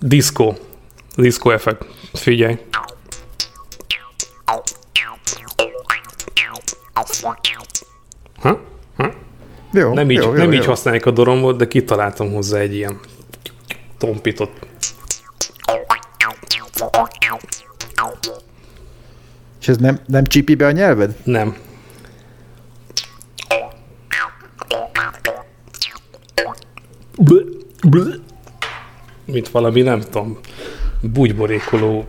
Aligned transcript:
Disco. 0.00 0.54
Disco 1.16 1.50
effekt. 1.50 1.84
Figyelj. 2.12 2.58
Ha? 8.38 8.60
Ha? 8.96 9.12
Jó, 9.72 9.92
Nem 9.92 10.10
így, 10.10 10.16
jó, 10.16 10.24
jó, 10.24 10.32
nem 10.32 10.52
jó. 10.52 10.58
így 10.58 10.66
használják 10.66 11.06
a 11.06 11.10
doromot, 11.10 11.56
de 11.56 11.68
kitaláltam 11.68 12.32
hozzá 12.32 12.58
egy 12.58 12.74
ilyen 12.74 13.00
tompitot. 13.98 14.50
És 19.60 19.68
ez 19.68 19.76
nem, 19.76 20.00
nem 20.06 20.24
csipi 20.24 20.54
be 20.54 20.66
a 20.66 20.70
nyelved? 20.70 21.16
Nem. 21.24 21.56
Blö, 27.16 27.40
blö. 27.88 28.14
Mint 29.36 29.48
valami, 29.48 29.82
nem 29.82 30.00
tudom, 30.00 30.38
bugyborékoló 31.00 32.06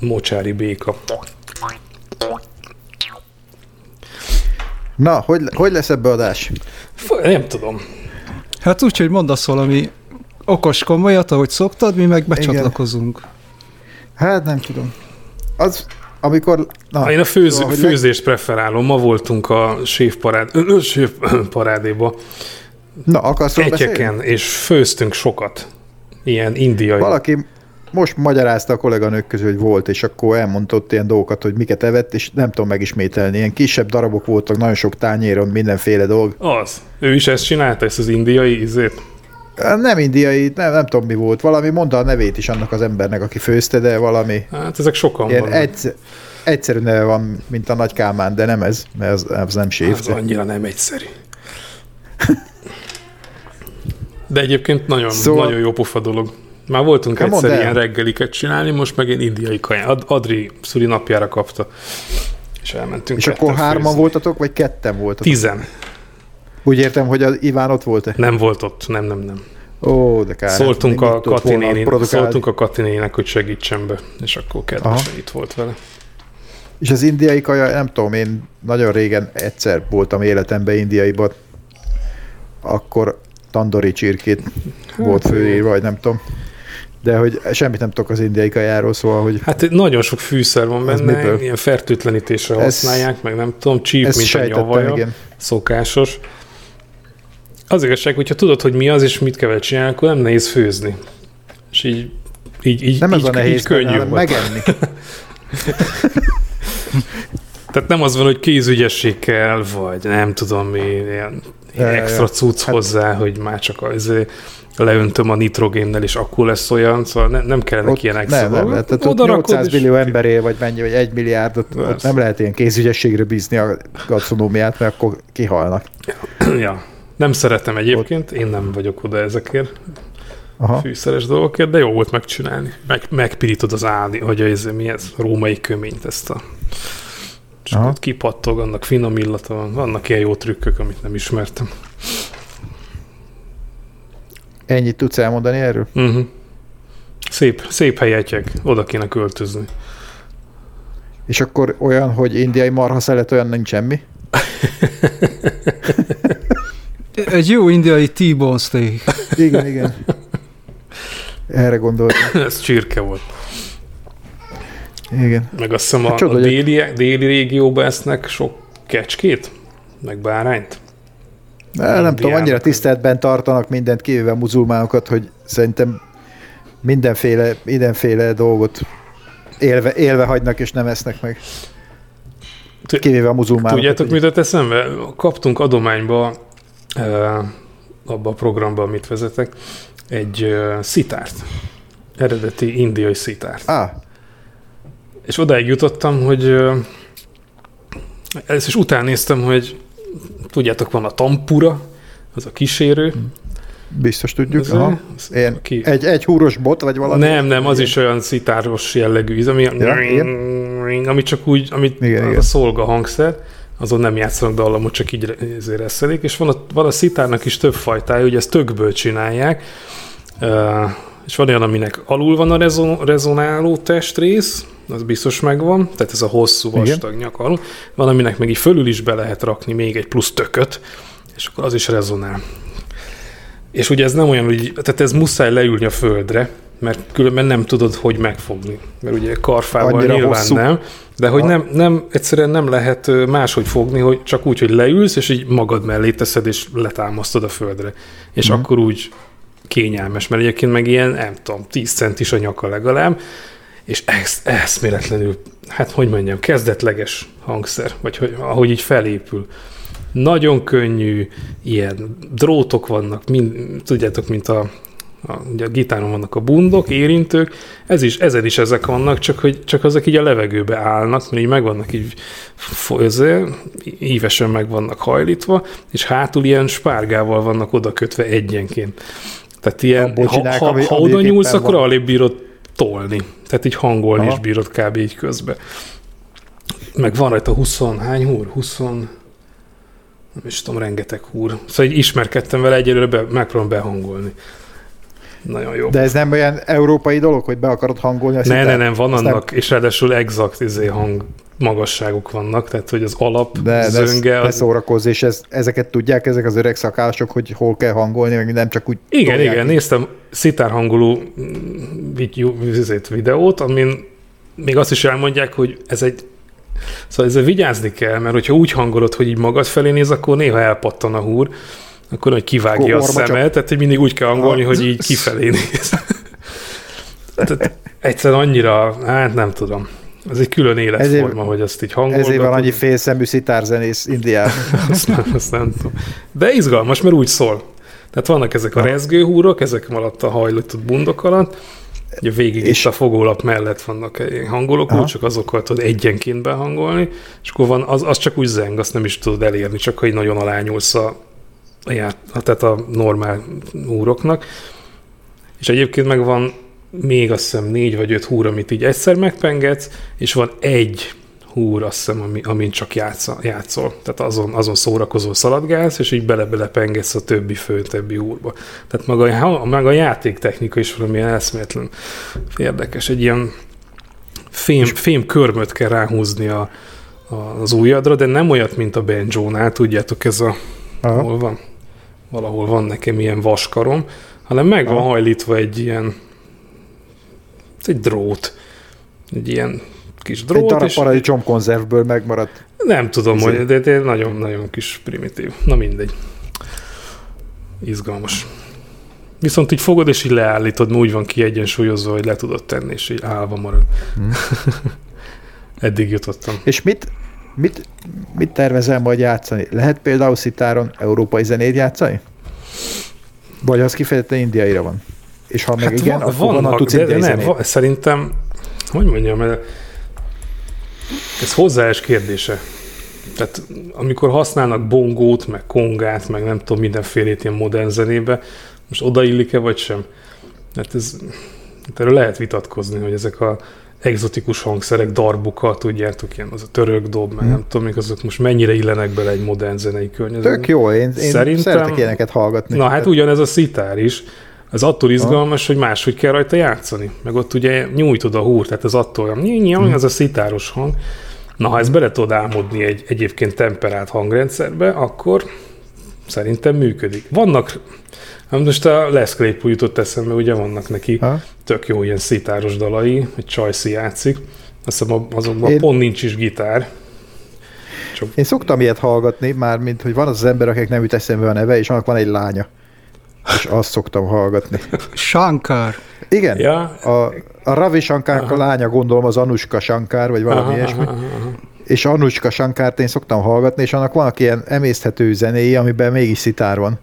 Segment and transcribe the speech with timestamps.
[0.00, 0.96] mocsári béka.
[4.96, 6.50] Na, hogy, hogy lesz ebbe adás?
[6.94, 7.80] F- Nem tudom.
[8.60, 9.90] Hát úgy, hogy mondasz valami
[10.44, 13.20] okos komolyat, ahogy szoktad, mi meg becsatlakozunk.
[14.14, 14.92] Hát nem tudom.
[15.56, 15.86] Az,
[16.20, 16.66] amikor...
[16.90, 18.84] Na, Én a főz, szóval, főzést preferálom.
[18.84, 20.50] Ma voltunk a séfparád,
[20.80, 22.22] séfparádéba, Leg...
[23.04, 23.92] Na, akarsz róla beszélni?
[23.92, 25.66] egyeken, és főztünk sokat.
[26.24, 27.00] Ilyen indiai.
[27.00, 27.46] Valaki
[27.90, 31.82] most magyarázta a kolléganők közül, hogy volt, és akkor elmondta ott ilyen dolgokat, hogy miket
[31.82, 33.36] evett, és nem tudom megismételni.
[33.36, 36.34] Ilyen kisebb darabok voltak, nagyon sok tányéron, mindenféle dolg.
[36.38, 36.80] Az.
[36.98, 39.02] Ő is ezt csinálta, ezt az indiai izét.
[39.76, 41.40] Nem indiai, nem, nem tudom mi volt.
[41.40, 45.28] Valami mondta a nevét is annak az embernek, aki főzte, de valami Hát ezek sokan
[45.28, 45.56] ilyen vannak.
[45.56, 45.94] egyszer,
[46.44, 49.98] egyszerű neve van, mint a Nagy Kálmán, de nem ez, mert az, az nem séf.
[49.98, 51.04] Ez annyira nem egyszerű.
[54.34, 56.32] De egyébként nagyon, Szóval- nagyon jó pofa dolog.
[56.68, 59.88] Már voltunk mondd egyszer ilyen reggeliket csinálni, most meg én indiai kaján.
[59.88, 61.68] Ad, Adri szüli napjára kapta.
[62.62, 63.98] És elmentünk És akkor hárman főzni.
[63.98, 65.24] voltatok, vagy ketten voltatok?
[65.32, 65.64] Tizen.
[66.62, 68.14] Úgy értem, hogy az Iván ott volt-e?
[68.16, 69.42] Nem volt ott, nem, nem, nem.
[69.82, 70.50] Ó, de kár.
[70.50, 75.16] Szóltunk a, Katinéni, szóltunk a Katinének, hogy segítsen be, és akkor kedvesen Aha.
[75.18, 75.74] itt volt vele.
[76.78, 81.30] És az indiai kaja, nem tudom, én nagyon régen egyszer voltam életemben indiaiban,
[82.60, 83.20] akkor
[83.54, 84.42] tandori csirkét
[84.96, 86.20] volt főírva, vagy nem tudom.
[87.02, 90.90] De hogy semmit nem tudok az indiai kajáról, szóval, hogy Hát nagyon sok fűszer van
[90.90, 94.92] Ez benne, ilyen fertőtlenítésre Ez- használják, meg nem tudom, csíp, mint a nyavaja.
[94.94, 95.14] igen.
[95.36, 96.18] szokásos.
[97.68, 100.96] Az igazság, hogyha tudod, hogy mi az, és mit kell csinálni, akkor nem nehéz főzni.
[101.72, 102.10] És így,
[102.62, 104.60] így, így, Nem ez így, a nehéz, így könnyű hanem megenni.
[107.74, 111.42] Tehát nem az van, hogy kézügyesség kell, vagy nem tudom mi, ilyen,
[111.76, 112.28] Ja, ja, extra ja.
[112.28, 114.12] cucc Hát- hozzá, hogy már csak az
[114.76, 118.50] leöntöm a nitrogénnel, és akkor lesz olyan, szóval ne, nem kellene Ott, ilyen extra nem,
[118.50, 118.84] nem, dolgok.
[118.84, 122.18] tehát ott Oda rakod, 800 és- millió emberé, vagy mennyi, vagy egy milliárd, ott, nem
[122.18, 125.84] lehet ilyen kézügyességre bízni a gasztronómiát, mert akkor kihalnak.
[126.58, 126.82] ja.
[127.16, 129.72] Nem szeretem egyébként, én nem vagyok oda ezekért,
[130.56, 130.78] Aha.
[130.80, 132.72] fűszeres dolgokért, de jó volt megcsinálni.
[132.86, 136.40] Meg, megpirítod az ádi, hogy ez, mi ez, római köményt, ezt a
[137.64, 137.88] és Aha.
[137.88, 139.72] ott kipattog, annak finom illata van.
[139.72, 141.70] Vannak ilyen jó trükkök, amit nem ismertem.
[144.66, 145.86] Ennyit tudsz elmondani erről?
[145.94, 146.26] Uh-huh.
[147.30, 149.64] Szép, szép helyetjek, oda kéne költözni.
[151.26, 154.00] És akkor olyan, hogy indiai marha szelet, olyan nincs semmi?
[157.14, 159.00] Egy jó indiai T-bone steak.
[159.34, 159.94] Igen, igen.
[161.48, 162.42] Erre gondoltam.
[162.46, 163.20] Ez csirke volt.
[165.22, 165.48] Igen.
[165.58, 168.52] Meg azt hiszem a, Hát a hogy- déli, déli régióban esznek sok
[168.86, 169.50] kecskét,
[170.00, 170.78] meg bárányt.
[171.72, 172.40] De nem tudom, Indiának.
[172.40, 176.00] annyira tiszteletben tartanak mindent, kivéve a muzulmánokat, hogy szerintem
[176.80, 178.80] mindenféle, mindenféle dolgot
[179.58, 181.38] élve, élve hagynak és nem esznek meg.
[183.00, 183.76] Kivéve a muzulmánokat.
[183.76, 184.84] Tudjátok, mit tett eszembe?
[185.16, 186.34] Kaptunk adományba
[188.06, 189.52] abba a programba, amit vezetek,
[190.08, 191.34] egy szitárt.
[192.16, 193.70] Eredeti indiai szitárt.
[193.70, 193.92] Á,
[195.26, 196.56] És odáig jutottam, hogy
[198.46, 199.76] ezt is után néztem, hogy
[200.50, 201.80] tudjátok, van a tampura,
[202.34, 203.12] az a kísérő.
[203.88, 204.64] biztos tudjuk.
[204.64, 205.00] Ez, Aha.
[205.16, 207.20] az- Ilyen, ki- egy, egy húros bot, vagy valami?
[207.20, 212.22] Nem, nem, az is olyan szitáros jellegű íz, ami, Ja, ami csak úgy, amit Igen,
[212.22, 212.38] az igen.
[212.38, 213.36] a szolga hangszer,
[213.78, 215.36] azon nem játszanak dallamot, csak így
[215.76, 219.62] reszelik, és van a, van a szitárnak is több fajtája, ugye ezt tökből csinálják,
[221.26, 226.22] és van olyan, aminek alul van a rezon, rezonáló testrész, az biztos megvan, tehát ez
[226.22, 226.80] a hosszú Igen.
[226.84, 227.60] vastag nyak alul,
[227.94, 230.80] van, aminek meg így fölül is be lehet rakni még egy plusz tököt,
[231.36, 232.42] és akkor az is rezonál.
[233.72, 237.64] És ugye ez nem olyan, hogy tehát ez muszáj leülni a földre, mert különben nem
[237.64, 238.78] tudod, hogy megfogni.
[239.02, 240.54] Mert ugye karfával Annyira nyilván hosszú.
[240.54, 240.78] nem,
[241.16, 241.46] de hogy Ha.
[241.46, 245.84] nem, nem, egyszerűen nem lehet máshogy fogni, hogy csak úgy, hogy leülsz, és így magad
[245.84, 247.92] mellé teszed, és letámasztod a földre.
[248.32, 248.58] És Mhm.
[248.58, 249.08] akkor úgy
[249.68, 253.20] kényelmes, mert egyébként meg ilyen, nem tudom, 10 centis a nyaka legalább,
[253.84, 259.46] és ez, eszméletlenül, hát hogy mondjam, kezdetleges hangszer, vagy hogy, ahogy így felépül.
[260.12, 261.28] Nagyon könnyű,
[261.62, 264.70] ilyen drótok vannak, mind, tudjátok, mint a
[265.26, 267.54] A, ugye a gitáron vannak a bundok, érintők,
[267.86, 271.42] ez is, ezen is ezek vannak, csak hogy csak azok így a levegőbe állnak, mert
[271.42, 272.14] így meg vannak így
[273.00, 273.48] ezért,
[273.98, 279.02] ívesen meg vannak hajlítva, és hátul ilyen spárgával vannak oda kötve egyenként.
[279.64, 281.60] Tehát ilyen, ha, ha, ami, ha oda nyúlsz, van.
[281.60, 283.18] akkor alig bírod tolni.
[283.46, 284.32] Tehát így hangolni Aha.
[284.32, 284.96] is bírod kb.
[284.96, 285.56] így közbe.
[286.94, 288.46] Meg van rajta 20, hány húr?
[288.46, 289.08] 20, nem
[290.46, 291.58] is tudom, rengeteg húr.
[291.68, 294.32] Szóval így ismerkedtem vele, egyelőre be, megpróbálom behangolni.
[295.44, 295.88] Nagyon jó.
[295.88, 298.38] De ez nem olyan európai dolog, hogy be akarod hangolni?
[298.44, 299.58] Ne, ne, nem, van annak, nem...
[299.58, 301.24] és ráadásul exakt izé hang
[301.58, 304.30] magasságok vannak, tehát hogy az alap de, zönge...
[304.30, 304.54] De, az...
[304.54, 308.68] szórakozz, és ez, ezeket tudják ezek az öreg szakások, hogy hol kell hangolni, meg nem
[308.68, 308.98] csak úgy...
[309.08, 309.64] Igen, igen, így.
[309.64, 311.22] néztem szitárhangoló
[313.08, 314.04] videót, amin
[314.54, 316.24] még azt is elmondják, hogy ez egy
[317.08, 320.60] Szóval ezzel vigyázni kell, mert hogyha úgy hangolod, hogy így magad felé néz, akkor néha
[320.60, 321.48] elpattan a húr,
[322.14, 325.92] akkor hogy kivágja a szemet, tehát hogy mindig úgy kell hangolni, hogy így kifelé néz.
[327.34, 329.88] tehát egyszerűen annyira, hát nem tudom.
[330.30, 332.30] Ez egy külön életforma, ezért, hogy azt így hangolgatod.
[332.30, 334.52] Ezért van annyi félszemű szitárzenész Indiában.
[334.90, 335.92] azt, nem, azt nem tudom.
[336.32, 337.62] De izgalmas, mert úgy szól.
[338.10, 341.56] Tehát vannak ezek a rezgőhúrok, ezek alatt a hajlított bundok alatt,
[342.20, 342.80] Ugye végig és...
[342.80, 347.08] itt a fogólap mellett vannak hangolók, úgy csak azokkal tudod egyenként behangolni,
[347.42, 350.06] és akkor van, az, az csak úgy zeng, azt nem is tudod elérni, csak ha
[350.06, 351.16] így nagyon alányulsz a,
[351.92, 353.44] ját, tehát a normál
[353.86, 354.44] húroknak.
[355.60, 356.52] És egyébként meg van
[356.90, 361.14] még azt hiszem négy vagy öt húr, amit így egyszer megpengetsz, és van egy
[361.52, 363.94] húr, azt hiszem, ami, amin csak játsza, játszol.
[364.02, 368.52] Tehát azon, azon szórakozó szaladgálsz, és így bele-bele pengetsz a többi fő, többi húrba.
[368.88, 371.88] Tehát maga, a, maga a játéktechnika is valamilyen eszméletlen
[372.56, 373.08] érdekes.
[373.08, 373.52] Egy ilyen
[374.50, 376.70] fém, fém körmöt kell ráhúzni a,
[377.28, 380.56] a, az ujjadra, de nem olyat, mint a banjo-nál, tudjátok, ez a...
[381.00, 381.22] Aha.
[381.22, 381.58] Hol van?
[382.34, 384.04] Valahol van nekem ilyen vaskarom,
[384.42, 386.14] hanem meg van hajlítva egy ilyen
[387.82, 388.54] egy drót.
[389.32, 389.80] Egy ilyen
[390.18, 390.62] kis drót.
[390.62, 392.64] Egy darab és paradicsomkonzervből megmaradt.
[392.76, 395.52] Nem tudom, hogy, de, de nagyon-nagyon kis primitív.
[395.64, 396.14] Na mindegy.
[397.84, 398.46] Izgalmas.
[399.40, 403.22] Viszont így fogod, és így leállítod, úgy van kiegyensúlyozva, hogy le tudod tenni, és így
[403.22, 403.82] állva marad.
[404.14, 404.30] Hmm.
[405.88, 406.54] Eddig jutottam.
[406.64, 407.06] És mit,
[407.54, 407.88] mit,
[408.38, 409.66] mit tervezel majd játszani?
[409.70, 412.20] Lehet például szitáron európai zenét játszani?
[413.62, 415.02] Vagy az kifejezetten indiaira van?
[415.48, 418.32] És ha meg hát igen, van, akkor vannak, tudsz de, de nem, va, szerintem,
[418.86, 419.40] hogy mondjam,
[421.42, 422.60] ez hozzáes kérdése.
[423.36, 428.40] Tehát amikor használnak bongót, meg kongát, meg nem tudom, mindenfélét ilyen modern zenébe,
[428.88, 430.04] most odaillik-e vagy sem?
[430.74, 431.16] Hát ez,
[431.96, 433.58] erről lehet vitatkozni, hogy ezek a
[434.04, 437.50] egzotikus hangszerek, darbuka, tudjátok, ilyen az a török dob, meg hmm.
[437.50, 440.54] nem tudom, még azok most mennyire illenek bele egy modern zenei környezetbe.
[440.54, 442.76] Tök jó, én, én Szerintem, szeretek ilyeneket hallgatni.
[442.76, 444.22] Na hát ugyanez a szitár is.
[444.72, 445.72] Ez attól izgalmas, ha.
[445.72, 447.10] hogy máshogy kell rajta játszani.
[447.22, 449.92] Meg ott ugye nyújtod a húr, tehát ez attól, hogy hmm.
[449.92, 450.94] az a szitáros hang.
[451.56, 455.44] Na, ha ezt bele tudod álmodni egy egyébként temperált hangrendszerbe, akkor
[456.26, 457.24] szerintem működik.
[457.30, 457.80] Vannak,
[458.50, 461.40] hát most a Les Claypool jutott eszembe, ugye vannak neki ha?
[461.64, 464.38] tök jó ilyen szitáros dalai, hogy Csajci játszik.
[464.84, 465.78] Azt hiszem azokban Én...
[465.78, 466.88] pont nincs is gitár.
[468.14, 468.28] Csak...
[468.34, 471.48] Én szoktam ilyet hallgatni, már mint hogy van az, az ember, akik nem jut eszembe
[471.48, 472.66] a neve, és annak van egy lánya.
[473.46, 474.78] És azt szoktam hallgatni.
[475.12, 475.94] Shankar.
[476.28, 476.58] Igen.
[476.58, 476.80] Ja.
[476.82, 481.04] A, a Ravi Shankar lánya gondolom az Anushka Shankar, vagy valami aha, ilyesmi.
[481.04, 481.50] Aha, aha.
[481.84, 486.78] És Anushka Shankárt én szoktam hallgatni, és annak vannak ilyen emészthető zenéi, amiben mégis szitár
[486.78, 486.98] van.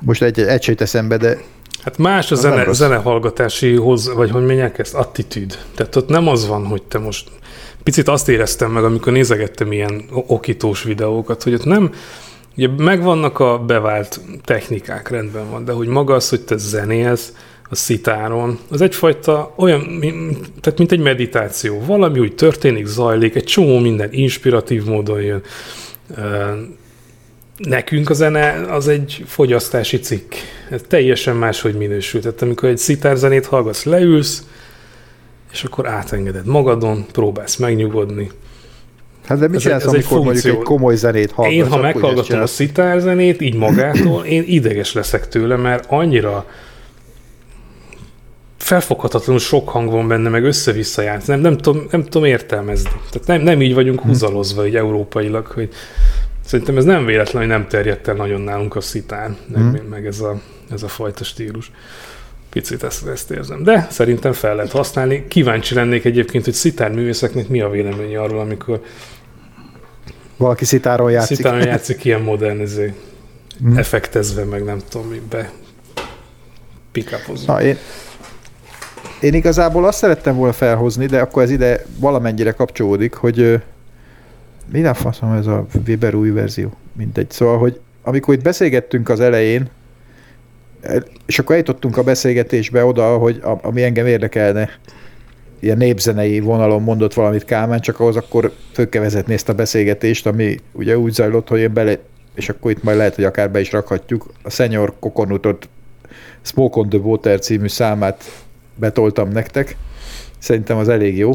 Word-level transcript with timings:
Most 0.00 0.22
egy, 0.22 0.40
egy 0.40 0.62
se 0.62 0.74
eszembe, 0.76 1.16
de 1.16 1.38
Hát 1.84 1.98
más 1.98 2.32
a 2.32 2.34
zene, 2.34 2.72
zenehallgatási 2.72 3.76
hoz, 3.76 4.12
vagy 4.14 4.30
hogy 4.30 4.44
mondják 4.44 4.78
ezt, 4.78 4.94
attitűd. 4.94 5.58
Tehát 5.74 5.96
ott 5.96 6.08
nem 6.08 6.28
az 6.28 6.46
van, 6.46 6.66
hogy 6.66 6.82
te 6.82 6.98
most 6.98 7.30
picit 7.82 8.08
azt 8.08 8.28
éreztem 8.28 8.70
meg, 8.70 8.84
amikor 8.84 9.12
nézegettem 9.12 9.72
ilyen 9.72 10.04
okítós 10.10 10.82
videókat, 10.82 11.42
hogy 11.42 11.54
ott 11.54 11.64
nem, 11.64 11.90
ugye 12.56 12.68
megvannak 12.76 13.38
a 13.38 13.58
bevált 13.58 14.20
technikák, 14.44 15.08
rendben 15.08 15.50
van, 15.50 15.64
de 15.64 15.72
hogy 15.72 15.86
maga 15.86 16.14
az, 16.14 16.28
hogy 16.28 16.40
te 16.40 16.56
zenélsz, 16.56 17.32
a 17.68 17.74
szitáron, 17.74 18.58
az 18.70 18.80
egyfajta 18.80 19.54
olyan, 19.56 20.00
tehát 20.60 20.78
mint 20.78 20.92
egy 20.92 21.00
meditáció. 21.00 21.82
Valami 21.86 22.18
úgy 22.18 22.34
történik, 22.34 22.86
zajlik, 22.86 23.34
egy 23.34 23.44
csomó 23.44 23.78
minden 23.78 24.08
inspiratív 24.12 24.84
módon 24.84 25.22
jön. 25.22 25.42
Nekünk 27.56 28.10
a 28.10 28.14
zene 28.14 28.66
az 28.70 28.88
egy 28.88 29.24
fogyasztási 29.26 29.98
cikk. 29.98 30.32
Ez 30.70 30.80
teljesen 30.88 31.36
máshogy 31.36 31.74
minősül. 31.74 32.20
Tehát 32.20 32.42
amikor 32.42 32.68
egy 32.68 32.78
szitárzenét 32.78 33.46
hallgatsz, 33.46 33.84
leülsz, 33.84 34.46
és 35.52 35.64
akkor 35.64 35.88
átengeded 35.88 36.46
magadon, 36.46 37.06
próbálsz 37.12 37.56
megnyugodni. 37.56 38.30
Hát 39.26 39.38
de 39.38 39.48
mit 39.48 39.60
csinálsz, 39.60 39.82
ez 39.82 39.88
amikor 39.88 40.18
egy 40.18 40.24
mondjuk 40.24 40.56
egy 40.56 40.62
komoly 40.62 40.96
zenét 40.96 41.30
hallgatsz? 41.30 41.56
Én, 41.56 41.68
ha 41.68 41.80
meghallgatom 41.80 42.40
a 42.40 42.46
szitárzenét, 42.46 43.40
így 43.40 43.54
magától, 43.54 44.24
én 44.24 44.44
ideges 44.46 44.92
leszek 44.92 45.28
tőle, 45.28 45.56
mert 45.56 45.84
annyira 45.88 46.46
felfoghatatlanul 48.64 49.40
sok 49.40 49.68
hang 49.68 49.90
van 49.90 50.08
benne, 50.08 50.28
meg 50.28 50.44
össze-vissza 50.44 51.02
játsz. 51.02 51.26
Nem, 51.26 51.40
nem, 51.40 51.56
tudom, 51.56 51.86
nem 51.90 52.04
tudom 52.04 52.24
értelmezni. 52.24 52.90
Tehát 53.10 53.26
nem, 53.26 53.40
nem 53.40 53.62
így 53.62 53.74
vagyunk 53.74 54.00
hm. 54.00 54.06
húzalozva 54.06 54.66
így 54.66 54.76
európailag, 54.76 55.46
hogy 55.46 55.68
szerintem 56.44 56.76
ez 56.76 56.84
nem 56.84 57.04
véletlen, 57.04 57.42
hogy 57.42 57.50
nem 57.50 57.68
terjedt 57.68 58.08
el 58.08 58.14
nagyon 58.14 58.40
nálunk 58.40 58.76
a 58.76 58.80
szitán, 58.80 59.36
meg, 59.48 59.62
mm. 59.62 59.88
meg 59.88 60.06
ez, 60.06 60.20
a, 60.20 60.40
ez 60.72 60.82
a 60.82 60.88
fajta 60.88 61.24
stílus. 61.24 61.70
Picit 62.50 62.82
ezt, 62.82 63.06
ezt 63.06 63.30
érzem. 63.30 63.62
De 63.62 63.86
szerintem 63.90 64.32
fel 64.32 64.54
lehet 64.54 64.70
használni. 64.70 65.24
Kíváncsi 65.28 65.74
lennék 65.74 66.04
egyébként, 66.04 66.44
hogy 66.44 66.54
szitárművészeknek 66.54 67.48
mi 67.48 67.60
a 67.60 67.68
véleménye 67.68 68.20
arról, 68.20 68.40
amikor 68.40 68.80
valaki 70.36 70.64
szitáron 70.64 71.10
játszik. 71.10 71.36
Szitáron 71.36 71.66
játszik 71.72 72.04
ilyen 72.04 72.20
modern, 72.20 72.60
ezért 72.60 72.94
mm. 73.64 73.76
effektezve, 73.76 74.44
meg 74.44 74.64
nem 74.64 74.78
tudom, 74.88 75.08
mi 75.08 75.20
be 75.30 75.52
pikapozva. 76.92 77.52
Na, 77.52 77.62
én, 77.62 77.78
én 79.24 79.34
igazából 79.34 79.84
azt 79.84 79.98
szerettem 79.98 80.36
volna 80.36 80.52
felhozni, 80.52 81.06
de 81.06 81.20
akkor 81.20 81.42
ez 81.42 81.50
ide 81.50 81.84
valamennyire 81.98 82.50
kapcsolódik, 82.50 83.14
hogy 83.14 83.62
mi 84.72 84.84
a 84.84 84.94
faszom 84.94 85.32
ez 85.32 85.46
a 85.46 85.66
Weber 85.86 86.14
új 86.14 86.30
verzió? 86.30 86.72
Mindegy. 86.92 87.30
Szóval, 87.30 87.58
hogy 87.58 87.80
amikor 88.02 88.34
itt 88.34 88.42
beszélgettünk 88.42 89.08
az 89.08 89.20
elején, 89.20 89.68
és 91.26 91.38
akkor 91.38 91.52
eljutottunk 91.52 91.96
a 91.96 92.02
beszélgetésbe 92.02 92.84
oda, 92.84 93.16
hogy 93.16 93.42
ami 93.62 93.82
engem 93.82 94.06
érdekelne, 94.06 94.68
ilyen 95.60 95.76
népzenei 95.76 96.40
vonalon 96.40 96.82
mondott 96.82 97.14
valamit 97.14 97.44
Kálmán, 97.44 97.80
csak 97.80 98.00
ahhoz 98.00 98.16
akkor 98.16 98.52
főkevezetni 98.72 99.34
ezt 99.34 99.48
a 99.48 99.54
beszélgetést, 99.54 100.26
ami 100.26 100.56
ugye 100.72 100.98
úgy 100.98 101.12
zajlott, 101.12 101.48
hogy 101.48 101.60
én 101.60 101.72
bele, 101.72 101.98
és 102.34 102.48
akkor 102.48 102.70
itt 102.70 102.82
majd 102.82 102.96
lehet, 102.96 103.14
hogy 103.14 103.24
akár 103.24 103.50
be 103.50 103.60
is 103.60 103.72
rakhatjuk, 103.72 104.32
a 104.42 104.50
Senior 104.50 104.94
Kokonutot 104.98 105.68
Smoke 106.42 106.80
on 106.80 106.88
the 106.88 106.98
Water 106.98 107.38
című 107.38 107.68
számát 107.68 108.43
betoltam 108.74 109.28
nektek. 109.28 109.76
Szerintem 110.38 110.76
az 110.76 110.88
elég 110.88 111.16
jó. 111.16 111.32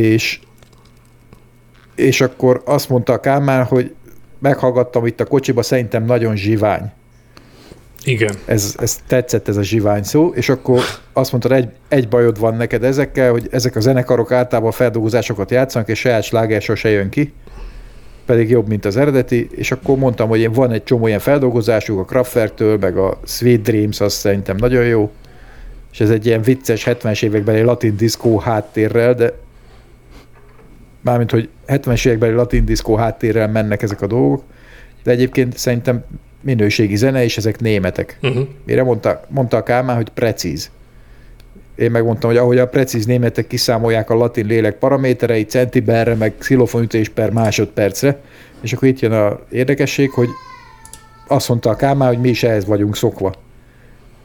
És, 0.00 0.40
és 1.94 2.20
akkor 2.20 2.62
azt 2.64 2.88
mondta 2.88 3.12
a 3.12 3.20
Kálmán, 3.20 3.64
hogy 3.64 3.94
meghallgattam 4.38 5.06
itt 5.06 5.20
a 5.20 5.24
kocsiba, 5.24 5.62
szerintem 5.62 6.04
nagyon 6.04 6.36
zsivány. 6.36 6.92
Igen. 8.04 8.34
Ez, 8.44 8.74
ez 8.78 8.98
tetszett 9.06 9.48
ez 9.48 9.56
a 9.56 9.62
zsivány 9.62 10.02
szó, 10.02 10.32
és 10.34 10.48
akkor 10.48 10.80
azt 11.12 11.30
mondta, 11.30 11.54
egy, 11.54 11.68
egy 11.88 12.08
bajod 12.08 12.38
van 12.38 12.56
neked 12.56 12.84
ezekkel, 12.84 13.30
hogy 13.30 13.48
ezek 13.50 13.76
a 13.76 13.80
zenekarok 13.80 14.32
általában 14.32 14.70
feldolgozásokat 14.72 15.50
játszanak, 15.50 15.88
és 15.88 15.98
saját 15.98 16.22
sláger 16.22 16.62
sose 16.62 16.88
jön 16.88 17.08
ki, 17.08 17.32
pedig 18.26 18.50
jobb, 18.50 18.68
mint 18.68 18.84
az 18.84 18.96
eredeti, 18.96 19.48
és 19.50 19.72
akkor 19.72 19.96
mondtam, 19.96 20.28
hogy 20.28 20.40
én 20.40 20.52
van 20.52 20.72
egy 20.72 20.84
csomó 20.84 21.06
ilyen 21.06 21.18
feldolgozásuk 21.18 21.98
a 21.98 22.04
Kraftwerktől, 22.04 22.78
meg 22.78 22.96
a 22.96 23.20
Sweet 23.24 23.62
Dreams, 23.62 24.00
azt 24.00 24.16
szerintem 24.16 24.56
nagyon 24.56 24.84
jó, 24.84 25.10
és 25.92 26.00
ez 26.00 26.10
egy 26.10 26.26
ilyen 26.26 26.42
vicces 26.42 26.86
70-es 26.86 27.22
évekbeli 27.22 27.62
latin 27.62 27.96
diszkó 27.96 28.38
háttérrel, 28.38 29.14
de 29.14 29.32
mármint, 31.00 31.30
hogy 31.30 31.48
70-es 31.66 32.06
évekbeli 32.06 32.32
latin 32.32 32.64
diszkó 32.64 32.96
háttérrel 32.96 33.48
mennek 33.48 33.82
ezek 33.82 34.02
a 34.02 34.06
dolgok, 34.06 34.42
de 35.02 35.10
egyébként 35.10 35.56
szerintem 35.56 36.04
minőségi 36.40 36.96
zene, 36.96 37.24
és 37.24 37.36
ezek 37.36 37.60
németek. 37.60 38.18
Uh-huh. 38.22 38.48
Mire 38.66 38.82
mondta, 38.82 39.24
mondta 39.28 39.56
a 39.56 39.62
Kálmán, 39.62 39.96
hogy 39.96 40.08
precíz. 40.08 40.70
Én 41.74 41.90
megmondtam, 41.90 42.30
hogy 42.30 42.38
ahogy 42.38 42.58
a 42.58 42.68
precíz 42.68 43.06
németek 43.06 43.46
kiszámolják 43.46 44.10
a 44.10 44.14
latin 44.14 44.46
lélek 44.46 44.78
paramétereit 44.78 45.50
centiberre, 45.50 46.14
meg 46.14 46.34
xylofonütés 46.38 47.08
per 47.08 47.30
másodpercre, 47.30 48.20
és 48.60 48.72
akkor 48.72 48.88
itt 48.88 49.00
jön 49.00 49.12
a 49.12 49.40
érdekesség, 49.50 50.10
hogy 50.10 50.28
azt 51.26 51.48
mondta 51.48 51.70
a 51.70 51.76
Kálmán, 51.76 52.08
hogy 52.08 52.20
mi 52.20 52.28
is 52.28 52.42
ehhez 52.42 52.66
vagyunk 52.66 52.96
szokva. 52.96 53.34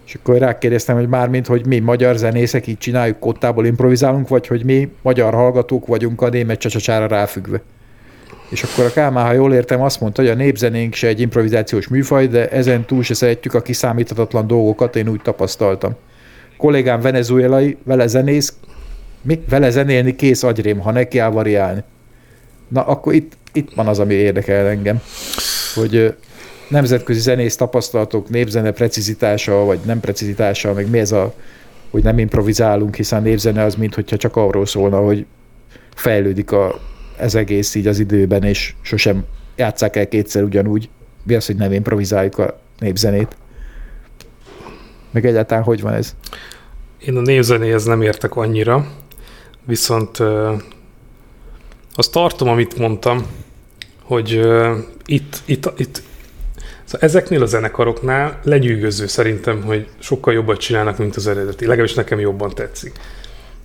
És 0.05 0.15
akkor 0.15 0.37
rákérdeztem, 0.37 0.95
hogy 0.95 1.07
mármint, 1.07 1.47
hogy 1.47 1.65
mi 1.65 1.79
magyar 1.79 2.17
zenészek 2.17 2.67
így 2.67 2.77
csináljuk, 2.77 3.19
kottából 3.19 3.65
improvizálunk, 3.65 4.27
vagy 4.27 4.47
hogy 4.47 4.65
mi 4.65 4.89
magyar 5.01 5.33
hallgatók 5.33 5.87
vagyunk 5.87 6.21
a 6.21 6.29
német 6.29 6.59
csacsacsára 6.59 7.07
ráfüggve. 7.07 7.61
És 8.49 8.63
akkor 8.63 8.85
a 8.85 8.91
Kálmán, 8.91 9.25
ha 9.25 9.33
jól 9.33 9.53
értem, 9.53 9.81
azt 9.81 10.01
mondta, 10.01 10.21
hogy 10.21 10.31
a 10.31 10.35
népzenénk 10.35 10.93
se 10.93 11.07
egy 11.07 11.19
improvizációs 11.19 11.87
műfaj, 11.87 12.27
de 12.27 12.49
ezen 12.49 12.85
túl 12.85 13.03
se 13.03 13.13
szeretjük 13.13 13.53
a 13.53 13.61
kiszámíthatatlan 13.61 14.47
dolgokat, 14.47 14.95
én 14.95 15.07
úgy 15.07 15.21
tapasztaltam. 15.21 15.95
Kollégám 16.57 17.01
venezuelai, 17.01 17.77
vele 17.83 18.07
zenész, 18.07 18.53
mi? 19.21 19.43
Vele 19.49 19.69
zenélni 19.69 20.15
kész 20.15 20.43
agyrém, 20.43 20.79
ha 20.79 20.91
neki 20.91 21.17
áll 21.17 21.29
variálni. 21.29 21.83
Na, 22.67 22.81
akkor 22.81 23.13
itt, 23.13 23.37
itt 23.53 23.73
van 23.75 23.87
az, 23.87 23.99
ami 23.99 24.13
érdekel 24.13 24.67
engem, 24.67 25.01
hogy 25.75 26.15
nemzetközi 26.67 27.19
zenész 27.19 27.55
tapasztalatok, 27.55 28.29
népzene 28.29 28.71
precizitása, 28.71 29.65
vagy 29.65 29.79
nem 29.85 29.99
precizitása, 29.99 30.73
meg 30.73 30.89
mi 30.89 30.99
ez 30.99 31.11
a, 31.11 31.33
hogy 31.91 32.03
nem 32.03 32.19
improvizálunk, 32.19 32.95
hiszen 32.95 33.21
népzene 33.21 33.63
az, 33.63 33.75
mint 33.75 33.95
hogyha 33.95 34.17
csak 34.17 34.35
arról 34.35 34.65
szólna, 34.65 34.97
hogy 34.97 35.25
fejlődik 35.95 36.51
a, 36.51 36.79
ez 37.17 37.35
egész 37.35 37.75
így 37.75 37.87
az 37.87 37.99
időben, 37.99 38.43
és 38.43 38.73
sosem 38.81 39.25
játsszák 39.55 39.95
el 39.95 40.07
kétszer 40.07 40.43
ugyanúgy. 40.43 40.89
Mi 41.23 41.35
az, 41.35 41.45
hogy 41.45 41.55
nem 41.55 41.71
improvizáljuk 41.71 42.37
a 42.37 42.59
népzenét? 42.79 43.35
Meg 45.11 45.25
egyáltalán 45.25 45.63
hogy 45.63 45.81
van 45.81 45.93
ez? 45.93 46.15
Én 46.99 47.17
a 47.17 47.21
névzenéhez 47.21 47.85
nem 47.85 48.01
értek 48.01 48.35
annyira, 48.35 48.87
viszont 49.65 50.19
azt 51.95 52.11
tartom, 52.11 52.47
amit 52.47 52.77
mondtam, 52.77 53.25
hogy 54.03 54.35
uh, 54.37 54.77
itt, 55.05 55.41
itt, 55.45 55.73
itt 55.77 56.01
szóval 56.95 57.09
ezeknél 57.09 57.41
a 57.41 57.45
zenekaroknál 57.45 58.39
legyűgöző 58.43 59.07
szerintem, 59.07 59.63
hogy 59.63 59.87
sokkal 59.99 60.33
jobbat 60.33 60.59
csinálnak, 60.59 60.97
mint 60.97 61.15
az 61.15 61.27
eredeti. 61.27 61.65
Legalábbis 61.65 61.93
nekem 61.95 62.19
jobban 62.19 62.49
tetszik. 62.55 62.91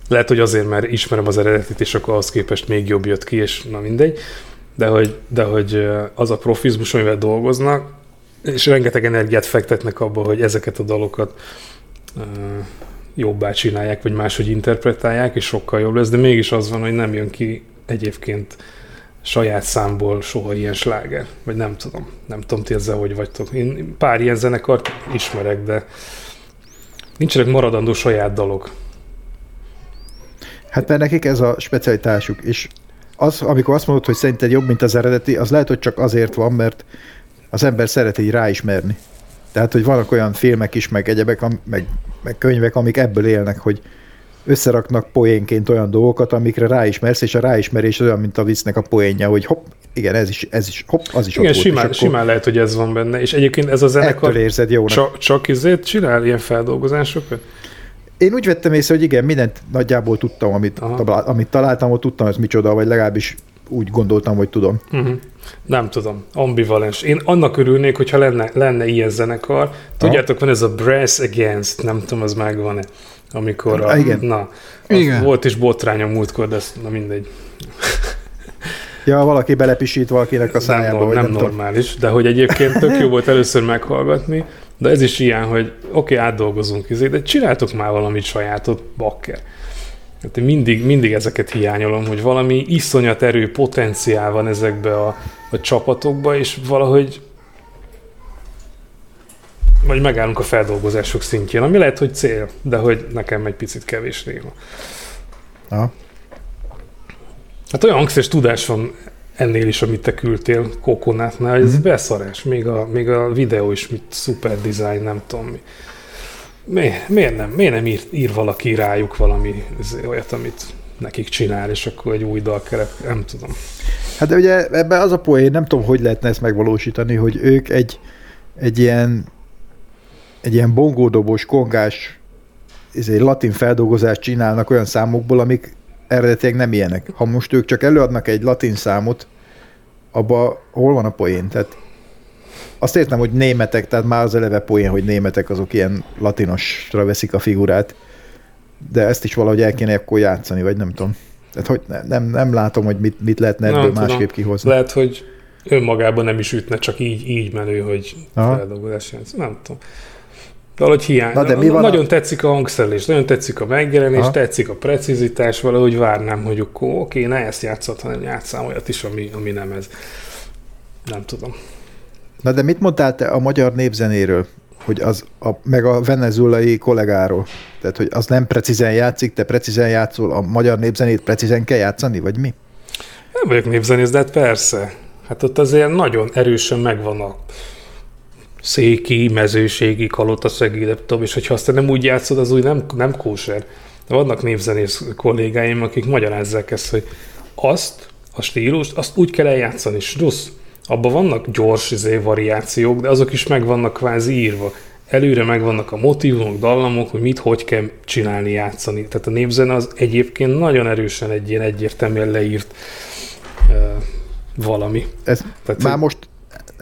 Lehet, 0.09 0.27
hogy 0.27 0.39
azért, 0.39 0.69
mert 0.69 0.91
ismerem 0.91 1.27
az 1.27 1.37
eredetit, 1.37 1.81
és 1.81 1.95
akkor 1.95 2.13
ahhoz 2.13 2.31
képest 2.31 2.67
még 2.67 2.87
jobb 2.87 3.05
jött 3.05 3.23
ki, 3.23 3.35
és 3.35 3.63
na 3.63 3.79
mindegy. 3.79 4.19
De 4.75 4.87
hogy, 4.87 5.15
de 5.27 5.43
hogy 5.43 5.87
az 6.13 6.31
a 6.31 6.37
profizmus, 6.37 6.93
amivel 6.93 7.17
dolgoznak, 7.17 7.93
és 8.43 8.65
rengeteg 8.65 9.05
energiát 9.05 9.45
fektetnek 9.45 9.99
abba, 9.99 10.23
hogy 10.23 10.41
ezeket 10.41 10.79
a 10.79 10.83
dalokat 10.83 11.39
ö, 12.17 12.21
jobbá 13.15 13.51
csinálják, 13.51 14.01
vagy 14.01 14.13
máshogy 14.13 14.47
interpretálják, 14.47 15.35
és 15.35 15.45
sokkal 15.45 15.79
jobb 15.79 15.95
lesz, 15.95 16.09
de 16.09 16.17
mégis 16.17 16.51
az 16.51 16.69
van, 16.69 16.81
hogy 16.81 16.93
nem 16.93 17.13
jön 17.13 17.29
ki 17.29 17.63
egyébként 17.85 18.57
saját 19.21 19.63
számból 19.63 20.21
soha 20.21 20.53
ilyen 20.53 20.73
sláger, 20.73 21.25
vagy 21.43 21.55
nem 21.55 21.77
tudom. 21.77 22.09
Nem 22.25 22.41
tudom, 22.41 22.63
ti 22.63 22.73
ezzel 22.73 22.97
hogy 22.97 23.15
vagytok. 23.15 23.51
Én 23.51 23.95
pár 23.97 24.21
ilyen 24.21 24.35
zenekart 24.35 24.89
ismerek, 25.13 25.63
de 25.63 25.85
nincsenek 27.17 27.47
maradandó 27.47 27.93
saját 27.93 28.33
dalok. 28.33 28.71
Hát 30.69 30.87
mert 30.87 30.99
nekik 30.99 31.25
ez 31.25 31.39
a 31.39 31.55
specialitásuk, 31.57 32.41
és 32.41 32.67
az, 33.15 33.41
amikor 33.41 33.73
azt 33.75 33.87
mondod, 33.87 34.05
hogy 34.05 34.15
szerinted 34.15 34.51
jobb, 34.51 34.67
mint 34.67 34.81
az 34.81 34.95
eredeti, 34.95 35.35
az 35.35 35.49
lehet, 35.49 35.67
hogy 35.67 35.79
csak 35.79 35.97
azért 35.97 36.33
van, 36.33 36.53
mert 36.53 36.85
az 37.49 37.63
ember 37.63 37.89
szereti 37.89 38.21
így 38.21 38.31
ráismerni. 38.31 38.97
Tehát, 39.51 39.71
hogy 39.71 39.83
vannak 39.83 40.11
olyan 40.11 40.33
filmek 40.33 40.75
is, 40.75 40.87
meg 40.87 41.09
egyebek, 41.09 41.41
meg, 41.63 41.85
meg 42.21 42.37
könyvek, 42.37 42.75
amik 42.75 42.97
ebből 42.97 43.25
élnek, 43.25 43.59
hogy 43.59 43.81
összeraknak 44.45 45.07
poénként 45.11 45.69
olyan 45.69 45.91
dolgokat, 45.91 46.33
amikre 46.33 46.67
ráismersz, 46.67 47.21
és 47.21 47.35
a 47.35 47.39
ráismerés 47.39 47.99
olyan, 47.99 48.19
mint 48.19 48.37
a 48.37 48.43
viccnek 48.43 48.77
a 48.77 48.81
poénja, 48.81 49.29
hogy 49.29 49.45
hopp, 49.45 49.65
igen, 49.93 50.15
ez 50.15 50.29
is, 50.29 50.47
ez 50.49 50.67
is, 50.67 50.83
hopp, 50.87 51.01
az 51.13 51.27
is 51.27 51.35
Igen, 51.35 51.47
ott 51.47 51.53
volt. 51.53 51.65
simán, 51.65 51.83
akkor 51.83 51.95
simán 51.95 52.25
lehet, 52.25 52.43
hogy 52.43 52.57
ez 52.57 52.75
van 52.75 52.93
benne. 52.93 53.21
És 53.21 53.33
egyébként 53.33 53.69
ez 53.69 53.81
a 53.81 53.87
zenekar 53.87 54.35
érzed 54.35 54.71
jónak. 54.71 54.89
csak, 54.89 55.17
csak 55.17 55.47
izét 55.47 55.85
csinál 55.85 56.25
ilyen 56.25 56.37
feldolgozásokat? 56.37 57.39
Én 58.17 58.33
úgy 58.33 58.45
vettem 58.45 58.73
észre, 58.73 58.95
hogy 58.95 59.03
igen, 59.03 59.25
mindent 59.25 59.61
nagyjából 59.71 60.17
tudtam, 60.17 60.53
amit, 60.53 60.79
Aha. 60.79 61.13
amit 61.13 61.47
találtam, 61.47 61.91
ott 61.91 62.01
tudtam, 62.01 62.27
ez 62.27 62.35
micsoda, 62.37 62.73
vagy 62.73 62.87
legalábbis 62.87 63.35
úgy 63.69 63.89
gondoltam, 63.89 64.35
hogy 64.35 64.49
tudom. 64.49 64.79
Uh-huh. 64.91 65.13
Nem 65.65 65.89
tudom, 65.89 66.23
ambivalens. 66.33 67.01
Én 67.01 67.21
annak 67.23 67.57
örülnék, 67.57 67.97
hogyha 67.97 68.17
lenne, 68.17 68.49
lenne 68.53 68.85
ilyen 68.85 69.09
zenekar. 69.09 69.69
Tudjátok, 69.97 70.39
van 70.39 70.49
ez 70.49 70.61
a 70.61 70.75
Brass 70.75 71.19
Against, 71.19 71.83
nem 71.83 71.99
tudom, 71.99 72.23
az 72.23 72.33
megvan-e. 72.33 72.83
Amikor 73.33 73.81
a, 73.81 73.87
Ah, 73.87 73.99
igen. 73.99 74.19
Na, 74.21 74.49
az 74.87 74.97
Igen. 74.97 75.23
volt 75.23 75.45
is 75.45 75.55
botrány 75.55 76.01
a 76.01 76.07
múltkor, 76.07 76.47
de 76.47 76.55
ez, 76.55 76.73
na 76.83 76.89
mindegy. 76.89 77.27
Ja, 79.05 79.23
valaki 79.23 79.53
belepisít 79.53 80.09
valakinek 80.09 80.55
a 80.55 80.59
szájába, 80.59 81.05
nem, 81.05 81.13
nem, 81.13 81.25
tudom. 81.25 81.41
normális, 81.41 81.95
de 81.95 82.07
hogy 82.07 82.25
egyébként 82.25 82.79
tök 82.79 82.99
jó 82.99 83.09
volt 83.09 83.27
először 83.27 83.63
meghallgatni, 83.63 84.45
de 84.77 84.89
ez 84.89 85.01
is 85.01 85.19
ilyen, 85.19 85.43
hogy 85.43 85.71
oké, 85.91 86.15
okay, 86.15 86.17
átdolgozunk 86.17 86.89
izé, 86.89 87.07
de 87.07 87.21
csináltok 87.21 87.73
már 87.73 87.91
valamit 87.91 88.23
sajátot, 88.23 88.81
bakker. 88.97 89.39
Hát 90.21 90.37
én 90.37 90.43
mindig, 90.43 90.85
mindig 90.85 91.13
ezeket 91.13 91.49
hiányolom, 91.49 92.07
hogy 92.07 92.21
valami 92.21 92.65
iszonyat 92.67 93.21
erő, 93.21 93.51
potenciál 93.51 94.31
van 94.31 94.47
ezekbe 94.47 94.95
a, 94.95 95.17
a 95.51 95.59
csapatokba, 95.59 96.37
és 96.37 96.59
valahogy 96.67 97.21
vagy 99.83 100.01
megállunk 100.01 100.39
a 100.39 100.43
feldolgozások 100.43 101.21
szintjén, 101.21 101.61
ami 101.61 101.77
lehet, 101.77 101.97
hogy 101.97 102.15
cél, 102.15 102.49
de 102.61 102.77
hogy 102.77 103.05
nekem 103.13 103.45
egy 103.45 103.53
picit 103.55 103.85
kevés 103.85 104.23
néma. 104.23 104.51
Aha. 105.69 105.91
Hát 107.71 107.83
olyan 107.83 107.97
hangszeres 107.97 108.27
tudás 108.27 108.65
van 108.65 108.95
ennél 109.35 109.67
is, 109.67 109.81
amit 109.81 110.01
te 110.01 110.13
küldtél 110.13 110.69
Kokonátnál, 110.81 111.61
ez 111.61 111.73
Mhm. 111.73 111.81
beszarás. 111.83 112.43
Még 112.43 112.67
a, 112.67 112.87
még 112.87 113.09
a 113.09 113.31
videó 113.31 113.71
is, 113.71 113.87
mit 113.87 114.03
szuper 114.09 114.57
design, 114.61 115.03
nem 115.03 115.21
tudom 115.27 115.45
mi. 115.45 115.61
Mi, 116.65 116.91
miért 117.07 117.37
nem, 117.37 117.49
miért 117.49 117.73
nem 117.73 117.85
ír, 117.85 117.99
ír 118.11 118.33
valaki 118.33 118.75
rájuk 118.75 119.17
valami 119.17 119.63
olyat, 120.07 120.31
amit 120.31 120.65
nekik 120.97 121.29
csinál, 121.29 121.69
és 121.69 121.85
akkor 121.85 122.13
egy 122.13 122.23
új 122.23 122.41
dal 122.41 122.61
keret, 122.63 122.93
nem 123.05 123.25
tudom. 123.25 123.49
Hát 124.17 124.29
de 124.29 124.35
ugye 124.35 124.67
ebben 124.67 125.01
az 125.01 125.11
a 125.11 125.19
poén, 125.19 125.51
nem 125.51 125.65
tudom, 125.65 125.85
hogy 125.85 125.99
lehetne 125.99 126.29
ezt 126.29 126.41
megvalósítani, 126.41 127.15
hogy 127.15 127.35
ők 127.41 127.69
egy, 127.69 127.99
egy 128.55 128.79
ilyen 128.79 129.25
egy 130.41 130.53
ilyen 130.53 130.73
bongódobos, 130.73 131.45
kongás 131.45 132.19
egy 132.93 133.19
latin 133.19 133.51
feldolgozást 133.51 134.21
csinálnak 134.21 134.69
olyan 134.69 134.85
számokból, 134.85 135.39
amik 135.39 135.75
eredetileg 136.07 136.55
nem 136.55 136.73
ilyenek. 136.73 137.09
Ha 137.13 137.25
most 137.25 137.53
ők 137.53 137.65
csak 137.65 137.83
előadnak 137.83 138.27
egy 138.27 138.41
latin 138.43 138.75
számot, 138.75 139.27
abba 140.11 140.61
hol 140.71 140.93
van 140.93 141.05
a 141.05 141.09
poén? 141.09 141.47
Tehát 141.47 141.77
azt 142.79 142.95
értem, 142.95 143.19
hogy 143.19 143.31
németek, 143.31 143.87
tehát 143.87 144.05
már 144.05 144.23
az 144.23 144.35
eleve 144.35 144.59
poén, 144.59 144.89
hogy 144.89 145.03
németek 145.03 145.49
azok 145.49 145.73
ilyen 145.73 146.03
latinosra 146.19 147.05
veszik 147.05 147.33
a 147.33 147.39
figurát, 147.39 147.95
de 148.91 149.05
ezt 149.05 149.23
is 149.23 149.33
valahogy 149.33 149.61
el 149.61 149.73
kéne 149.73 149.93
akkor 149.93 150.19
játszani, 150.19 150.61
vagy 150.61 150.77
nem 150.77 150.91
tudom. 150.91 151.15
Tehát 151.53 151.67
hogy 151.67 151.81
ne- 151.87 152.03
nem, 152.03 152.23
nem 152.23 152.53
látom, 152.53 152.85
hogy 152.85 152.99
mit, 152.99 153.19
mit 153.19 153.39
lehetne 153.39 153.69
Nem 153.69 153.79
ebből 153.79 153.91
tudom. 153.91 154.07
másképp 154.07 154.29
kihozni. 154.29 154.69
Lehet, 154.69 154.91
hogy 154.91 155.25
önmagában 155.63 156.25
nem 156.25 156.39
is 156.39 156.53
ütne, 156.53 156.77
csak 156.77 156.99
így, 156.99 157.29
így 157.29 157.53
menő, 157.53 157.79
hogy 157.79 158.15
feldolgozás. 158.33 159.15
Nem 159.37 159.57
tudom. 159.63 159.81
Valahogy 160.77 161.03
hiány. 161.03 161.33
Na 161.33 161.43
de 161.43 161.55
mi 161.55 161.69
van 161.69 161.83
a- 161.83 161.87
nagyon 161.87 162.07
tetszik 162.07 162.43
a 162.43 162.47
hangszerelés, 162.47 163.05
nagyon 163.05 163.25
tetszik 163.25 163.59
a 163.59 163.65
megjelenés, 163.65 164.19
Aha. 164.19 164.31
tetszik 164.31 164.69
a 164.69 164.73
precizitás, 164.75 165.61
valahogy 165.61 165.97
várnám, 165.97 166.43
hogy 166.43 166.59
akkor 166.59 166.89
oké, 166.89 167.25
ne 167.25 167.35
ezt 167.35 167.61
játszott, 167.61 168.01
hanem 168.01 168.21
játszám 168.21 168.65
olyat 168.65 168.87
is, 168.87 169.03
ami, 169.03 169.29
ami 169.33 169.51
nem 169.51 169.71
ez. 169.71 169.89
Nem 171.05 171.25
tudom. 171.25 171.55
Na 172.41 172.51
de 172.51 172.61
mit 172.61 172.79
mondtál 172.79 173.15
te 173.15 173.27
a 173.27 173.39
magyar 173.39 173.73
népzenéről? 173.73 174.45
hogy 174.85 175.01
az 175.01 175.25
a, 175.39 175.49
meg 175.63 175.85
a 175.85 176.01
venezuelai 176.01 176.77
kollégáról. 176.77 177.45
Tehát, 177.81 177.97
hogy 177.97 178.07
az 178.11 178.25
nem 178.25 178.47
precízen 178.47 178.93
játszik, 178.93 179.33
te 179.33 179.43
precízen 179.43 179.89
játszol, 179.89 180.31
a 180.31 180.41
magyar 180.41 180.79
népzenét 180.79 181.21
precízen 181.21 181.63
kell 181.63 181.77
játszani, 181.77 182.19
vagy 182.19 182.37
mi? 182.37 182.53
Nem 183.33 183.47
vagyok 183.47 183.65
népzenész, 183.65 184.09
de 184.09 184.17
hát 184.17 184.31
persze. 184.31 184.93
Hát 185.27 185.43
ott 185.43 185.57
azért 185.57 185.93
nagyon 185.93 186.29
erősen 186.33 186.79
megvan 186.79 187.21
a 187.21 187.35
széki, 188.61 189.29
mezőségi, 189.33 190.07
kalotaszegi, 190.07 190.83
nem 190.83 190.97
tudom, 191.05 191.23
és 191.23 191.33
hogyha 191.33 191.53
azt 191.53 191.73
nem 191.73 191.89
úgy 191.89 192.03
játszod, 192.03 192.37
az 192.37 192.51
úgy 192.51 192.63
nem, 192.63 192.85
nem 192.95 193.17
kóser. 193.17 193.65
De 194.07 194.15
vannak 194.15 194.43
népzenész 194.43 195.05
kollégáim, 195.15 195.81
akik 195.81 196.05
magyarázzák 196.05 196.71
ezt, 196.71 196.89
hogy 196.89 197.03
azt, 197.55 198.07
a 198.33 198.41
stílust, 198.41 198.97
azt 198.97 199.17
úgy 199.17 199.31
kell 199.31 199.47
eljátszani, 199.47 199.99
strusz. 199.99 200.51
Abban 200.85 201.11
vannak 201.11 201.49
gyors 201.51 201.91
izé, 201.91 202.17
variációk, 202.17 203.01
de 203.01 203.09
azok 203.09 203.33
is 203.33 203.47
meg 203.47 203.65
vannak 203.65 203.93
kvázi 203.93 204.33
írva. 204.33 204.73
Előre 205.07 205.43
megvannak 205.43 205.91
a 205.91 205.97
motivumok, 205.97 206.59
dallamok, 206.59 207.09
hogy 207.09 207.21
mit, 207.21 207.39
hogy 207.39 207.65
kell 207.65 207.89
csinálni, 208.05 208.51
játszani. 208.51 209.07
Tehát 209.07 209.27
a 209.27 209.29
népzene 209.29 209.73
az 209.73 209.89
egyébként 209.95 210.59
nagyon 210.59 210.87
erősen 210.87 211.31
egy 211.31 211.49
ilyen 211.49 211.61
egyértelműen 211.61 212.31
leírt 212.31 212.75
uh, 213.69 213.75
valami. 214.55 215.05
Ez 215.23 215.41
Tehát, 215.65 215.83
már 215.83 215.97
most 215.97 216.17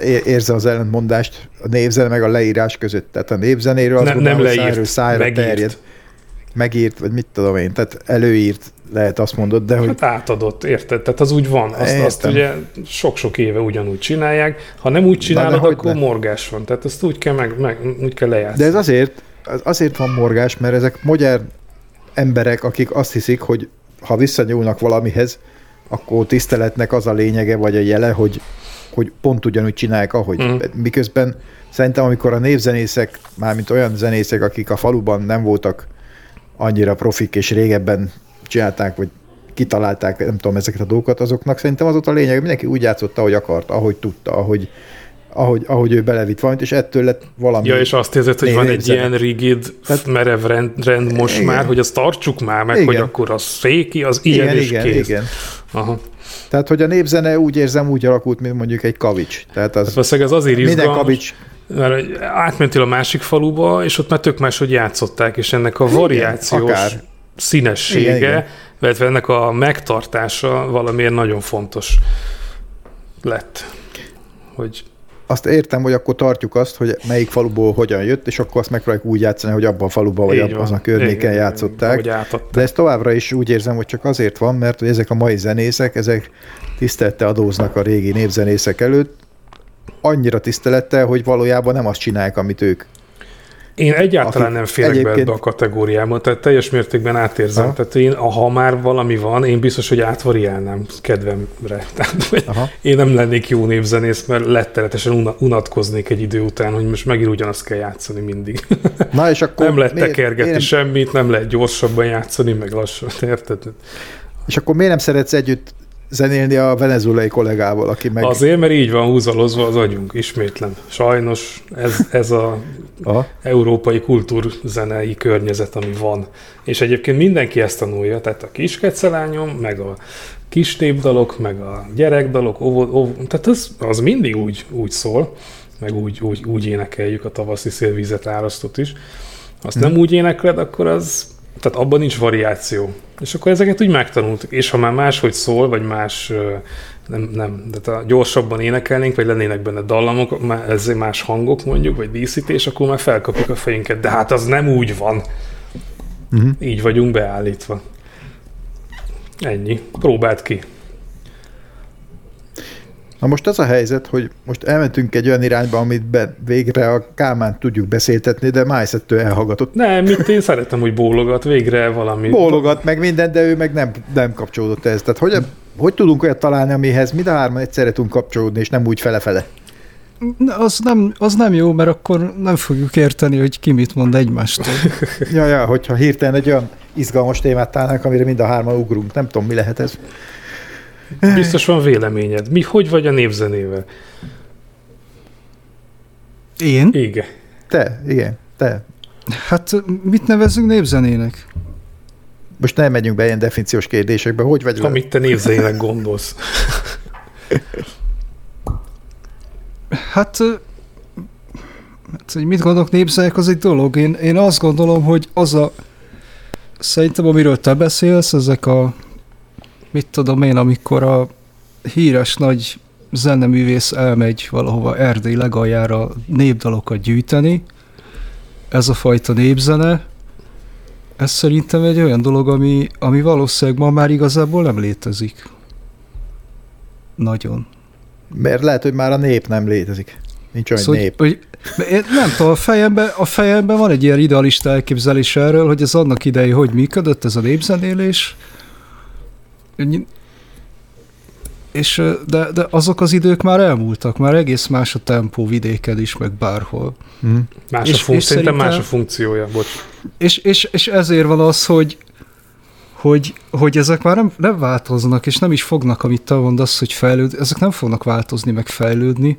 é- 0.02 0.26
érze 0.26 0.54
az 0.54 0.66
ellentmondást 0.66 1.50
a 1.64 1.68
névzene 1.68 2.08
meg 2.10 2.24
a 2.24 2.28
leírás 2.28 2.78
között. 2.78 3.08
Tehát 3.12 3.32
a 3.32 3.36
névzenéről 3.36 3.98
az 3.98 4.04
Nem- 4.04 4.20
nem, 4.20 4.42
leírt, 4.42 4.60
szájról 4.62 4.86
szájra 4.86 5.24
megírt. 5.24 5.48
terjed. 5.48 5.78
Megírt, 6.54 7.00
vagy 7.00 7.12
mit 7.12 7.26
tudom 7.34 7.56
én, 7.56 7.74
tehát 7.74 7.98
előírt, 8.06 8.72
lehet 8.94 9.20
azt 9.20 9.38
mondod, 9.38 9.66
de 9.66 9.78
hogy 9.78 9.88
Hát 9.88 10.04
átadott, 10.04 10.64
érted? 10.64 11.02
Tehát 11.02 11.20
az 11.20 11.32
úgy 11.32 11.50
van. 11.50 11.74
Azt, 11.74 12.00
azt 12.00 12.26
Értem. 12.26 12.32
ugye 12.32 12.52
sok-sok 12.86 13.38
éve 13.38 13.60
ugyanúgy 13.60 14.00
csinálják. 14.00 14.74
Ha 14.80 14.90
nem 14.90 15.06
úgy 15.06 15.18
csinálod, 15.18 15.64
akkor 15.64 15.94
ne? 15.94 16.00
morgás 16.00 16.50
van. 16.50 16.66
Tehát 16.66 16.86
ezt 16.86 17.04
úgy 17.04 17.18
kell, 17.18 17.34
meg, 17.34 17.60
meg, 17.60 17.78
úgy 18.02 18.14
kell 18.14 18.30
lejátszani. 18.30 18.62
De 18.62 18.66
ez 18.68 18.76
azért, 18.76 19.22
az 19.46 19.62
azért 19.64 19.98
van 19.98 20.10
morgás, 20.10 20.58
mert 20.58 20.74
ezek 20.74 21.04
modern 21.04 21.44
emberek, 22.14 22.64
akik 22.64 22.96
azt 22.96 23.14
hiszik, 23.14 23.42
hogy 23.42 23.68
ha 24.02 24.16
visszanyúlnak 24.18 24.80
valamihez, 24.80 25.40
akkor 25.88 26.26
tiszteletnek 26.26 26.94
az 26.94 27.08
a 27.08 27.14
lényege, 27.14 27.56
vagy 27.56 27.76
a 27.76 27.80
jele, 27.80 28.10
hogy, 28.10 28.42
hogy 29.00 29.12
pont 29.22 29.46
ugyanúgy 29.46 29.74
csinálják, 29.74 30.14
ahogy. 30.14 30.38
Mhm. 30.38 30.56
Miközben 30.74 31.36
szerintem, 31.70 32.04
amikor 32.04 32.34
a 32.34 32.38
névzenészek, 32.40 33.20
mármint 33.36 33.70
olyan 33.70 33.96
zenészek, 33.96 34.42
akik 34.42 34.70
a 34.70 34.76
faluban 34.76 35.22
nem 35.22 35.44
voltak 35.44 35.88
annyira 36.58 36.96
profik, 36.96 37.36
és 37.36 37.52
régebben 37.52 38.12
csinálták, 38.48 38.96
vagy 38.96 39.08
kitalálták, 39.54 40.20
nem 40.20 40.38
tudom, 40.38 40.58
ezeket 40.58 40.82
a 40.82 40.86
dolgokat, 40.86 41.20
azoknak 41.20 41.58
szerintem 41.58 41.88
az 41.88 41.96
ott 41.96 42.08
a 42.08 42.12
lényeg, 42.12 42.30
hogy 42.32 42.40
mindenki 42.40 42.66
úgy 42.66 42.82
játszotta, 42.82 43.22
ahogy 43.22 43.34
akarta, 43.34 43.74
ahogy 43.74 43.96
tudta, 43.96 44.32
ahogy, 44.32 44.70
ahogy, 45.34 45.64
ahogy 45.68 45.92
ő 45.92 46.02
belevitt 46.02 46.40
valamit, 46.40 46.62
és 46.62 46.72
ettől 46.72 47.04
lett 47.04 47.22
valami. 47.36 47.68
Ja, 47.68 47.80
és 47.80 47.94
azt 47.94 48.16
érzed, 48.16 48.40
hogy 48.40 48.54
van 48.54 48.64
egy 48.64 48.70
népzene. 48.70 49.00
ilyen 49.00 49.18
rigid, 49.18 49.74
Tehát- 49.86 50.06
merev 50.06 50.44
rend, 50.46 50.86
rend 50.86 51.14
most 51.18 51.34
Igen. 51.36 51.46
már, 51.46 51.66
hogy 51.66 51.80
azt 51.80 51.94
tartsuk 51.94 52.40
már 52.40 52.64
meg, 52.64 52.76
Igen. 52.76 52.88
hogy 52.88 52.96
akkor 52.96 53.32
az 53.32 53.42
széki, 53.42 54.04
az 54.04 54.20
ilyen 54.24 54.46
igen, 54.48 54.58
és 54.58 54.70
igen, 54.70 54.84
kész. 54.84 55.08
igen. 55.08 55.24
Aha. 55.72 56.00
Tehát, 56.50 56.68
hogy 56.68 56.82
a 56.82 56.88
népzene 56.88 57.40
úgy 57.40 57.56
érzem, 57.56 57.90
úgy 57.90 58.06
alakult, 58.06 58.40
mint 58.40 58.54
mondjuk 58.54 58.84
egy 58.84 58.98
kavics. 58.98 59.46
Tehát 59.54 59.76
az 59.76 59.94
Valószínűleg 59.94 60.32
ez 60.32 60.36
azért 60.36 60.56
minden 60.58 60.78
izgalmas, 60.78 60.98
kavics, 60.98 61.34
mert 61.68 62.22
átmentél 62.22 62.82
a 62.82 62.86
másik 62.86 63.22
faluba, 63.22 63.84
és 63.84 63.98
ott 63.98 64.10
már 64.10 64.20
tök 64.20 64.40
máshogy 64.40 64.72
játszották, 64.72 65.38
és 65.38 65.54
ennek 65.54 65.80
a 65.80 65.88
variációs 65.88 66.62
akár. 66.62 66.92
színessége, 67.36 68.02
Igen, 68.02 68.16
igen, 68.18 68.30
igen. 68.30 68.46
illetve 68.82 69.06
ennek 69.06 69.28
a 69.28 69.52
megtartása 69.52 70.68
valamiért 70.70 71.14
nagyon 71.14 71.40
fontos 71.40 71.98
lett. 73.22 73.66
Hogy 74.56 74.84
azt 75.32 75.46
értem, 75.46 75.82
hogy 75.82 75.94
akkor 75.94 76.15
tartjuk 76.15 76.56
azt, 76.56 76.76
hogy 76.76 76.98
melyik 77.08 77.30
faluból 77.30 77.74
hogyan 77.74 78.04
jött, 78.04 78.28
és 78.28 78.39
akkor 78.39 78.62
azt 78.62 78.70
megpróbáljuk 78.70 79.12
úgy 79.12 79.22
játszani, 79.22 79.54
hogy 79.54 79.65
abban 79.65 79.88
a 79.88 79.89
faluban, 79.89 80.26
vagy 80.26 80.39
abban 80.39 80.62
azon 80.62 80.78
a 80.78 80.82
környéken 80.82 81.32
Igen, 81.32 81.34
játszották. 81.34 82.02
De 82.52 82.62
ez 82.62 82.72
továbbra 82.72 83.12
is 83.12 83.32
úgy 83.32 83.50
érzem, 83.50 83.76
hogy 83.76 83.86
csak 83.86 84.06
azért 84.06 84.38
van, 84.38 84.56
mert 84.56 84.80
hogy 84.80 84.88
ezek 84.88 85.10
a 85.10 85.13
mai 85.13 85.38
zenészek, 85.38 85.96
ezek 85.96 86.30
tisztelettel 86.78 87.28
adóznak 87.28 87.76
a 87.76 87.82
régi 87.82 88.12
népzenészek 88.12 88.82
előtt, 88.82 89.15
annyira 90.02 90.39
tisztelettel, 90.39 91.06
hogy 91.06 91.24
valójában 91.24 91.74
nem 91.74 91.86
azt 91.86 92.00
csinálják, 92.00 92.38
amit 92.38 92.62
ők. 92.62 92.84
Én 93.80 93.94
egyáltalán 93.94 94.52
nem 94.52 94.65
férek 94.65 94.92
be 94.92 94.98
egyébként- 94.98 95.20
ebbe 95.20 95.32
a 95.32 95.38
kategóriába, 95.38 96.20
tehát 96.22 96.39
teljes 96.39 96.70
mértékben 96.70 97.15
átérzem. 97.15 97.63
Aha. 97.63 97.74
Tehát 97.74 97.96
én, 97.96 98.15
ha 98.15 98.50
már 98.50 98.82
valami 98.82 99.18
van, 99.18 99.44
én 99.46 99.60
biztos, 99.60 99.89
hogy 99.89 100.00
átvariálnám 100.02 100.86
kedvemre. 101.02 101.86
Tehát, 101.96 102.44
Aha. 102.46 102.70
én 102.82 102.96
nem 102.96 103.15
lennék 103.15 103.50
jó 103.50 103.65
népzenész, 103.65 104.26
mert 104.26 104.46
letteletesen 104.46 105.12
una- 105.13 105.36
unatkoznék 105.39 106.10
egy 106.10 106.22
idő 106.22 106.42
után, 106.42 106.74
hogy 106.74 106.89
most 106.89 107.06
megint 107.06 107.28
ugyanazt 107.30 107.63
kell 107.63 107.78
játszani 107.78 108.20
mindig. 108.20 108.65
Na 109.12 109.30
és 109.30 109.42
akkor 109.42 109.65
nem 109.65 109.78
lehet 109.78 109.94
miért- 109.94 110.10
tekergetni 110.10 110.44
miért 110.44 110.62
semmit, 110.65 111.13
nem 111.13 111.30
lehet 111.32 111.48
gyorsabban 111.48 112.06
játszani, 112.06 112.54
meg 112.54 112.72
lassan, 112.72 113.10
érted? 113.30 113.58
És 114.48 114.58
akkor 114.58 114.76
miért 114.76 114.89
nem 114.89 115.00
szeretsz 115.00 115.34
együtt 115.34 115.74
zenélni 116.10 116.56
a 116.56 116.76
venezuelai 116.76 117.28
kollégával, 117.28 117.89
aki 117.89 118.10
meg... 118.10 118.24
Azért, 118.24 118.60
mert 118.60 118.72
így 118.72 118.91
van 118.91 119.06
húzalozva 119.06 119.67
az 119.67 119.76
agyunk, 119.76 120.12
ismétlen. 120.13 120.76
Sajnos 120.88 121.63
ez, 121.76 122.08
ez 122.12 122.32
a 122.32 122.58
Aha. 123.04 123.28
európai 123.41 124.02
kultúrzenei 124.02 125.15
környezet, 125.15 125.76
ami 125.76 125.93
van. 126.00 126.28
És 126.63 126.82
egyébként 126.82 127.17
mindenki 127.17 127.62
ezt 127.62 127.80
tanulja, 127.80 128.22
tehát 128.22 128.43
a 128.43 128.52
kiskecelányom, 128.52 129.50
meg 129.50 129.80
a 129.80 129.95
kis 130.50 130.76
tépdalok, 130.76 131.39
meg 131.39 131.62
a 131.62 131.86
gyerekdalok, 131.95 132.62
óvod, 132.62 132.89
óvod, 132.89 133.28
tehát 133.28 133.48
az, 133.48 133.76
az 133.80 134.00
mindig 134.00 134.36
úgy, 134.36 134.65
úgy 134.72 134.91
szól, 134.91 135.36
meg 135.80 135.93
úgy, 135.93 136.19
úgy, 136.22 136.43
úgy 136.45 136.65
énekeljük 136.65 137.26
a 137.26 137.32
tavaszi 137.32 137.69
szélvízet 137.69 138.28
árasztott 138.28 138.78
is. 138.78 138.93
Azt 139.62 139.80
nem 139.80 139.98
úgy 139.98 140.12
énekled, 140.12 140.58
akkor 140.58 140.88
az, 140.88 141.28
tehát 141.60 141.78
abban 141.78 142.00
nincs 142.00 142.17
variáció. 142.17 142.93
És 143.19 143.34
akkor 143.34 143.52
ezeket 143.52 143.82
úgy 143.82 143.89
megtanultuk. 143.89 144.52
És 144.52 144.69
ha 144.69 144.78
már 144.78 144.91
máshogy 144.91 145.34
szól, 145.34 145.69
vagy 145.69 145.82
más, 145.82 146.32
nem, 147.08 147.30
nem, 147.34 147.63
de 147.72 147.91
ha 147.91 148.04
gyorsabban 148.04 148.60
énekelnénk, 148.60 149.15
vagy 149.15 149.26
lennének 149.26 149.62
benne 149.62 149.82
dallamok, 149.82 150.38
ez 150.67 150.88
más 150.88 151.22
hangok 151.22 151.65
mondjuk, 151.65 151.98
vagy 151.98 152.12
díszítés, 152.12 152.67
akkor 152.67 152.88
már 152.88 153.00
felkapjuk 153.00 153.50
a 153.50 153.56
fejünket. 153.56 154.00
De 154.00 154.10
hát 154.10 154.32
az 154.32 154.45
nem 154.45 154.69
úgy 154.69 154.98
van. 154.98 155.22
Uh-huh. 156.32 156.50
Így 156.60 156.82
vagyunk 156.82 157.12
beállítva. 157.12 157.82
Ennyi. 159.39 159.82
Próbáld 160.00 160.41
ki. 160.41 160.62
Na 163.20 163.28
most 163.28 163.48
az 163.48 163.60
a 163.60 163.66
helyzet, 163.66 164.08
hogy 164.08 164.30
most 164.46 164.64
elmentünk 164.64 165.16
egy 165.16 165.28
olyan 165.28 165.44
irányba, 165.44 165.78
amit 165.78 166.06
be, 166.06 166.36
végre 166.46 166.92
a 166.92 167.08
Kálmán 167.16 167.60
tudjuk 167.60 167.88
beszéltetni, 167.88 168.50
de 168.50 168.66
Májszettől 168.66 169.20
elhallgatott. 169.20 169.74
Nem, 169.74 170.04
mit 170.04 170.28
én 170.30 170.42
szeretem, 170.42 170.80
hogy 170.80 170.94
bólogat 170.94 171.44
végre 171.44 171.88
valami. 171.88 172.30
Bólogat 172.30 172.84
meg 172.84 173.00
minden, 173.00 173.32
de 173.32 173.44
ő 173.44 173.56
meg 173.56 173.74
nem, 173.74 173.92
nem 174.14 174.34
kapcsolódott 174.34 174.86
ehhez. 174.86 175.02
Tehát 175.02 175.18
hogy, 175.18 175.34
hogy 175.78 175.94
tudunk 175.94 176.24
olyat 176.24 176.40
találni, 176.40 176.74
amihez 176.74 177.12
mind 177.12 177.28
a 177.28 177.32
hárman 177.32 177.62
egyszerre 177.62 177.92
tudunk 177.92 178.14
kapcsolódni, 178.14 178.60
és 178.60 178.70
nem 178.70 178.86
úgy 178.88 179.00
fele-fele? 179.00 179.46
Na, 180.38 180.58
Az 180.58 180.80
nem, 180.84 181.14
az 181.18 181.36
nem 181.36 181.54
jó, 181.54 181.72
mert 181.72 181.90
akkor 181.90 182.34
nem 182.42 182.56
fogjuk 182.56 182.96
érteni, 182.96 183.38
hogy 183.38 183.60
ki 183.60 183.72
mit 183.72 183.96
mond 183.96 184.16
egymástól. 184.16 184.74
Ja, 185.34 185.46
ja, 185.46 185.66
hogyha 185.66 185.96
hirtelen 185.96 186.36
egy 186.36 186.48
olyan 186.48 186.70
izgalmas 186.94 187.40
témát 187.40 187.72
találnánk, 187.72 188.06
amire 188.06 188.24
mind 188.24 188.40
a 188.40 188.46
hárman 188.46 188.76
ugrunk. 188.76 189.14
Nem 189.14 189.28
tudom, 189.28 189.48
mi 189.48 189.54
lehet 189.54 189.80
ez. 189.80 189.98
Biztos 191.36 191.65
van 191.65 191.82
véleményed. 191.82 192.52
Mi, 192.52 192.62
hogy 192.62 192.89
vagy 192.89 193.08
a 193.08 193.12
népzenével? 193.12 193.86
Én? 196.60 196.89
Igen. 196.93 197.26
Te, 197.67 198.02
igen, 198.08 198.38
te. 198.58 198.84
Hát 199.48 199.76
mit 200.04 200.28
nevezünk 200.28 200.67
népzenének? 200.67 201.48
Most 202.58 202.76
nem 202.76 202.91
megyünk 202.91 203.15
be 203.15 203.26
ilyen 203.26 203.39
definíciós 203.39 203.88
kérdésekbe. 203.88 204.43
Hogy 204.43 204.63
vagy? 204.63 204.80
Amit 204.80 205.08
te 205.08 205.19
népzenének 205.19 205.78
gondolsz. 205.78 206.36
Hát, 209.89 210.38
hát 212.12 212.32
hogy 212.34 212.45
mit 212.45 212.60
gondolok 212.60 212.91
népzenék, 212.91 213.38
az 213.38 213.48
egy 213.48 213.58
dolog. 213.58 213.95
Én, 213.95 214.13
én 214.13 214.38
azt 214.38 214.60
gondolom, 214.60 215.04
hogy 215.04 215.30
az 215.34 215.54
a 215.54 215.72
szerintem, 216.80 217.26
amiről 217.26 217.60
te 217.60 217.74
beszélsz, 217.74 218.34
ezek 218.34 218.65
a 218.65 218.93
mit 219.91 220.08
tudom 220.12 220.41
én, 220.41 220.58
amikor 220.58 221.04
a 221.04 221.28
híres 221.93 222.36
nagy 222.36 222.80
zeneművész 223.12 223.91
elmegy 223.91 224.47
valahova 224.52 224.97
Erdély 224.97 225.36
legaljára 225.36 226.10
népdalokat 226.25 227.02
gyűjteni, 227.02 227.63
ez 228.69 228.89
a 228.89 228.93
fajta 228.93 229.34
népzene, 229.34 230.06
ez 231.15 231.32
szerintem 231.32 231.84
egy 231.84 232.02
olyan 232.02 232.21
dolog, 232.21 232.49
ami, 232.49 232.88
ami 232.99 233.21
valószínűleg 233.21 233.80
ma 233.80 233.89
már 233.89 234.10
igazából 234.10 234.63
nem 234.63 234.80
létezik. 234.80 235.49
Nagyon. 237.15 237.67
Mert 238.36 238.62
lehet, 238.63 238.84
hogy 238.84 238.93
már 238.93 239.12
a 239.12 239.17
nép 239.17 239.47
nem 239.47 239.67
létezik. 239.67 240.17
Nincs 240.52 240.71
olyan 240.71 240.84
Szóval, 240.84 241.02
nép. 241.02 241.17
hogy, 241.17 241.39
én 241.91 242.04
nem 242.10 242.30
tudom, 242.38 242.52
a 242.52 242.56
fejemben, 242.56 243.10
a 243.17 243.25
fejemben 243.25 243.78
van 243.78 243.91
egy 243.91 244.04
ilyen 244.04 244.19
idealista 244.19 244.69
elképzelés 244.69 245.36
erről, 245.36 245.67
hogy 245.67 245.82
ez 245.82 245.95
annak 245.95 246.25
idején 246.25 246.54
hogy 246.54 246.71
működött, 246.71 247.25
ez 247.25 247.36
a 247.36 247.41
népzenélés. 247.41 248.36
És 251.72 252.02
de, 252.28 252.52
de 252.52 252.68
azok 252.70 253.02
az 253.02 253.13
idők 253.13 253.42
már 253.42 253.60
elmúltak, 253.60 254.18
már 254.18 254.36
egész 254.36 254.68
más 254.68 254.96
a 254.96 255.00
tempó 255.00 255.48
vidéken 255.48 256.00
is, 256.00 256.18
meg 256.18 256.32
bárhol. 256.32 256.96
Hm. 257.20 257.36
Más 257.72 257.89
És- 257.89 257.96
a 257.96 258.04
fun- 258.04 258.18
és 258.18 258.24
szerintem 258.24 258.56
más 258.56 258.78
a 258.78 258.82
funkciója, 258.82 259.48
bocs. 259.52 259.68
És, 260.18 260.38
és, 260.38 260.63
és 260.63 260.88
ezért 260.88 261.28
van 261.28 261.39
az, 261.39 261.65
hogy, 261.65 261.98
hogy, 262.94 263.34
hogy 263.52 263.78
ezek 263.78 264.04
már 264.04 264.15
nem, 264.15 264.32
nem 264.38 264.60
változnak, 264.60 265.26
és 265.26 265.38
nem 265.38 265.52
is 265.52 265.63
fognak, 265.63 266.04
amit 266.04 266.22
te 266.22 266.36
mondasz, 266.36 266.80
hogy 266.80 266.94
fejlődni, 266.94 267.38
ezek 267.39 267.60
nem 267.60 267.72
fognak 267.72 268.04
változni, 268.04 268.52
meg 268.52 268.68
fejlődni, 268.68 269.38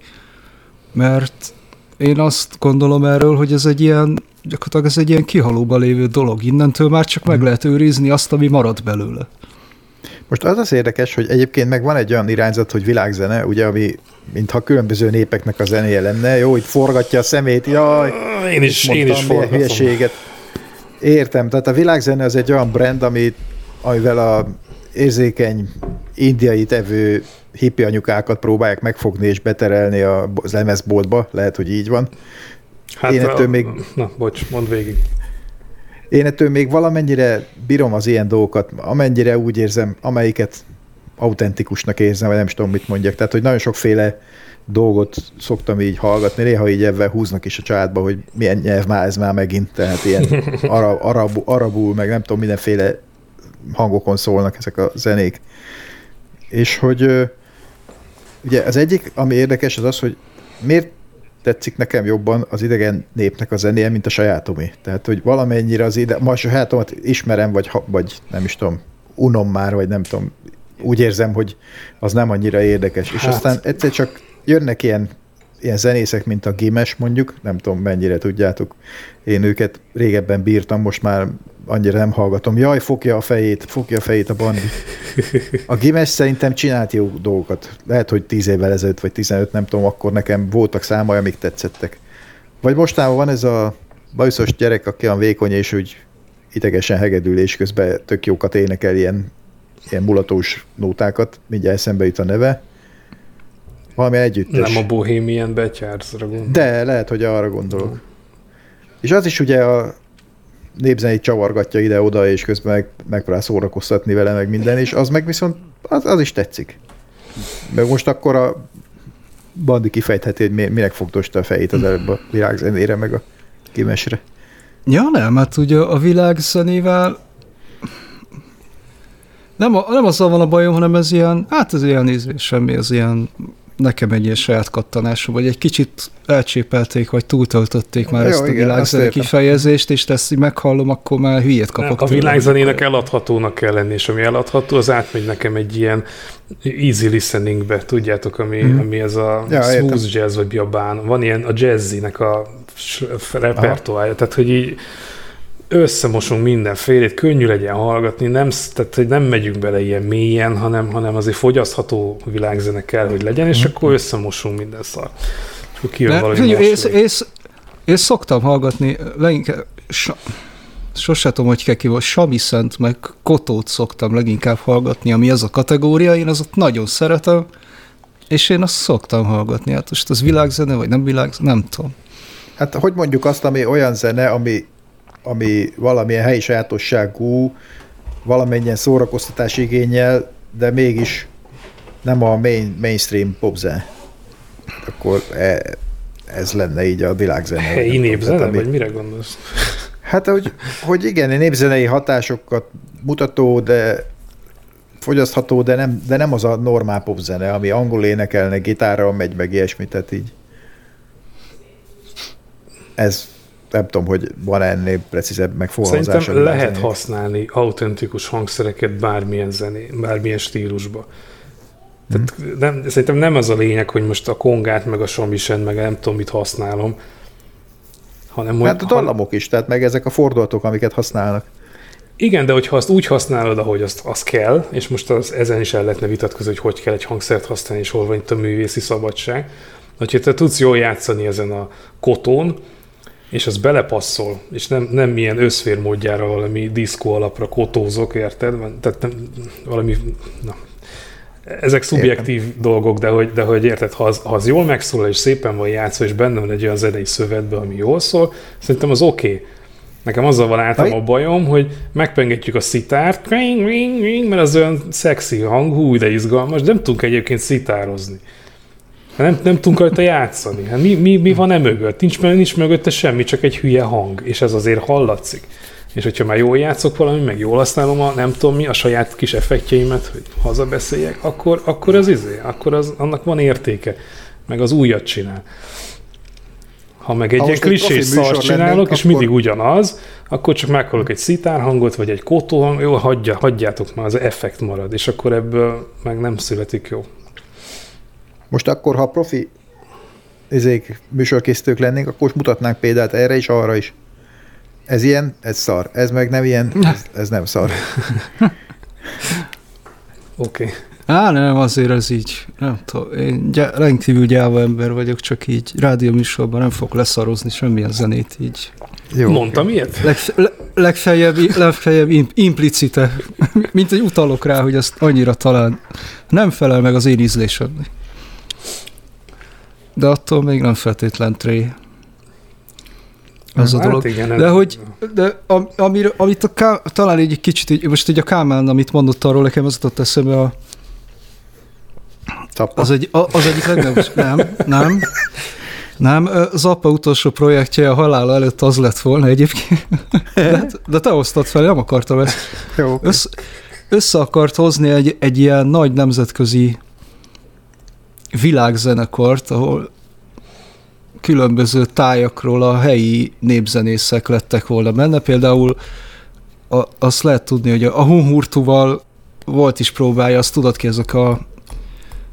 mert 0.92 1.53
én 1.96 2.20
azt 2.20 2.57
gondolom 2.59 3.05
erről, 3.05 3.37
hogy 3.37 3.53
ez 3.53 3.66
egy 3.66 3.81
ilyen, 3.81 4.22
gyakorlatilag 4.42 4.87
ez 4.87 4.98
egy 4.98 5.09
ilyen 5.11 5.24
kihalóba 5.24 5.76
lévő 5.76 6.07
dolog. 6.07 6.42
Innentől 6.42 6.88
már 6.88 7.05
csak 7.05 7.24
meg 7.24 7.42
lehet 7.42 7.64
őrizni 7.64 8.11
azt, 8.11 8.33
ami 8.33 8.48
marad 8.48 8.83
belőle. 8.83 9.29
Most 10.31 10.45
az 10.45 10.59
az 10.59 10.73
érdekes, 10.73 11.14
hogy 11.14 11.31
egyébként 11.31 11.69
meg 11.69 11.83
van 11.83 11.97
egy 11.97 12.12
olyan 12.12 12.29
irányzat, 12.29 12.71
hogy 12.71 12.85
világzene, 12.85 13.47
ugye, 13.47 13.66
ami 13.66 13.95
mintha 14.33 14.61
különböző 14.61 15.11
népeknek 15.11 15.61
a 15.61 15.64
zenéje 15.64 16.01
lenne. 16.01 16.37
Jó, 16.38 16.51
hogy 16.51 16.62
forgatja 16.62 17.19
a 17.19 17.23
szemét, 17.23 17.66
jaj, 17.66 18.12
Én 18.53 18.62
is, 18.62 18.88
én 18.88 19.07
is 19.07 19.23
forgatom. 19.23 19.51
hülyeséget. 19.57 20.11
Értem, 21.01 21.49
tehát 21.49 21.66
a 21.66 21.73
világzene 21.73 22.25
az 22.25 22.37
egy 22.37 22.53
olyan 22.53 22.71
brand, 22.71 23.03
amit, 23.03 23.37
amivel 23.81 24.19
a 24.19 24.47
érzékeny 24.95 25.69
indiai 26.14 26.64
tevő 26.64 27.25
hippi 27.53 27.83
anyukákat 27.83 28.38
próbálják 28.38 28.81
megfogni 28.81 29.27
és 29.27 29.40
beterelni 29.40 30.01
a 30.01 30.27
bo- 30.35 30.51
lemezboltba, 30.53 31.29
lehet, 31.31 31.57
hogy 31.57 31.73
így 31.73 31.88
van. 31.88 32.09
Hát 32.97 33.12
Én 33.12 33.21
ettől 33.21 33.47
a- 33.47 33.49
még- 33.49 33.66
Na, 33.95 34.11
bocs, 34.19 34.51
mondd 34.51 34.69
végig. 34.69 34.97
Én 36.11 36.27
ettől 36.27 36.51
még 36.51 36.70
valamennyire 36.70 37.46
bírom 37.66 37.94
az 37.94 38.07
ilyen 38.07 38.29
dolgokat, 38.29 38.73
amennyire 38.77 39.38
úgy 39.38 39.57
érzem, 39.57 39.96
amelyiket 40.01 40.64
autentikusnak 41.16 42.01
érzem, 42.01 42.29
vagy 42.29 42.37
nem 42.37 42.46
is 42.46 42.55
tudom, 42.55 42.70
mit 42.70 42.88
mondjak. 42.88 43.14
Tehát, 43.14 43.33
hogy 43.33 43.42
nagyon 43.42 43.59
sokféle 43.59 44.20
dolgot 44.64 45.16
szoktam 45.38 45.81
így 45.81 45.99
hallgatni, 45.99 46.42
néha 46.42 46.68
így 46.68 46.85
ebben 46.85 47.09
húznak 47.09 47.44
is 47.44 47.59
a 47.59 47.62
családba, 47.62 48.01
hogy 48.01 48.18
milyen 48.33 48.57
nyelv 48.57 48.87
már 48.87 49.07
ez 49.07 49.16
már 49.16 49.33
megint, 49.33 49.73
tehát 49.73 50.05
ilyen 50.05 50.25
arab, 50.62 50.99
arab, 51.03 51.42
arabul, 51.44 51.94
meg 51.94 52.09
nem 52.09 52.23
tudom, 52.23 52.38
mindenféle 52.38 52.99
hangokon 53.73 54.16
szólnak 54.16 54.57
ezek 54.57 54.77
a 54.77 54.90
zenék. 54.94 55.40
És 56.49 56.79
hogy 56.79 57.31
ugye 58.44 58.62
az 58.62 58.77
egyik, 58.77 59.12
ami 59.14 59.35
érdekes, 59.35 59.79
az 59.79 59.85
az, 59.85 59.99
hogy 59.99 60.16
miért 60.61 60.88
tetszik 61.42 61.76
nekem 61.76 62.05
jobban 62.05 62.46
az 62.50 62.62
idegen 62.62 63.05
népnek 63.12 63.53
a 63.53 63.57
zenéje, 63.57 63.88
mint 63.88 64.07
a 64.07 64.11
sajátomé. 64.11 64.72
Tehát, 64.83 65.07
hogy 65.07 65.22
valamennyire 65.22 65.85
az 65.85 65.96
ide, 65.96 66.16
ma 66.18 66.31
a 66.33 66.37
sajátomat 66.37 66.90
ismerem, 67.03 67.53
vagy, 67.53 67.70
vagy 67.87 68.18
nem 68.31 68.44
is 68.44 68.57
tudom, 68.57 68.81
unom 69.14 69.50
már, 69.50 69.74
vagy 69.74 69.88
nem 69.88 70.03
tudom, 70.03 70.33
úgy 70.83 71.00
érzem, 71.00 71.33
hogy 71.33 71.57
az 71.98 72.12
nem 72.12 72.31
annyira 72.31 72.62
érdekes. 72.62 73.12
És 73.12 73.24
Hát. 73.24 73.35
aztán 73.35 73.59
egyszer 73.62 73.90
csak 73.90 74.20
jönnek 74.44 74.83
ilyen, 74.83 75.09
ilyen 75.61 75.76
zenészek, 75.76 76.24
mint 76.24 76.46
a 76.46 76.53
Gimes 76.53 76.96
mondjuk, 76.96 77.35
nem 77.42 77.59
tudom 77.59 77.79
mennyire 77.79 78.18
tudjátok, 78.18 78.74
én 79.24 79.42
őket 79.42 79.81
régebben 79.92 80.42
bírtam, 80.42 80.81
most 80.81 81.03
már 81.03 81.26
annyira 81.70 81.98
nem 81.98 82.12
hallgatom. 82.12 82.56
Jaj, 82.56 82.78
fogja 82.78 83.16
a 83.16 83.20
fejét, 83.20 83.64
fogja 83.68 83.96
a 83.96 84.00
fejét 84.00 84.30
a 84.30 84.35
bandi. 84.35 84.61
A 85.66 85.76
Gimes 85.76 86.09
szerintem 86.09 86.54
csinált 86.54 86.92
jó 86.92 87.12
dolgokat. 87.22 87.76
Lehet, 87.87 88.11
hogy 88.11 88.24
10 88.24 88.48
évvel 88.48 88.72
ezelőtt, 88.72 89.00
vagy 89.00 89.12
15, 89.12 89.52
nem 89.52 89.64
tudom, 89.64 89.85
akkor 89.85 90.12
nekem 90.12 90.48
voltak 90.50 90.83
számai, 90.83 91.18
amik 91.18 91.38
tetszettek. 91.38 91.98
Vagy 92.61 92.74
mostában 92.74 93.16
van 93.16 93.28
ez 93.28 93.44
a 93.44 93.74
bajuszos 94.16 94.54
gyerek, 94.56 94.87
aki 94.87 95.06
olyan 95.06 95.18
vékony, 95.18 95.52
és 95.52 95.72
úgy 95.72 95.96
idegesen 96.52 96.98
hegedül, 96.98 97.38
és 97.38 97.56
közben 97.56 98.00
tök 98.04 98.26
jókat 98.26 98.54
énekel 98.54 98.96
ilyen, 98.96 99.33
ilyen 99.90 100.02
mulatós 100.02 100.66
nótákat, 100.74 101.40
mindjárt 101.46 101.76
eszembe 101.76 102.04
jut 102.04 102.18
a 102.18 102.24
neve. 102.24 102.62
Valami 103.94 104.16
együttes. 104.16 104.72
Nem 104.72 104.83
a 104.83 104.87
Bohemian 104.87 105.54
Betyárszra 105.54 106.26
gondolom. 106.26 106.52
De 106.52 106.85
lehet, 106.85 107.09
hogy 107.09 107.24
arra 107.24 107.50
gondolok. 107.50 108.00
És 109.00 109.12
az 109.12 109.26
is 109.26 109.40
ugye 109.40 109.64
a 109.64 109.94
népzenét 110.78 111.22
csavargatja 111.22 111.80
ide-oda, 111.80 112.28
és 112.28 112.44
közben 112.44 112.72
meg, 112.72 112.88
megpróbál 113.11 113.42
szórakoztatni 113.42 114.14
vele, 114.14 114.33
meg 114.33 114.48
minden, 114.48 114.78
és 114.78 114.92
az 114.92 115.09
meg 115.09 115.26
viszont, 115.26 115.56
az, 115.83 116.04
az 116.04 116.20
is 116.20 116.33
tetszik. 116.33 116.78
Meg 117.74 117.88
most 117.88 118.09
akkor 118.09 118.37
a 118.37 118.68
Bandi 119.64 119.90
kifejtheti, 119.90 120.42
hogy 120.42 120.52
mi- 120.54 120.68
minek 120.68 120.92
fogdosta 120.92 121.38
a 121.38 121.42
fejét 121.42 121.72
az 121.72 121.83
előbb 121.83 122.09
a 122.09 122.18
világzenére, 122.30 122.96
meg 122.96 123.14
a 123.14 123.22
kimesre. 123.72 124.20
Ja, 124.85 125.02
nem, 125.12 125.37
hát 125.37 125.56
ugye 125.56 125.78
a 125.78 125.98
világzenével 125.98 127.18
nem, 129.56 129.74
a, 129.74 129.85
nem 129.88 130.04
azzal 130.04 130.28
van 130.28 130.40
a 130.40 130.46
bajom, 130.46 130.72
hanem 130.72 130.94
ez 130.94 131.12
ilyen, 131.12 131.46
hát 131.48 131.74
ez 131.74 131.83
ilyen 131.83 132.09
íz, 132.09 132.28
semmi, 132.37 132.74
ez 132.74 132.90
ilyen 132.90 133.28
nekem 133.81 134.11
egy 134.11 134.25
ilyen 134.25 134.35
saját 134.35 134.71
kattanásom, 134.71 135.35
vagy 135.35 135.47
egy 135.47 135.59
kicsit 135.59 136.11
elcsépelték, 136.27 137.11
vagy 137.11 137.27
túltöltötték 137.27 138.09
már 138.11 138.23
Jó, 138.25 138.29
ezt 138.31 138.40
a 138.40 138.47
igen, 138.47 138.57
világzene 138.57 139.09
kifejezést, 139.09 139.90
és 139.90 140.05
ezt 140.05 140.33
így 140.33 140.38
meghallom, 140.38 140.88
akkor 140.88 141.19
már 141.19 141.43
hülyét 141.43 141.77
Nem, 141.77 141.88
kapok. 141.88 142.01
a 142.01 142.07
világzenének 142.12 142.81
eladhatónak 142.81 143.55
kell 143.55 143.73
lenni, 143.73 143.93
és 143.93 144.09
ami 144.09 144.23
eladható, 144.23 144.77
az 144.77 144.90
átmegy 144.90 145.25
nekem 145.25 145.55
egy 145.57 145.77
ilyen 145.77 146.05
easy 146.62 147.09
listeningbe, 147.09 147.79
tudjátok, 147.79 148.38
ami, 148.38 148.62
Mhm. 148.62 148.79
ami 148.81 149.01
ez 149.01 149.14
a 149.16 149.47
Ja, 149.51 149.62
smooth 149.62 149.93
értem. 150.03 150.09
jazz, 150.23 150.37
vagy 150.37 150.47
biabán. 150.47 151.07
Van 151.07 151.23
ilyen 151.23 151.43
a 151.43 151.51
jazzinek 151.55 152.21
a 152.21 152.47
repertoárja, 153.33 154.14
tehát 154.14 154.35
hogy 154.35 154.49
így 154.51 154.75
összemosunk 155.72 156.42
mindenfélét, 156.42 157.14
könnyű 157.14 157.46
legyen 157.46 157.74
hallgatni, 157.74 158.26
nem, 158.26 158.48
tehát 158.74 158.94
hogy 158.94 159.06
nem 159.06 159.22
megyünk 159.22 159.59
bele 159.59 159.80
ilyen 159.80 160.02
mélyen, 160.02 160.59
hanem, 160.59 160.92
hanem 160.92 161.16
azért 161.16 161.37
fogyasztható 161.37 162.20
világzene 162.24 162.85
kell, 162.85 163.09
hogy 163.09 163.22
legyen, 163.22 163.46
és 163.46 163.64
akkor 163.64 163.92
összemosunk 163.92 164.59
minden 164.59 164.83
szar. 164.83 165.11
És 165.72 165.78
akkor 165.78 165.90
kijön 165.90 166.12
De, 166.12 166.20
valami 166.20 166.38
mosoly. 166.40 166.92
én, 166.92 167.06
én, 167.85 167.96
szoktam 167.96 168.40
hallgatni, 168.42 168.96
leginkább, 169.18 169.66
sa, 169.88 170.16
sose 170.94 171.30
tudom, 171.30 171.46
hogy 171.46 171.64
kell 171.64 171.74
ki 171.74 171.88
volt, 171.88 172.02
Sami 172.02 172.38
Szent, 172.38 172.78
meg 172.78 172.96
Kotót 173.22 173.68
szoktam 173.68 174.14
leginkább 174.14 174.59
hallgatni, 174.59 175.12
ami 175.12 175.30
az 175.30 175.42
a 175.42 175.50
kategória, 175.50 176.14
én 176.14 176.28
azot 176.28 176.56
nagyon 176.56 176.87
szeretem, 176.87 177.46
és 178.28 178.48
én 178.48 178.62
azt 178.62 178.74
szoktam 178.74 179.24
hallgatni. 179.24 179.72
Hát 179.72 179.90
most 179.90 180.11
az 180.11 180.22
világzene, 180.22 180.74
vagy 180.74 180.88
nem 180.88 181.04
világzene, 181.04 181.52
nem 181.52 181.64
tudom. 181.68 181.94
Hát 182.54 182.74
hogy 182.74 182.92
mondjuk 182.94 183.24
azt, 183.24 183.44
ami 183.44 183.64
olyan 183.64 183.94
zene, 183.94 184.28
ami, 184.28 184.64
ami 185.22 185.72
valamilyen 185.76 186.24
helyi 186.24 186.40
sajátosságú, 186.40 187.54
valamennyien 188.22 188.76
szórakoztatás 188.76 189.56
igényel, 189.56 190.30
de 190.59 190.70
mégis 190.70 191.26
nem 192.02 192.22
a 192.22 192.37
main, 192.37 192.76
mainstream 192.80 193.37
popzene. 193.40 193.87
Akkor 194.87 195.22
e, 195.35 195.62
ez 196.24 196.52
lenne 196.52 196.85
így 196.85 197.02
a 197.02 197.14
világzene. 197.14 197.61
Helyi 197.61 197.98
népzene, 197.98 198.37
tehát 198.37 198.48
ami- 198.48 198.62
vagy 198.62 198.70
mire 198.70 198.87
gondolsz? 198.87 199.38
Hát, 200.00 200.26
hogy, 200.26 200.52
hogy 200.83 201.04
igen, 201.04 201.38
népzenei 201.38 201.85
hatásokat 201.85 202.64
mutató, 203.02 203.61
de 203.61 204.04
fogyasztható, 205.00 205.62
de 205.62 205.74
nem, 205.74 206.02
de 206.06 206.16
nem 206.16 206.33
az 206.33 206.44
a 206.44 206.56
normál 206.56 207.02
popzene, 207.02 207.52
ami 207.52 207.70
angol 207.70 208.04
énekelnek, 208.04 208.62
gitárral 208.62 209.12
megy, 209.12 209.35
meg 209.37 209.52
ilyesmi, 209.52 209.87
tehát 209.87 210.12
így. 210.12 210.33
Ez 212.94 213.28
nem 213.70 213.87
tudom, 213.87 214.06
hogy 214.06 214.28
van 214.44 214.62
ennél 214.62 214.98
precízebb 215.11 215.56
megfogalmazása. 215.56 216.20
Szerintem 216.20 216.42
lehet 216.42 216.78
használni 216.78 217.48
autentikus 217.52 218.28
hangszereket 218.28 218.90
bármilyen 218.90 219.50
zené, 219.50 219.90
bármilyen 220.00 220.38
stílusba. 220.38 221.06
Tehát 222.11 222.59
nem, 222.59 222.88
szerintem 222.88 223.16
nem 223.16 223.35
az 223.35 223.48
a 223.48 223.54
lényeg, 223.56 223.90
hogy 223.90 224.06
most 224.06 224.28
a 224.28 224.37
kongát, 224.37 224.87
meg 224.87 225.00
a 225.00 225.06
somisen, 225.06 225.61
meg 225.61 225.74
nem 225.74 225.94
tudom, 226.00 226.16
mit 226.16 226.28
használom, 226.28 226.96
hanem 228.28 228.59
hogy... 228.59 228.66
Hát 228.66 228.83
a 228.83 228.87
dallamok 228.87 229.33
is, 229.33 229.48
tehát 229.48 229.68
meg 229.68 229.85
ezek 229.85 230.06
a 230.06 230.11
fordulatok, 230.11 230.64
amiket 230.64 230.92
használnak. 230.92 231.44
Igen, 232.16 232.46
de 232.46 232.52
hogyha 232.52 232.76
azt 232.76 232.88
úgy 232.88 233.06
használod, 233.06 233.59
ahogy 233.59 233.83
azt, 233.83 234.00
az 234.04 234.22
kell, 234.22 234.66
és 234.70 234.88
most 234.88 235.11
az, 235.11 235.33
ezen 235.33 235.61
is 235.61 235.74
el 235.74 235.85
lehetne 235.85 236.06
vitatkozni, 236.06 236.46
hogy 236.46 236.59
hogy 236.59 236.83
kell 236.83 236.94
egy 236.94 237.04
hangszert 237.04 237.44
használni, 237.44 237.83
és 237.83 237.90
hol 237.90 238.06
van 238.06 238.16
itt 238.16 238.30
a 238.30 238.37
művészi 238.37 238.80
szabadság. 238.80 239.50
Hogyha 239.98 240.18
te 240.18 240.35
tudsz 240.35 240.59
jól 240.59 240.78
játszani 240.78 241.26
ezen 241.26 241.50
a 241.50 241.68
kotón, 242.00 242.56
és 243.31 243.47
az 243.47 243.59
belepasszol, 243.59 244.40
és 244.53 244.66
nem, 244.66 244.88
nem 244.93 245.16
ilyen 245.16 245.38
összfér 245.38 245.81
módjára 245.81 246.27
valami 246.27 246.71
diszkó 246.73 247.14
alapra 247.14 247.49
kotózok, 247.49 248.14
érted? 248.14 248.55
Tehát 248.81 249.01
nem, 249.01 249.11
valami, 249.64 249.97
na, 250.45 250.55
ezek 251.61 251.83
szubjektív 251.83 252.43
Értem. 252.43 252.61
dolgok, 252.61 252.99
de 252.99 253.09
hogy, 253.09 253.33
de 253.33 253.43
hogy 253.43 253.64
érted, 253.64 253.93
ha 253.93 254.05
az, 254.05 254.19
ha 254.19 254.35
az 254.35 254.47
jól 254.47 254.64
megszólal, 254.64 255.09
és 255.09 255.16
szépen 255.16 255.57
van 255.57 255.69
játszva, 255.69 256.05
és 256.05 256.12
benne 256.12 256.40
van 256.40 256.51
egy 256.51 256.62
olyan 256.62 256.77
zenei 256.77 257.05
szövetbe, 257.05 257.57
ami 257.57 257.75
jól 257.75 258.01
szól, 258.01 258.33
szerintem 258.59 258.90
az 258.90 259.03
oké. 259.03 259.33
Okay. 259.33 259.47
Nekem 260.03 260.25
azzal 260.25 260.47
van 260.47 260.61
általában 260.61 261.01
a 261.01 261.05
bajom, 261.05 261.45
hogy 261.47 261.66
megpengetjük 261.93 262.55
a 262.55 262.61
szitárt, 262.61 263.29
ring, 263.29 263.66
ring, 263.66 264.03
ring, 264.03 264.29
mert 264.29 264.43
az 264.43 264.57
olyan 264.57 264.83
szexi 264.90 265.40
hang, 265.40 265.75
hú, 265.75 265.97
de 265.97 266.11
izgalmas, 266.11 266.61
de 266.61 266.73
nem 266.73 266.83
tudunk 266.83 267.03
egyébként 267.03 267.40
szitározni. 267.40 268.21
Nem, 269.22 269.38
nem 269.42 269.54
tudunk 269.54 269.78
rajta 269.78 270.02
játszani. 270.02 270.64
Hát 270.64 270.80
mi, 270.80 270.94
mi, 270.94 271.16
mi 271.16 271.33
van 271.33 271.50
e 271.50 271.59
mögött? 271.59 272.00
Nincs, 272.00 272.20
nincs 272.20 272.56
mögötte 272.56 272.90
semmi, 272.90 273.24
csak 273.24 273.42
egy 273.42 273.59
hülye 273.59 273.83
hang, 273.83 274.20
és 274.24 274.40
ez 274.40 274.52
azért 274.52 274.85
hallatszik. 274.85 275.42
És 275.94 276.02
hogyha 276.02 276.24
már 276.24 276.37
jól 276.37 276.59
játszok 276.59 276.96
valami, 276.96 277.20
meg 277.20 277.38
jól 277.38 277.56
használom 277.56 278.00
a 278.00 278.12
nem 278.16 278.33
tudom 278.33 278.56
mi, 278.56 278.66
a 278.66 278.72
saját 278.72 279.16
kis 279.16 279.35
effektjeimet, 279.35 280.06
hogy 280.06 280.22
hazabeszéljek, 280.42 281.18
akkor, 281.20 281.62
akkor 281.64 281.94
az 281.94 282.09
izé, 282.09 282.40
akkor 282.42 282.74
az, 282.74 282.94
annak 282.96 283.24
van 283.24 283.38
értéke. 283.38 283.97
Meg 284.47 284.61
az 284.61 284.72
újat 284.72 285.03
csinál. 285.03 285.42
Ha 286.99 287.14
meg 287.14 287.34
egy 287.34 287.42
ilyen 287.45 287.59
klisés 287.59 288.05
szart 288.05 288.40
csinálok, 288.40 288.68
lennénk, 288.68 288.90
és 288.90 288.99
akkor- 288.99 289.11
mindig 289.11 289.30
ugyanaz, 289.30 290.01
akkor 290.28 290.55
csak 290.55 290.70
meghallok 290.70 291.11
egy 291.11 291.16
szitár 291.16 291.61
hangot, 291.61 291.95
vagy 291.95 292.11
egy 292.11 292.22
kótó 292.22 292.62
hang, 292.62 292.80
jó, 292.80 292.95
hagyja, 292.95 293.36
hagyjátok 293.40 293.95
már, 293.95 294.07
az 294.07 294.18
effekt 294.18 294.61
marad, 294.61 294.92
és 294.92 295.09
akkor 295.09 295.32
ebből 295.32 295.92
meg 296.03 296.20
nem 296.20 296.36
születik 296.36 296.88
jó. 296.90 297.05
Most 298.51 298.68
akkor, 298.68 298.96
ha 298.96 299.07
profi 299.07 299.48
izék, 300.51 301.01
műsorkészítők 301.09 301.78
lennénk, 301.78 302.07
akkor 302.09 302.20
most 302.20 302.34
mutatnánk 302.34 302.78
példát 302.78 303.12
erre 303.12 303.36
is, 303.36 303.48
arra 303.48 303.76
is. 303.76 303.94
Ez 304.86 305.03
ilyen, 305.03 305.34
ez 305.40 305.59
szar. 305.59 305.90
Ez 305.92 306.11
meg 306.11 306.30
nem 306.30 306.44
ilyen, 306.44 306.72
ez, 306.82 307.05
ez 307.14 307.28
nem 307.28 307.44
szar. 307.44 307.70
Oké. 310.36 310.64
Okay. 310.64 310.74
Á, 311.07 311.30
nem, 311.30 311.57
azért 311.57 311.90
ez 311.90 312.11
így, 312.11 312.46
nem 312.59 312.78
tudom, 312.84 313.12
én 313.12 313.51
gy- 313.51 313.74
rendkívül 313.74 314.26
gyáva 314.26 314.61
ember 314.61 314.92
vagyok, 314.92 315.20
csak 315.20 315.46
így 315.46 315.72
rádió 315.78 316.12
műsorban 316.12 316.61
nem 316.61 316.70
fogok 316.70 316.94
leszarozni 316.94 317.51
semmilyen 317.51 317.90
zenét 317.90 318.36
így. 318.40 318.72
Jó. 319.14 319.30
Mondtam 319.30 319.68
ilyet? 319.68 320.01
Legf- 320.03 320.32
le- 320.36 320.53
legfeljebb, 320.74 321.36
legfeljebb 321.57 322.11
im- 322.11 322.30
implicite, 322.34 323.16
mint 323.72 323.92
egy 323.92 324.01
utalok 324.01 324.44
rá, 324.44 324.61
hogy 324.61 324.74
ezt 324.74 324.94
annyira 324.98 325.34
talán 325.34 325.80
nem 326.28 326.51
felel 326.51 326.80
meg 326.80 326.94
az 326.94 327.07
én 327.07 327.18
ízlésemnek. 327.18 327.90
De 330.01 330.07
attól 330.07 330.42
még 330.42 330.61
nem 330.61 330.74
feltétlen 330.74 331.36
tré. 331.38 331.72
Az 333.55 333.74
a 333.74 333.78
Hát 333.78 333.86
dolog. 333.86 334.07
igen, 334.07 334.36
De 334.36 334.48
hogy, 334.48 334.78
de 335.14 335.40
am, 335.46 335.68
amir, 335.76 336.14
amit 336.16 336.44
a 336.44 336.53
Ká, 336.55 336.76
talán 336.84 337.18
egy 337.18 337.40
kicsit, 337.40 337.70
így, 337.70 337.88
most 337.88 338.09
így 338.09 338.18
a 338.18 338.22
Kálmán, 338.22 338.68
amit 338.68 338.92
mondott 338.92 339.24
arról, 339.24 339.42
nekem 339.42 339.64
az 339.64 339.74
jutott 339.74 339.98
eszembe, 339.98 340.40
a, 340.40 340.53
Tappa. 342.53 342.80
az, 342.82 342.90
egy, 342.90 343.09
a, 343.12 343.18
az 343.18 343.46
egyik 343.46 343.66
legnagyobb, 343.66 344.07
nem, 344.14 344.40
nem, 344.66 345.01
nem, 345.96 346.26
az 346.53 346.64
apa 346.64 346.90
utolsó 346.90 347.30
projektje 347.30 347.90
a 347.90 347.94
halála 347.94 348.34
előtt 348.34 348.62
az 348.62 348.76
lett 348.76 348.98
volna 348.98 349.26
egyébként, 349.26 349.86
de, 350.34 350.66
de 350.86 351.01
te 351.01 351.11
hoztad 351.11 351.46
fel, 351.46 351.62
nem 351.62 351.78
akartam 351.78 352.18
ezt. 352.18 352.36
Jó. 352.76 352.98
Össze, 353.03 353.28
össze 353.88 354.18
akart 354.18 354.55
hozni 354.57 354.88
egy, 354.88 355.16
egy 355.20 355.38
ilyen 355.38 355.66
nagy 355.66 355.92
nemzetközi 355.92 356.78
világzenekart, 358.41 359.51
ahol 359.51 359.91
különböző 361.20 361.85
tájakról 361.85 362.62
a 362.62 362.78
helyi 362.78 363.33
népzenészek 363.39 364.28
lettek 364.28 364.66
volna 364.66 364.93
benne. 364.93 365.18
Például 365.18 365.76
a, 366.68 366.83
azt 366.99 367.22
lehet 367.22 367.43
tudni, 367.43 367.70
hogy 367.70 367.85
a 367.85 368.03
Hunhurtuval 368.03 369.03
volt 369.45 369.81
is 369.81 369.91
próbája, 369.91 370.39
azt 370.39 370.53
tudod 370.53 370.76
ki, 370.76 370.87
ezek 370.87 371.14
a 371.14 371.39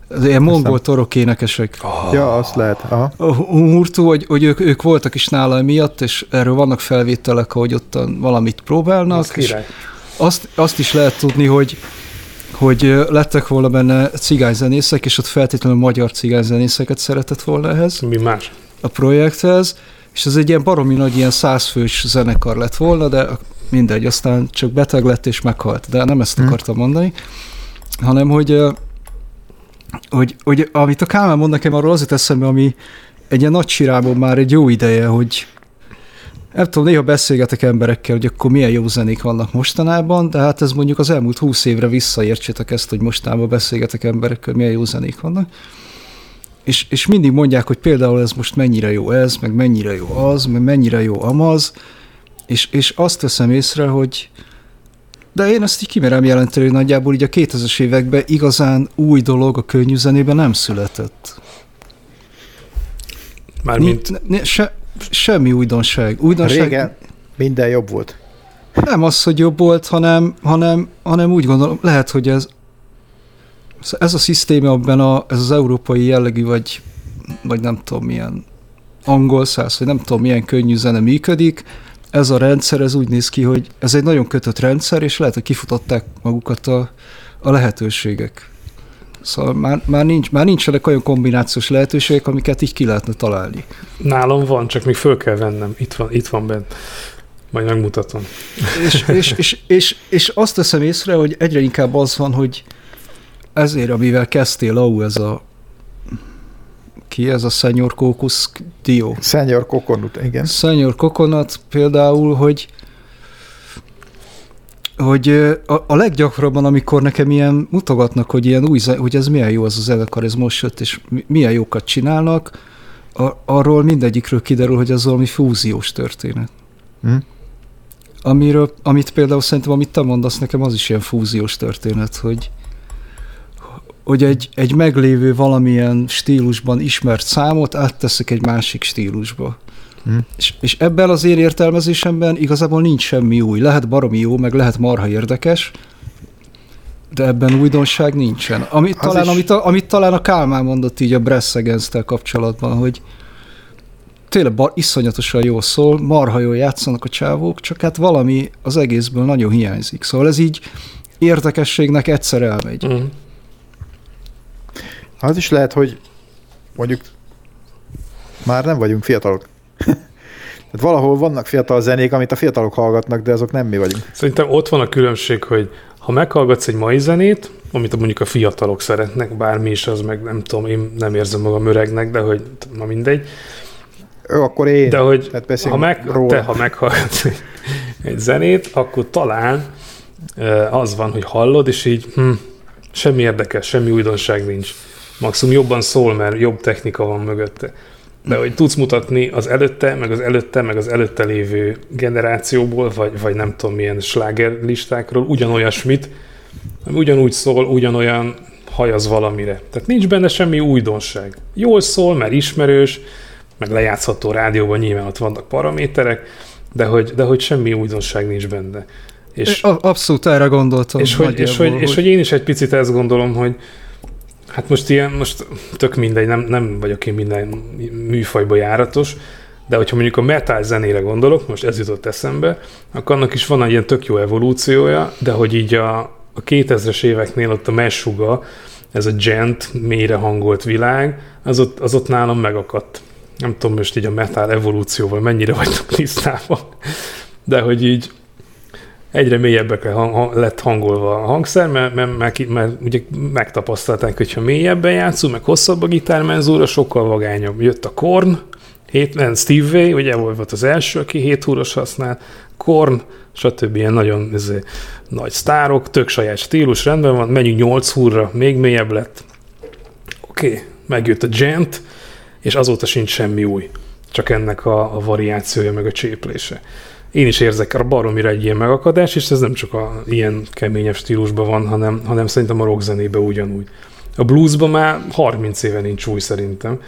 az 0.10 0.26
ilyen 0.26 0.42
mongol 0.42 0.82
torok 0.82 1.16
énekesek. 1.16 1.78
Ja, 2.12 2.38
azt 2.38 2.56
lehet. 2.56 2.86
Aha. 2.90 3.12
A 3.18 3.34
Hunhurtu, 3.34 4.06
hogy, 4.06 4.26
hogy 4.28 4.44
ők, 4.44 4.60
ők 4.60 4.82
voltak 4.82 5.16
is 5.16 5.28
nála 5.28 5.62
miatt, 5.62 6.02
és 6.02 6.26
erről 6.30 6.54
vannak 6.54 6.80
felvételek, 6.80 7.52
hogy 7.52 7.74
ottan 7.74 8.20
valamit 8.20 8.62
próbálnak. 8.62 9.20
Az 9.20 9.32
és 9.36 9.56
azt, 10.18 10.50
azt 10.56 10.80
is 10.80 10.94
lehet 10.94 11.18
tudni, 11.20 11.46
hogy 11.46 11.78
hogy 12.58 12.82
lettek 13.10 13.48
volna 13.48 13.70
benne 13.70 14.10
cigányzenészek, 14.10 15.06
és 15.06 15.18
ott 15.18 15.26
feltétlenül 15.26 15.80
magyar 15.80 16.12
cigányzenészeket 16.12 16.98
szeretett 16.98 17.42
volna 17.42 17.70
ehhez 17.70 18.00
Mi 18.00 18.18
más? 18.18 18.52
a 18.82 18.88
projekthez, 18.88 19.78
és 20.14 20.26
ez 20.26 20.36
egy 20.36 20.50
ilyen 20.50 20.64
baromi 20.64 20.96
nagy, 20.96 21.18
ilyen 21.18 21.32
százfős 21.32 22.04
zenekar 22.08 22.58
lett 22.58 22.76
volna, 22.76 23.08
de 23.08 23.28
mindegy, 23.70 24.06
aztán 24.06 24.48
csak 24.52 24.72
beteg 24.72 25.04
lett 25.04 25.26
és 25.26 25.42
meghalt, 25.42 25.88
de 25.90 26.04
nem 26.04 26.22
ezt 26.22 26.38
Hm. 26.38 26.46
akartam 26.46 26.76
mondani, 26.76 27.14
hanem 28.02 28.30
hogy, 28.30 28.60
hogy, 30.10 30.36
hogy 30.44 30.70
amit 30.72 31.02
a 31.02 31.06
Kálmán 31.06 31.38
mond 31.38 31.52
nekem, 31.52 31.74
arról 31.74 31.92
az 31.92 32.00
jut 32.00 32.12
eszembe, 32.12 32.46
ami 32.48 32.76
egy 33.28 33.40
ilyen 33.40 33.52
nagy 33.52 33.70
sirában 33.70 34.16
már 34.16 34.38
egy 34.38 34.52
jó 34.52 34.70
ideje, 34.70 35.06
hogy 35.06 35.48
nem 36.54 36.66
tudom, 36.66 36.88
néha 36.88 37.02
beszélgetek 37.02 37.62
emberekkel, 37.62 38.16
hogy 38.16 38.26
akkor 38.26 38.52
milyen 38.52 38.70
jó 38.70 38.88
zenék 38.88 39.22
vannak 39.22 39.54
mostanában, 39.54 40.30
de 40.30 40.40
hát 40.40 40.62
ez 40.62 40.72
mondjuk 40.72 41.00
az 41.00 41.10
elmúlt 41.10 41.38
húsz 41.38 41.66
évre 41.66 41.88
visszaértsétek 41.88 42.72
ezt, 42.72 42.90
hogy 42.90 43.02
mostanában 43.02 43.50
beszélgetek 43.50 44.04
emberekkel, 44.04 44.54
milyen 44.54 44.72
jó 44.72 44.86
zenék 44.86 45.20
vannak. 45.20 45.50
És, 46.64 46.86
és 46.90 47.06
mindig 47.06 47.32
mondják, 47.32 47.68
hogy 47.68 47.78
például 47.78 48.22
ez 48.22 48.32
most 48.32 48.56
mennyire 48.56 48.92
jó 48.92 49.12
ez, 49.12 49.36
meg 49.36 49.54
mennyire 49.54 49.96
jó 49.96 50.18
az, 50.18 50.46
meg 50.46 50.62
mennyire 50.62 51.02
jó 51.02 51.24
amaz, 51.24 51.74
és, 52.46 52.68
és 52.72 52.94
azt 52.96 53.22
veszem 53.22 53.52
észre, 53.52 53.88
hogy 53.88 54.30
de 55.34 55.50
én 55.52 55.64
ezt 55.64 55.82
így 55.82 55.88
kimerem 55.88 56.24
jelenteni, 56.24 56.66
hogy 56.66 56.76
nagyjából 56.76 57.14
így 57.14 57.24
a 57.24 57.28
2000-es 57.28 57.80
években 57.80 58.24
igazán 58.26 58.90
új 58.96 59.22
dolog 59.22 59.58
a 59.58 59.66
könnyű 59.66 59.96
zenében 59.96 60.36
nem 60.36 60.54
született. 60.54 61.42
Mármint 63.64 64.10
Ni- 64.10 64.38
ne, 64.38 64.44
se, 64.44 64.76
semmi 65.10 65.52
újdonság. 65.52 66.22
újdonság 66.22 66.62
Régen 66.62 66.96
minden 67.36 67.68
jobb 67.68 67.90
volt. 67.90 68.18
Nem 68.74 69.04
az, 69.04 69.24
hogy 69.24 69.40
jobb 69.40 69.58
volt, 69.58 69.88
hanem, 69.88 70.34
hanem, 70.42 70.88
hanem 71.04 71.32
úgy 71.32 71.46
gondolom, 71.46 71.80
lehet, 71.82 72.10
hogy 72.10 72.30
ez 72.30 72.48
ez 74.00 74.14
a 74.14 74.18
szisztéma, 74.18 74.72
abban 74.72 75.00
a, 75.00 75.26
ez 75.28 75.40
az 75.40 75.52
európai 75.52 76.04
jellegű, 76.04 76.46
vagy, 76.46 76.82
vagy 77.44 77.60
nem 77.60 77.80
tudom 77.84 78.06
milyen 78.06 78.46
angol 79.06 79.46
száz, 79.46 79.78
vagy 79.78 79.88
nem 79.88 79.98
tudom 79.98 80.22
milyen 80.22 80.46
könnyű 80.46 80.76
zene 80.76 81.00
működik, 81.00 81.64
ez 82.10 82.30
a 82.30 82.38
rendszer, 82.38 82.82
ez 82.82 82.94
úgy 82.94 83.10
néz 83.10 83.30
ki, 83.30 83.42
hogy 83.42 83.68
ez 83.80 83.94
egy 83.94 84.04
nagyon 84.04 84.28
kötött 84.28 84.60
rendszer, 84.60 85.04
és 85.04 85.18
lehet, 85.18 85.34
hogy 85.34 85.44
kifutották 85.44 86.06
magukat 86.22 86.68
a, 86.68 86.90
a 87.40 87.52
lehetőségek. 87.52 88.50
Szóval 89.22 89.54
már, 89.54 89.82
már, 89.86 90.06
nincs, 90.06 90.32
már 90.32 90.46
nincsenek 90.46 90.88
olyan 90.88 91.04
kombinációs 91.04 91.70
lehetőségek, 91.70 92.28
amiket 92.28 92.62
így 92.62 92.74
ki 92.74 92.86
lehetne 92.86 93.14
találni. 93.14 93.64
nálam 93.98 94.46
van, 94.46 94.68
csak 94.68 94.86
még 94.86 94.96
föl 94.96 95.18
kell 95.18 95.36
vennem. 95.36 95.76
Itt 95.78 95.94
van, 95.94 96.08
itt 96.12 96.28
van 96.28 96.48
bent. 96.48 96.76
Majd 97.50 97.66
megmutatom. 97.66 98.22
és, 98.86 99.06
és, 99.08 99.32
és, 99.38 99.58
és, 99.68 99.96
és 100.10 100.28
azt 100.28 100.56
teszem 100.56 100.82
észre, 100.82 101.14
hogy 101.14 101.36
egyre 101.40 101.60
inkább 101.60 101.96
az 101.96 102.18
van, 102.18 102.34
hogy 102.34 102.64
ezért, 103.54 103.90
amivel 103.90 104.28
kezdtél, 104.28 104.74
Lau, 104.74 105.02
ez 105.02 105.18
a 105.18 105.42
ki 107.08 107.30
ez 107.30 107.44
a 107.44 107.50
Senior 107.50 107.94
Caucus 107.94 108.50
Dio? 108.84 109.14
Senior 109.22 109.66
Coconut, 109.66 110.20
igen. 110.24 110.46
Senior 110.46 110.96
Coconut 110.96 111.60
például, 111.70 112.36
hogy 112.36 112.68
hogy 114.98 115.30
a, 115.66 115.84
a 115.88 115.96
leggyakrabban, 115.96 116.66
amikor 116.66 117.02
nekem 117.02 117.32
ilyen 117.32 117.68
mutogatnak, 117.72 118.32
hogy 118.32 118.46
ilyen 118.46 118.66
új, 118.66 118.80
hogy 118.98 119.16
ez 119.16 119.28
milyen 119.28 119.52
jó 119.52 119.64
az 119.64 119.78
a 119.78 119.82
zenekar, 119.82 120.24
ez 120.24 120.34
most 120.34 120.62
jött, 120.62 120.80
és 120.80 121.00
mi- 121.10 121.26
milyen 121.28 121.52
jókat 121.52 121.86
csinálnak, 121.86 122.66
a, 123.14 123.32
arról 123.46 123.84
mindegyikről 123.84 124.42
kiderül, 124.42 124.76
hogy 124.76 124.92
ez 124.92 125.06
valami 125.06 125.26
fúziós 125.26 125.92
történet. 125.92 126.50
Hm? 127.02 127.16
Amiről, 128.22 128.74
amit 128.84 129.12
például 129.12 129.42
szerintem, 129.42 129.74
amit 129.74 129.90
te 129.90 130.02
mondasz, 130.02 130.40
nekem 130.40 130.62
az 130.62 130.74
is 130.74 130.90
ilyen 130.90 131.02
fúziós 131.02 131.58
történet, 131.58 132.16
hogy 132.16 132.52
hogy 134.08 134.24
egy, 134.24 134.50
egy 134.54 134.76
meglévő 134.76 135.36
valamilyen 135.36 136.06
stílusban 136.08 136.80
ismert 136.80 137.26
számot 137.26 137.76
átteszek 137.76 138.30
egy 138.30 138.46
másik 138.46 138.84
stílusba. 138.84 139.58
Hm. 140.08 140.18
És, 140.38 140.54
és 140.60 140.78
ebben 140.80 141.10
az 141.10 141.24
én 141.24 141.38
értelmezésemben 141.38 142.38
igazából 142.38 142.82
nincs 142.82 143.02
semmi 143.02 143.42
új. 143.42 143.60
Lehet 143.60 143.88
baromi 143.88 144.18
jó, 144.18 144.38
meg 144.38 144.54
lehet 144.54 144.78
marha 144.78 145.08
érdekes, 145.08 145.72
de 147.14 147.26
ebben 147.26 147.54
újdonság 147.60 148.16
nincsen. 148.16 148.62
Amit, 148.62 148.96
Az 148.96 149.08
talán, 149.08 149.24
is- 149.24 149.30
amit, 149.30 149.50
a, 149.50 149.66
amit 149.66 149.86
talán 149.86 150.14
a 150.14 150.22
Kálmán 150.22 150.64
mondott 150.64 151.00
így 151.00 151.14
a 151.14 151.20
Brass 151.20 151.56
against 151.56 152.06
kapcsolatban, 152.06 152.78
hogy 152.78 153.02
tényleg 154.30 154.54
bar, 154.54 154.72
iszonyatosan 154.76 155.44
jó 155.44 155.62
szól, 155.62 156.00
marha 156.02 156.40
jól 156.40 156.58
játszanak 156.58 157.04
a 157.04 157.10
csávók, 157.10 157.60
csak 157.60 157.82
hát 157.82 157.98
valami 157.98 158.50
az 158.62 158.78
egészből 158.78 159.24
nagyon 159.26 159.52
hiányzik. 159.52 160.04
Szóval 160.04 160.28
ez 160.28 160.38
így 160.38 160.60
érdekességnek 161.18 162.08
egyszer 162.08 162.42
elmegy. 162.42 162.88
Mm. 162.88 163.06
Az 165.20 165.38
is 165.38 165.50
lehet, 165.50 165.74
hogy 165.74 166.00
mondjuk 166.76 167.02
már 168.44 168.66
nem 168.66 168.78
vagyunk 168.78 169.04
fiatalok. 169.04 169.46
Tehát 170.72 170.82
valahol 170.82 171.18
vannak 171.18 171.46
fiatal 171.48 171.82
zenék, 171.82 172.14
amit 172.14 172.32
a 172.32 172.36
fiatalok 172.36 172.74
hallgatnak, 172.74 173.22
de 173.22 173.32
azok 173.32 173.52
nem 173.52 173.68
mi 173.68 173.78
vagyunk. 173.78 174.04
Szerintem 174.12 174.50
ott 174.50 174.70
van 174.70 174.80
a 174.80 174.88
különbség, 174.90 175.44
hogy 175.44 175.70
ha 176.00 176.12
meghallgatsz 176.12 176.68
egy 176.68 176.76
mai 176.76 177.00
zenét, 177.00 177.52
amit 177.72 177.96
mondjuk 177.96 178.20
a 178.20 178.26
fiatalok 178.26 178.82
szeretnek, 178.82 179.38
bármi 179.38 179.70
is 179.70 179.88
az, 179.88 180.02
meg 180.02 180.22
nem 180.22 180.44
tudom, 180.44 180.66
én 180.66 180.94
nem 180.98 181.16
érzem 181.16 181.42
magam 181.42 181.66
öregnek, 181.66 182.12
de 182.12 182.20
hogy 182.20 182.42
na 182.78 182.86
mindegy, 182.86 183.28
Ő, 184.28 184.42
akkor 184.42 184.68
én. 184.68 184.90
de 184.90 184.98
hogy 184.98 185.30
Tehát 185.32 185.62
ha, 185.64 185.78
meg, 185.78 186.06
róla. 186.06 186.28
te, 186.28 186.42
ha 186.42 186.56
meghallgatsz 186.56 187.26
egy, 187.26 187.38
egy 188.04 188.20
zenét, 188.20 188.70
akkor 188.74 189.06
talán 189.10 189.66
eh, 190.36 190.76
az 190.76 190.96
van, 190.96 191.12
hogy 191.12 191.24
hallod, 191.24 191.68
és 191.68 191.86
így 191.86 192.06
hm, 192.16 192.32
semmi 192.92 193.22
érdekes, 193.22 193.68
semmi 193.68 193.92
újdonság 193.92 194.46
nincs. 194.46 194.72
maximum 195.20 195.54
jobban 195.54 195.82
szól, 195.82 196.14
mert 196.14 196.40
jobb 196.40 196.62
technika 196.62 197.06
van 197.06 197.20
mögötte. 197.20 197.74
De 198.28 198.36
hogy 198.36 198.54
tudsz 198.54 198.76
mutatni 198.76 199.28
az 199.28 199.48
előtte, 199.48 199.96
meg 199.96 200.12
az 200.12 200.20
előtte, 200.20 200.62
meg 200.62 200.78
az 200.78 200.88
előtte 200.88 201.24
lévő 201.24 201.78
generációból, 201.90 202.92
vagy, 202.96 203.22
vagy 203.22 203.36
nem 203.36 203.56
tudom 203.58 203.76
milyen 203.76 204.00
sláger 204.00 204.58
listákról 204.62 205.24
ugyanolyasmit, 205.24 206.10
ami 206.86 206.98
ugyanúgy 206.98 207.32
szól, 207.32 207.66
ugyanolyan 207.66 208.36
hajaz 208.72 209.08
valamire. 209.08 209.62
Tehát 209.72 209.88
nincs 209.88 210.08
benne 210.08 210.28
semmi 210.28 210.60
újdonság. 210.60 211.38
Jól 211.54 211.82
szól, 211.82 212.16
mert 212.16 212.32
ismerős, 212.32 213.00
meg 213.58 213.70
lejátszható 213.70 214.32
rádióban 214.32 214.80
nyilván 214.80 215.06
ott 215.06 215.18
vannak 215.18 215.48
paraméterek, 215.48 216.22
de 216.74 216.86
hogy, 216.86 217.12
de 217.16 217.24
hogy 217.24 217.40
semmi 217.40 217.74
újdonság 217.74 218.28
nincs 218.28 218.48
benne. 218.48 218.86
És, 219.34 219.62
Abszolút 219.62 220.26
erre 220.26 220.46
gondoltam. 220.46 221.02
és, 221.02 221.16
hogy, 221.16 221.40
és, 221.40 221.58
hogy, 221.58 221.74
és 221.82 221.96
hogy 221.96 222.06
én 222.06 222.20
is 222.20 222.32
egy 222.32 222.44
picit 222.44 222.74
ezt 222.74 222.92
gondolom, 222.92 223.34
hogy 223.34 223.56
hát 224.48 224.70
most 224.70 224.90
ilyen, 224.90 225.12
most 225.12 225.48
tök 225.78 225.96
mindegy, 225.96 226.28
nem, 226.28 226.40
nem 226.40 226.80
vagyok 226.80 227.06
én 227.06 227.14
minden 227.14 227.48
műfajba 228.08 228.56
járatos, 228.56 229.16
de 229.68 229.76
hogyha 229.76 229.96
mondjuk 229.96 230.18
a 230.18 230.22
metal 230.22 230.64
zenére 230.64 231.00
gondolok, 231.00 231.48
most 231.48 231.64
ez 231.64 231.78
jutott 231.78 232.06
eszembe, 232.06 232.60
akkor 232.92 233.16
annak 233.16 233.34
is 233.34 233.46
van 233.46 233.64
egy 233.64 233.70
ilyen 233.70 233.88
tök 233.88 234.06
jó 234.06 234.18
evolúciója, 234.18 235.14
de 235.20 235.32
hogy 235.32 235.54
így 235.54 235.74
a, 235.74 236.00
a 236.34 236.44
2000-es 236.46 237.04
éveknél 237.04 237.52
ott 237.52 237.68
a 237.68 237.72
messuga, 237.72 238.44
ez 238.92 239.06
a 239.06 239.12
gent, 239.12 239.70
mélyre 239.74 240.16
hangolt 240.16 240.64
világ, 240.64 241.20
az 241.44 241.60
ott, 241.60 241.80
az 241.80 241.94
ott 241.94 242.08
nálam 242.08 242.40
megakadt. 242.40 243.02
Nem 243.38 243.56
tudom 243.58 243.76
most 243.76 243.98
így 243.98 244.06
a 244.06 244.12
metal 244.12 244.52
evolúcióval 244.52 245.20
mennyire 245.20 245.54
vagytok 245.54 245.86
tisztában, 245.86 246.60
de 247.44 247.60
hogy 247.60 247.86
így 247.86 248.12
egyre 249.18 249.38
mélyebbre 249.38 249.92
hang, 249.92 250.34
lett 250.34 250.60
hangolva 250.60 251.16
a 251.16 251.26
hangszer, 251.26 251.68
mert, 251.68 251.96
mert, 251.96 252.18
mert, 252.18 252.48
mert 252.48 252.72
ugye 252.82 253.02
megtapasztalták, 253.34 254.18
hogy 254.18 254.34
ha 254.34 254.42
mélyebben 254.42 254.92
játszunk, 254.92 255.34
meg 255.34 255.44
hosszabb 255.44 255.82
a 255.82 255.88
gitármenzúra, 255.88 256.66
sokkal 256.66 257.08
vagányabb. 257.08 257.62
Jött 257.62 257.86
a 257.86 257.94
Korn, 257.94 258.38
hét, 258.92 259.14
nem, 259.14 259.36
Steve 259.36 259.72
Vai, 259.72 259.94
ugye 259.94 260.16
volt 260.16 260.52
az 260.52 260.64
első, 260.64 261.00
aki 261.00 261.20
7 261.20 261.44
húros 261.44 261.74
használ, 261.74 262.20
Korn, 262.58 263.02
stb. 263.34 263.76
ilyen 263.76 263.94
nagyon 263.94 264.30
ezért, 264.34 264.68
nagy 265.10 265.32
sztárok, 265.32 265.90
tök 265.90 266.10
saját 266.10 266.38
stílus, 266.38 266.86
rendben 266.86 267.16
van, 267.16 267.30
menjünk 267.30 267.60
8 267.60 267.90
húrra, 267.90 268.30
még 268.34 268.56
mélyebb 268.58 268.92
lett. 268.92 269.24
Oké, 270.30 270.48
okay, 270.48 270.62
megjött 270.86 271.24
a 271.24 271.28
gent, 271.28 271.82
és 272.42 272.56
azóta 272.56 272.86
sincs 272.86 273.10
semmi 273.10 273.44
új. 273.44 273.70
Csak 274.12 274.30
ennek 274.30 274.66
a, 274.66 274.96
a 274.96 275.00
variációja, 275.00 275.74
meg 275.74 275.86
a 275.86 275.92
cséplése. 275.92 276.62
Én 277.18 277.28
is 277.28 277.40
érzek 277.40 277.74
a 277.74 277.84
baromira 277.84 278.30
egy 278.30 278.44
ilyen 278.44 278.58
megakadás, 278.58 279.16
és 279.16 279.32
ez 279.32 279.40
nem 279.40 279.54
csak 279.54 279.74
a 279.74 280.04
ilyen 280.06 280.42
keményebb 280.52 280.96
stílusban 280.96 281.48
van, 281.48 281.68
hanem, 281.68 282.02
hanem 282.06 282.28
szerintem 282.28 282.62
a 282.62 282.66
rockzenében 282.66 283.22
ugyanúgy. 283.22 283.68
A 284.16 284.24
bluesban 284.24 284.70
már 284.70 285.02
30 285.12 285.64
éve 285.64 285.82
nincs 285.82 286.06
új 286.06 286.20
szerintem. 286.20 286.82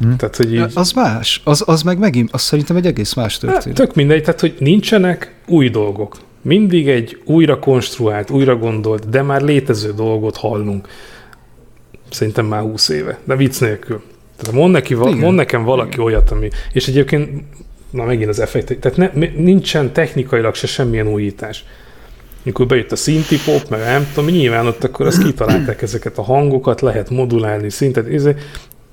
Hm. 0.00 0.14
Tehát, 0.14 0.36
hogy 0.36 0.54
így... 0.54 0.70
Az 0.74 0.92
más. 0.92 1.40
Az, 1.44 1.62
az 1.66 1.82
meg 1.82 1.98
megint, 1.98 2.30
az 2.32 2.42
szerintem 2.42 2.76
egy 2.76 2.86
egész 2.86 3.14
más 3.14 3.32
Hát, 3.32 3.40
történet. 3.40 3.78
tök 3.78 3.94
mindegy, 3.94 4.22
tehát 4.22 4.40
hogy 4.40 4.54
nincsenek 4.58 5.34
új 5.46 5.68
dolgok. 5.68 6.16
Mindig 6.42 6.88
egy 6.88 7.20
újra 7.24 7.58
konstruált, 7.58 8.30
újra 8.30 8.56
gondolt, 8.56 9.08
de 9.08 9.22
már 9.22 9.42
létező 9.42 9.92
dolgot 9.92 10.36
hallunk. 10.36 10.88
Szerintem 12.10 12.46
már 12.46 12.60
20 12.60 12.88
éve, 12.88 13.18
de 13.24 13.36
vicc 13.36 13.60
nélkül. 13.60 14.02
Tehát 14.36 14.54
mond, 14.54 14.72
neki, 14.72 14.94
mond 14.94 15.34
nekem 15.34 15.64
valaki 15.64 15.92
Igen. 15.92 16.04
olyat, 16.04 16.30
ami... 16.30 16.48
És 16.72 16.88
egyébként, 16.88 17.42
na 17.90 18.04
megint 18.04 18.28
az 18.28 18.40
effekt, 18.40 18.78
tehát 18.80 18.98
ne, 18.98 19.28
nincsen 19.36 19.92
technikailag 19.92 20.54
se 20.54 20.66
semmilyen 20.66 21.08
újítás. 21.08 21.64
Mikor 22.42 22.66
bejött 22.66 22.92
a 22.92 22.96
szintipop, 22.96 23.68
meg 23.68 23.80
nem 23.80 24.06
tudom, 24.14 24.30
nyilván 24.30 24.66
ott 24.66 24.84
akkor 24.84 25.06
azt 25.06 25.22
kitalálták 25.22 25.82
ezeket 25.82 26.18
a 26.18 26.22
hangokat, 26.22 26.80
lehet 26.80 27.10
modulálni 27.10 27.70
szintet, 27.70 28.12
ez 28.12 28.28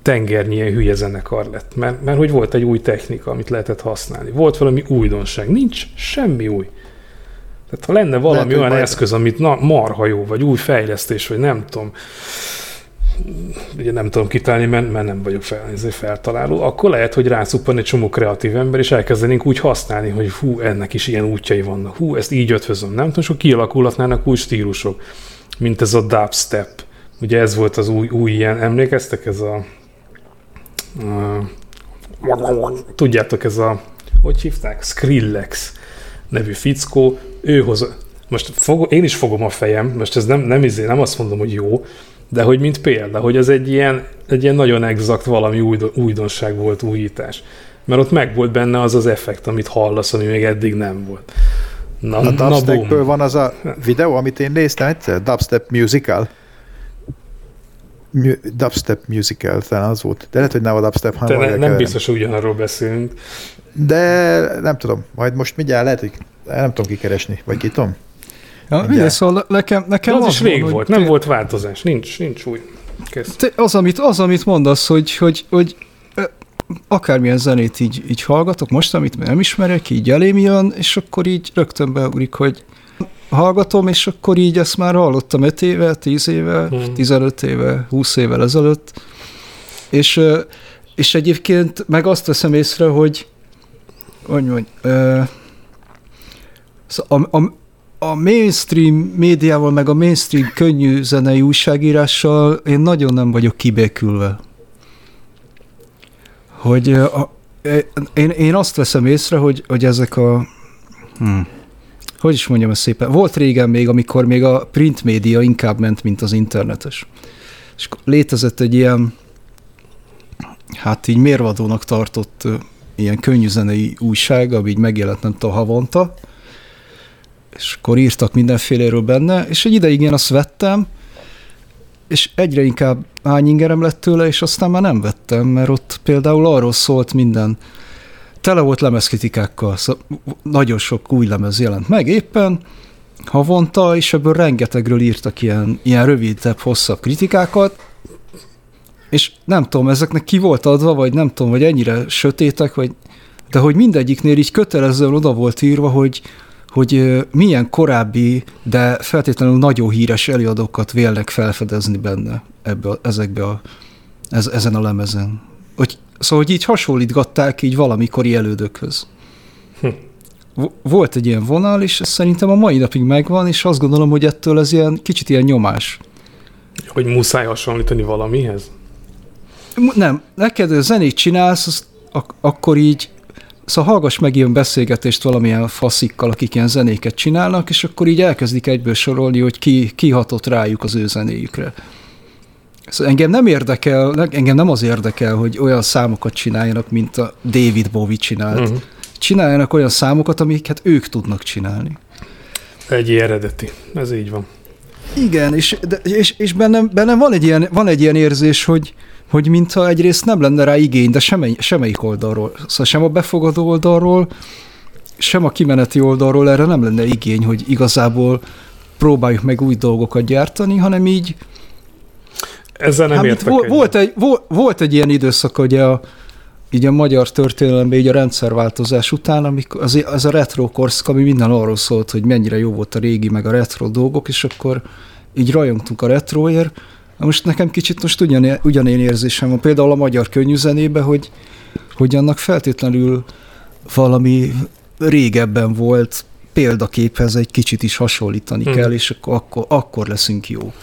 tengernyi 0.02 0.54
ilyen 0.54 0.72
hülye 0.72 0.94
zenekar 0.94 1.46
lett, 1.46 1.76
mert, 1.76 2.02
mert 2.04 2.18
hogy 2.18 2.30
volt 2.30 2.54
egy 2.54 2.62
új 2.62 2.80
technika, 2.80 3.30
amit 3.30 3.50
lehetett 3.50 3.80
használni. 3.80 4.30
Volt 4.30 4.56
valami 4.56 4.84
újdonság. 4.88 5.48
Nincs 5.48 5.86
semmi 5.94 6.48
új. 6.48 6.68
Tehát 7.70 7.84
ha 7.84 7.92
lenne 7.92 8.16
valami 8.16 8.54
Lehet, 8.54 8.70
olyan 8.70 8.82
eszköz, 8.82 9.12
amit 9.12 9.38
na, 9.38 9.56
marha 9.60 10.06
jó, 10.06 10.24
vagy 10.24 10.42
új 10.42 10.56
fejlesztés, 10.56 11.26
vagy 11.26 11.38
nem 11.38 11.64
tudom, 11.68 11.92
ugye 13.78 13.92
nem 13.92 14.10
tudom 14.10 14.28
kitálni, 14.28 14.66
mert, 14.66 14.92
mert 14.92 15.06
nem 15.06 15.22
vagyok 15.22 15.42
fel, 15.42 15.76
feltaláló, 15.76 16.62
akkor 16.62 16.90
lehet, 16.90 17.14
hogy 17.14 17.26
rászuppan 17.26 17.78
egy 17.78 17.84
csomó 17.84 18.08
kreatív 18.08 18.56
ember, 18.56 18.80
és 18.80 18.92
elkezdenénk 18.92 19.46
úgy 19.46 19.58
használni, 19.58 20.08
hogy 20.08 20.30
hú, 20.30 20.60
ennek 20.60 20.94
is 20.94 21.06
ilyen 21.06 21.24
útjai 21.24 21.62
vannak, 21.62 21.96
hú, 21.96 22.16
ezt 22.16 22.32
így 22.32 22.52
ötvözöm, 22.52 22.88
nem 22.88 23.04
tudom, 23.04 23.20
és 23.20 23.26
akkor 23.26 23.40
kialakulhatnának 23.40 24.26
új 24.26 24.36
stílusok, 24.36 25.00
mint 25.58 25.80
ez 25.80 25.94
a 25.94 26.00
dubstep. 26.00 26.84
Ugye 27.20 27.40
ez 27.40 27.54
volt 27.54 27.76
az 27.76 27.88
új, 27.88 28.08
új 28.08 28.32
ilyen, 28.32 28.62
emlékeztek, 28.62 29.26
ez 29.26 29.40
a, 29.40 29.64
a 32.20 32.72
tudjátok, 32.94 33.44
ez 33.44 33.58
a, 33.58 33.82
hogy 34.22 34.40
hívták? 34.40 34.82
Skrillex 34.82 35.72
nevű 36.28 36.52
fickó, 36.52 37.18
ő 37.40 37.60
hoz, 37.60 37.96
most 38.28 38.50
fog, 38.54 38.92
én 38.92 39.04
is 39.04 39.14
fogom 39.14 39.42
a 39.42 39.48
fejem, 39.48 39.86
most 39.86 40.16
ez 40.16 40.26
nem, 40.26 40.40
nem, 40.40 40.64
izé, 40.64 40.84
nem 40.84 41.00
azt 41.00 41.18
mondom, 41.18 41.38
hogy 41.38 41.52
jó, 41.52 41.84
de 42.28 42.42
hogy 42.42 42.60
mint 42.60 42.78
példa, 42.80 43.18
hogy 43.18 43.36
ez 43.36 43.48
egy 43.48 43.68
ilyen, 43.68 44.04
egy 44.28 44.42
ilyen 44.42 44.54
nagyon 44.54 44.84
exakt 44.84 45.24
valami 45.24 45.60
újdon, 45.60 45.90
újdonság 45.94 46.56
volt, 46.56 46.82
újítás. 46.82 47.42
Mert 47.84 48.00
ott 48.00 48.10
meg 48.10 48.34
volt 48.34 48.50
benne 48.50 48.80
az 48.80 48.94
az 48.94 49.06
effekt, 49.06 49.46
amit 49.46 49.66
hallasz, 49.68 50.12
ami 50.12 50.24
még 50.24 50.44
eddig 50.44 50.74
nem 50.74 51.04
volt. 51.04 51.32
Na, 52.00 52.16
A 52.18 52.30
dubstepből 52.30 53.04
van 53.04 53.20
az 53.20 53.34
a 53.34 53.54
videó, 53.84 54.14
amit 54.14 54.40
én 54.40 54.52
néztem 54.52 54.86
egyszer, 54.88 55.22
Dubstep 55.22 55.70
Musical. 55.70 56.28
Mu- 58.10 58.56
dubstep 58.56 59.00
Musical, 59.06 59.60
talán 59.62 59.90
az 59.90 60.02
volt. 60.02 60.20
De 60.30 60.36
lehet, 60.38 60.52
hogy 60.52 60.60
nem 60.60 60.76
a 60.76 60.80
dubstep, 60.80 61.14
hanem 61.14 61.38
ne, 61.38 61.44
nem 61.46 61.54
keverem. 61.54 61.76
biztos, 61.76 62.06
hogy 62.06 62.14
ugyanarról 62.14 62.54
beszélünk. 62.54 63.12
De 63.72 64.60
nem 64.60 64.78
tudom, 64.78 65.04
majd 65.14 65.34
most 65.34 65.56
mindjárt 65.56 65.84
lehet, 65.84 66.00
hogy 66.00 66.12
nem 66.44 66.72
tudom 66.72 66.86
kikeresni, 66.90 67.40
vagy 67.44 67.56
ki 67.56 67.68
tudom. 67.68 67.96
Ja, 68.70 68.84
mindegy, 68.88 69.10
szóval 69.10 69.44
nekem, 69.48 69.80
De 69.82 69.86
nekem 69.88 70.14
az 70.14 70.26
is 70.26 70.40
van, 70.40 70.50
rég 70.50 70.62
hogy 70.62 70.72
volt, 70.72 70.88
nem 70.88 70.98
té- 71.00 71.08
volt 71.08 71.24
változás, 71.24 71.82
nincs, 71.82 72.18
nincs 72.18 72.44
új. 72.46 72.60
Kész. 73.10 73.36
té- 73.36 73.52
Az, 73.58 73.74
amit, 73.74 73.98
az, 73.98 74.20
amit 74.20 74.44
mondasz, 74.44 74.86
hogy, 74.86 75.16
hogy, 75.16 75.44
hogy 75.50 75.76
akármilyen 76.88 77.38
zenét 77.38 77.80
így, 77.80 78.04
így 78.10 78.22
hallgatok, 78.22 78.68
most, 78.70 78.94
amit 78.94 79.18
nem 79.18 79.40
ismerek, 79.40 79.90
így 79.90 80.10
elém 80.10 80.38
jön, 80.38 80.72
és 80.76 80.96
akkor 80.96 81.26
így 81.26 81.50
rögtön 81.54 81.92
beugrik, 81.92 82.34
hogy 82.34 82.64
hallgatom, 83.28 83.88
és 83.88 84.06
akkor 84.06 84.36
így 84.36 84.58
ezt 84.58 84.76
már 84.76 84.94
hallottam 84.94 85.42
5 85.42 85.62
éve, 85.62 85.94
10 85.94 86.28
éve, 86.28 86.66
Hmm. 86.68 86.94
15 86.94 87.42
éve, 87.42 87.86
20 87.90 88.16
évvel 88.16 88.42
ezelőtt, 88.42 89.00
és, 89.90 90.20
és 90.94 91.14
egyébként 91.14 91.84
meg 91.88 92.06
azt 92.06 92.26
veszem 92.26 92.54
észre, 92.54 92.86
hogy 92.86 93.26
hogy 94.26 94.44
mondj, 94.44 94.68
ö, 94.82 95.20
szóval 96.86 97.28
a, 97.30 97.36
a, 97.36 97.52
a 98.10 98.14
mainstream 98.14 98.94
médiával, 98.94 99.70
meg 99.70 99.88
a 99.88 99.94
mainstream 99.94 100.50
könnyű 100.54 101.02
zenei 101.02 101.40
újságírással 101.40 102.52
én 102.52 102.80
nagyon 102.80 103.14
nem 103.14 103.30
vagyok 103.30 103.56
kibékülve. 103.56 104.38
Hogy 106.48 106.92
a, 106.92 107.34
én, 108.14 108.30
én 108.30 108.54
azt 108.54 108.76
veszem 108.76 109.06
észre, 109.06 109.36
hogy, 109.36 109.64
hogy 109.66 109.84
ezek 109.84 110.16
a... 110.16 110.46
Hm, 111.18 111.40
hogy 112.18 112.34
is 112.34 112.46
mondjam 112.46 112.70
ezt 112.70 112.80
szépen? 112.80 113.10
Volt 113.12 113.36
régen 113.36 113.70
még, 113.70 113.88
amikor 113.88 114.26
még 114.26 114.44
a 114.44 114.68
print 114.72 115.04
média 115.04 115.40
inkább 115.40 115.78
ment, 115.78 116.02
mint 116.02 116.22
az 116.22 116.32
internetes. 116.32 117.06
És 117.76 117.88
létezett 118.04 118.60
egy 118.60 118.74
ilyen, 118.74 119.14
hát 120.76 121.08
így 121.08 121.16
mérvadónak 121.16 121.84
tartott 121.84 122.48
ilyen 122.94 123.18
könnyűzenei 123.18 123.96
újság, 123.98 124.52
ami 124.52 124.70
így 124.70 124.78
megjelent 124.78 125.22
nem 125.22 125.32
tudom, 125.32 125.54
havonta, 125.54 126.14
és 127.56 127.76
akkor 127.78 127.98
írtak 127.98 128.34
mindenféléről 128.34 129.00
benne, 129.00 129.46
és 129.48 129.64
egy 129.64 129.72
ideig 129.72 130.00
én 130.00 130.12
azt 130.12 130.28
vettem, 130.28 130.86
és 132.08 132.30
egyre 132.34 132.62
inkább 132.62 133.04
hányingerem 133.22 133.82
lett 133.82 134.00
tőle, 134.00 134.26
és 134.26 134.42
aztán 134.42 134.70
már 134.70 134.82
nem 134.82 135.00
vettem, 135.00 135.46
mert 135.46 135.68
ott 135.68 136.00
például 136.02 136.46
arról 136.46 136.72
szólt 136.72 137.14
minden, 137.14 137.58
tele 138.40 138.60
volt 138.60 138.80
lemezkritikákkal, 138.80 139.76
szóval 139.76 140.02
nagyon 140.42 140.78
sok 140.78 141.12
új 141.12 141.26
lemez 141.26 141.60
jelent 141.60 141.88
meg 141.88 142.06
éppen, 142.06 142.60
havonta, 143.24 143.96
és 143.96 144.12
ebből 144.12 144.32
rengetegről 144.32 145.00
írtak 145.00 145.42
ilyen, 145.42 145.80
ilyen 145.82 146.06
rövidebb, 146.06 146.58
hosszabb 146.58 147.00
kritikákat, 147.00 147.76
és 149.10 149.32
nem 149.44 149.64
tudom, 149.64 149.88
ezeknek 149.88 150.24
ki 150.24 150.38
volt 150.38 150.66
adva, 150.66 150.94
vagy 150.94 151.12
nem 151.14 151.28
tudom, 151.28 151.50
vagy 151.52 151.62
ennyire 151.62 152.04
sötétek, 152.08 152.74
vagy, 152.74 152.90
de 153.50 153.58
hogy 153.58 153.74
mindegyiknél 153.74 154.36
így 154.38 154.50
kötelezően 154.50 155.14
oda 155.14 155.32
volt 155.32 155.62
írva, 155.62 155.88
hogy, 155.88 156.22
hogy 156.76 157.24
milyen 157.32 157.70
korábbi, 157.70 158.44
de 158.62 158.98
feltétlenül 159.00 159.58
nagyon 159.58 159.90
híres 159.90 160.28
előadókat 160.28 160.92
vélnek 160.92 161.30
felfedezni 161.30 161.96
benne 161.96 162.42
ebbe, 162.62 162.88
a- 162.88 162.98
ezekbe 163.02 163.44
a, 163.46 163.60
ez, 164.28 164.46
ezen 164.46 164.74
a 164.74 164.80
lemezen. 164.80 165.40
Hogy, 165.76 165.98
szóval, 166.18 166.44
hogy 166.44 166.54
így 166.54 166.64
hasonlítgatták 166.64 167.62
így 167.62 167.76
valamikori 167.76 168.34
elődökhöz. 168.34 169.06
Hm. 169.80 169.88
Vo- 170.54 170.72
Volt 170.82 171.16
egy 171.16 171.26
ilyen 171.26 171.44
vonal, 171.44 171.82
és 171.82 172.00
szerintem 172.04 172.50
a 172.50 172.54
mai 172.54 172.78
napig 172.78 173.02
megvan, 173.02 173.46
és 173.46 173.64
azt 173.64 173.78
gondolom, 173.80 174.10
hogy 174.10 174.24
ettől 174.24 174.58
ez 174.58 174.72
ilyen 174.72 174.98
kicsit 175.02 175.28
ilyen 175.28 175.42
nyomás. 175.42 175.98
Hogy 176.88 177.04
muszáj 177.06 177.46
hasonlítani 177.46 178.02
valamihez? 178.02 178.70
Nem, 179.94 180.22
neked 180.34 180.82
zenét 180.82 181.14
csinálsz, 181.16 181.66
azt 181.66 181.84
ak- 182.12 182.34
akkor 182.40 182.76
így, 182.76 183.10
szóval 183.66 183.90
hallgass 183.90 184.18
meg 184.18 184.36
ilyen 184.36 184.52
beszélgetést 184.52 185.22
valamilyen 185.22 185.68
faszikkal, 185.68 186.30
akik 186.30 186.54
ilyen 186.54 186.68
zenéket 186.68 187.14
csinálnak, 187.14 187.70
és 187.70 187.84
akkor 187.84 188.06
így 188.06 188.20
elkezdik 188.20 188.66
egyből 188.66 188.94
sorolni, 188.94 189.40
hogy 189.40 189.58
ki, 189.58 189.92
ki 189.94 190.10
hatott 190.10 190.46
rájuk 190.46 190.82
az 190.82 190.94
ő 190.94 191.06
zenéjükre. 191.06 191.72
Szóval 192.88 193.10
engem 193.12 193.30
nem 193.30 193.46
érdekel, 193.46 194.28
engem 194.30 194.56
nem 194.56 194.70
az 194.70 194.82
érdekel, 194.82 195.34
hogy 195.34 195.58
olyan 195.58 195.82
számokat 195.82 196.32
csináljanak, 196.32 196.90
mint 196.90 197.16
a 197.16 197.34
David 197.44 197.90
Bowie 197.90 198.16
csinált. 198.16 198.60
Uh-huh. 198.60 198.82
Csináljanak 199.18 199.72
olyan 199.72 199.88
számokat, 199.88 200.40
amiket 200.40 200.80
ők 200.82 201.08
tudnak 201.08 201.42
csinálni. 201.42 201.98
Egy 202.88 203.10
eredeti. 203.10 203.70
Ez 203.94 204.12
így 204.12 204.30
van. 204.30 204.46
Igen, 205.16 205.54
és, 205.54 205.76
de, 205.88 205.96
és, 205.96 206.34
és 206.36 206.52
bennem, 206.52 206.90
bennem 206.92 207.18
van, 207.18 207.32
egy 207.32 207.44
ilyen, 207.44 207.68
van 207.72 207.88
egy 207.88 208.00
ilyen 208.00 208.16
érzés, 208.16 208.64
hogy, 208.64 208.94
hogy 209.30 209.48
mintha 209.48 209.88
egyrészt 209.88 210.24
nem 210.24 210.40
lenne 210.40 210.64
rá 210.64 210.76
igény, 210.76 211.10
de 211.10 211.18
semmely, 211.18 211.56
semmelyik 211.58 212.02
oldalról. 212.02 212.52
Szóval 212.66 212.86
sem 212.86 213.02
a 213.02 213.08
befogadó 213.08 213.68
oldalról, 213.68 214.28
sem 215.18 215.44
a 215.44 215.50
kimeneti 215.50 216.00
oldalról 216.00 216.50
erre 216.50 216.64
nem 216.64 216.82
lenne 216.82 217.04
igény, 217.04 217.44
hogy 217.44 217.64
igazából 217.68 218.40
próbáljuk 218.98 219.42
meg 219.42 219.60
új 219.60 219.74
dolgokat 219.74 220.24
gyártani, 220.24 220.76
hanem 220.76 221.06
így... 221.06 221.36
Ezzel 222.72 223.08
nem 223.08 223.16
hát, 223.16 223.26
értek 223.26 223.48
vo- 223.48 223.64
egyet. 223.64 223.76
volt, 223.76 223.94
egy, 223.94 224.12
vo- 224.16 224.42
volt 224.48 224.80
egy 224.80 224.94
ilyen 224.94 225.10
időszak, 225.10 225.58
ugye 225.58 225.84
a, 225.84 226.00
így 226.70 226.86
a 226.86 226.90
magyar 226.90 227.30
történelemben, 227.30 227.98
így 227.98 228.08
a 228.08 228.12
rendszerváltozás 228.12 229.12
után, 229.12 229.44
amikor 229.44 229.82
az, 229.82 230.04
az 230.06 230.24
a 230.24 230.30
retro 230.30 230.68
korszak, 230.68 231.08
ami 231.08 231.22
minden 231.22 231.50
arról 231.50 231.76
szólt, 231.76 232.10
hogy 232.10 232.24
mennyire 232.24 232.58
jó 232.58 232.72
volt 232.72 232.94
a 232.94 232.98
régi, 232.98 233.28
meg 233.28 233.46
a 233.46 233.50
retro 233.50 233.88
dolgok, 233.88 234.28
és 234.28 234.44
akkor 234.44 234.82
így 235.34 235.52
rajongtunk 235.52 236.02
a 236.02 236.06
retroért. 236.06 236.80
Na 237.16 237.24
most 237.24 237.44
nekem 237.44 237.70
kicsit 237.70 238.02
most 238.02 238.20
ugyan, 238.20 238.58
ugyanilyen 238.62 239.00
érzésem 239.00 239.48
van, 239.48 239.60
például 239.60 239.90
a 239.90 239.94
magyar 239.94 240.28
könnyűzenében, 240.28 241.02
hogy, 241.02 241.30
hogy 241.94 242.16
annak 242.16 242.38
feltétlenül 242.38 243.24
valami 243.94 244.52
régebben 244.98 245.72
volt 245.72 246.24
példaképhez 246.52 247.36
egy 247.36 247.50
kicsit 247.50 247.82
is 247.82 247.96
hasonlítani 247.96 248.64
Hmm. 248.64 248.74
kell, 248.74 248.92
és 248.92 249.10
akkor, 249.10 249.34
akkor, 249.34 249.64
akkor 249.68 250.06
leszünk 250.06 250.48
jók. 250.48 250.74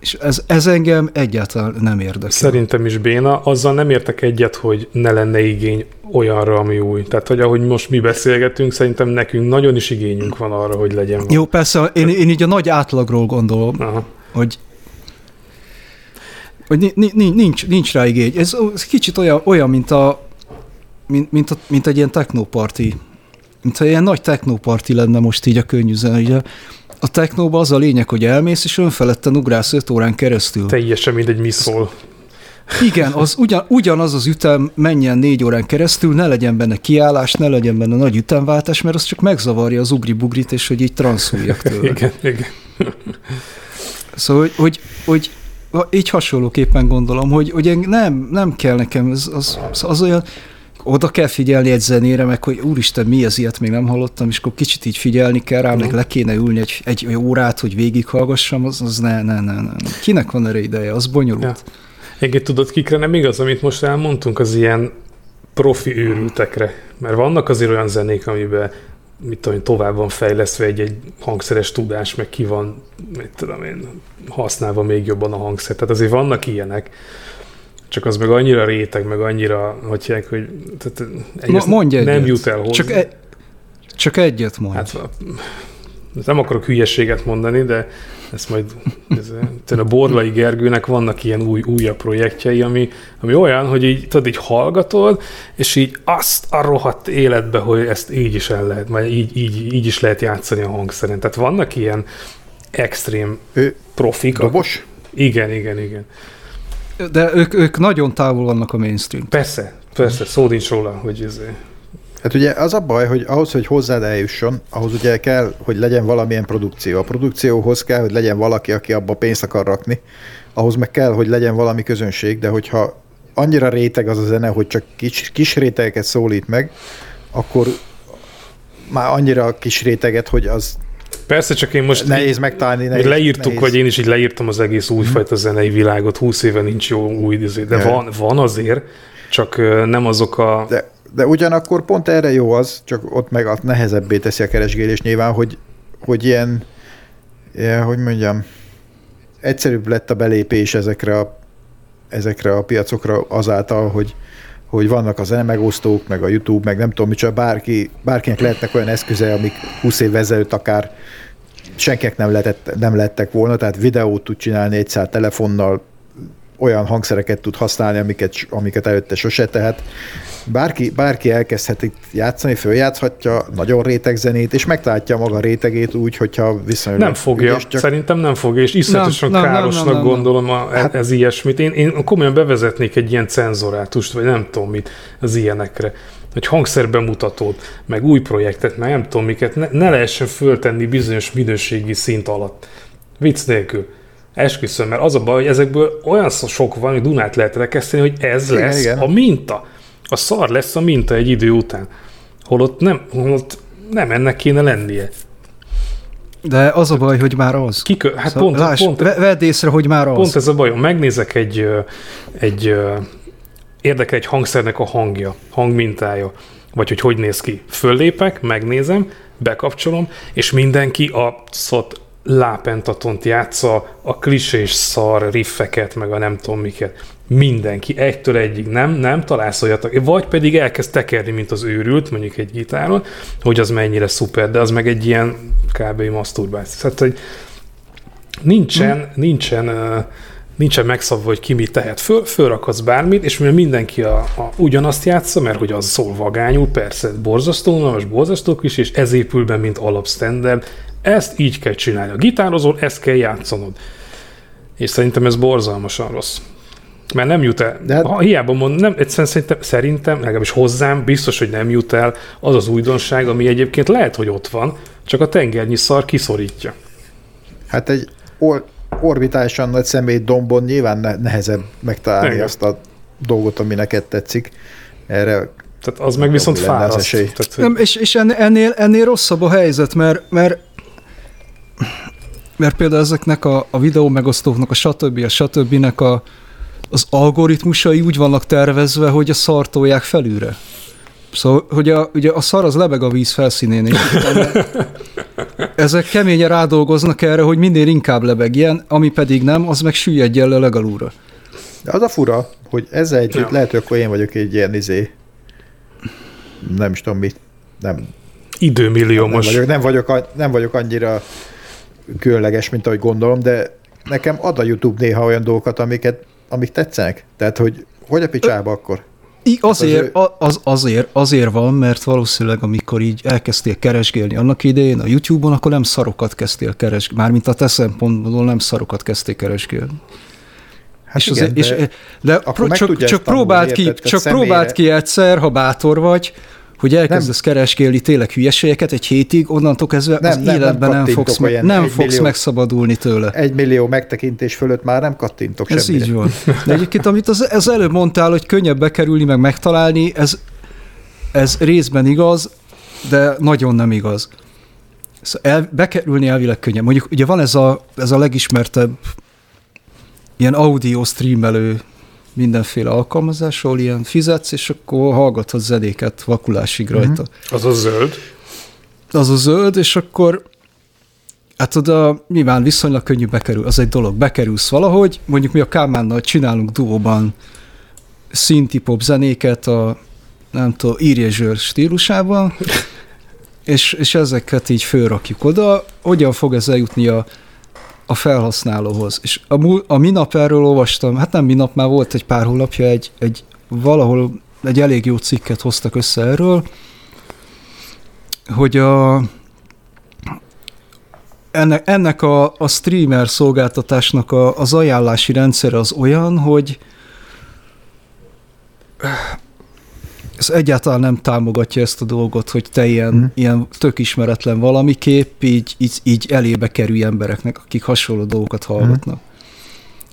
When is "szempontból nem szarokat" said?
327.66-329.02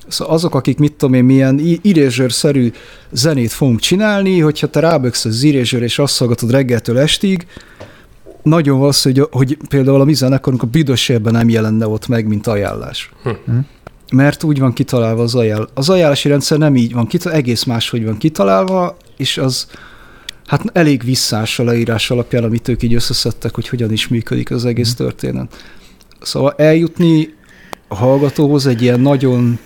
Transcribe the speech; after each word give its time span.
Szóval 0.07 0.33
azok, 0.33 0.55
akik 0.55 0.77
mit 0.77 0.93
tudom 0.93 1.13
én, 1.13 1.23
milyen 1.23 1.59
írésőr-szerű 1.81 2.71
zenét 3.11 3.51
fogunk 3.51 3.79
csinálni, 3.79 4.39
hogyha 4.39 4.67
te 4.67 4.79
ráböksz 4.79 5.25
az 5.25 5.43
írésőr 5.43 5.81
és 5.81 5.99
azt 5.99 6.17
hallgatod 6.17 6.51
reggeltől 6.51 6.97
estig, 6.99 7.47
nagyon 8.43 8.79
valószínű, 8.79 9.19
hogy, 9.19 9.29
hogy 9.31 9.57
például 9.69 10.01
a 10.01 10.03
mi 10.03 10.13
zenekarunk 10.13 10.63
a 10.63 10.67
büdös 10.67 11.09
évben 11.09 11.33
nem 11.33 11.49
jelenne 11.49 11.87
ott 11.87 12.07
meg, 12.07 12.27
mint 12.27 12.47
ajánlás. 12.47 13.11
Hm. 13.23 13.57
Mert 14.13 14.43
úgy 14.43 14.59
van 14.59 14.73
kitalálva 14.73 15.23
az 15.23 15.35
ajánlás. 15.35 15.67
Az 15.73 15.89
ajánlási 15.89 16.29
rendszer 16.29 16.57
nem 16.57 16.75
így 16.75 16.93
van 16.93 17.07
kitalálva, 17.07 17.43
egész 17.43 17.63
máshogy 17.63 18.05
van 18.05 18.17
kitalálva, 18.17 18.97
és 19.17 19.37
az 19.37 19.67
hát 20.47 20.61
elég 20.73 21.03
visszás 21.03 21.59
a 21.59 21.63
leírás 21.63 22.11
alapján, 22.11 22.43
amit 22.43 22.67
ők 22.67 22.83
így 22.83 22.93
összeszedtek, 22.93 23.55
hogy 23.55 23.67
hogyan 23.67 23.91
is 23.91 24.07
működik 24.07 24.51
az 24.51 24.65
egész 24.65 24.93
történet. 24.93 25.65
Szóval 26.21 26.53
eljutni 26.57 27.33
a 27.87 27.95
hallgatóhoz 27.95 28.67
egy 28.67 28.81
ilyen 28.81 28.99
nagyon 28.99 29.59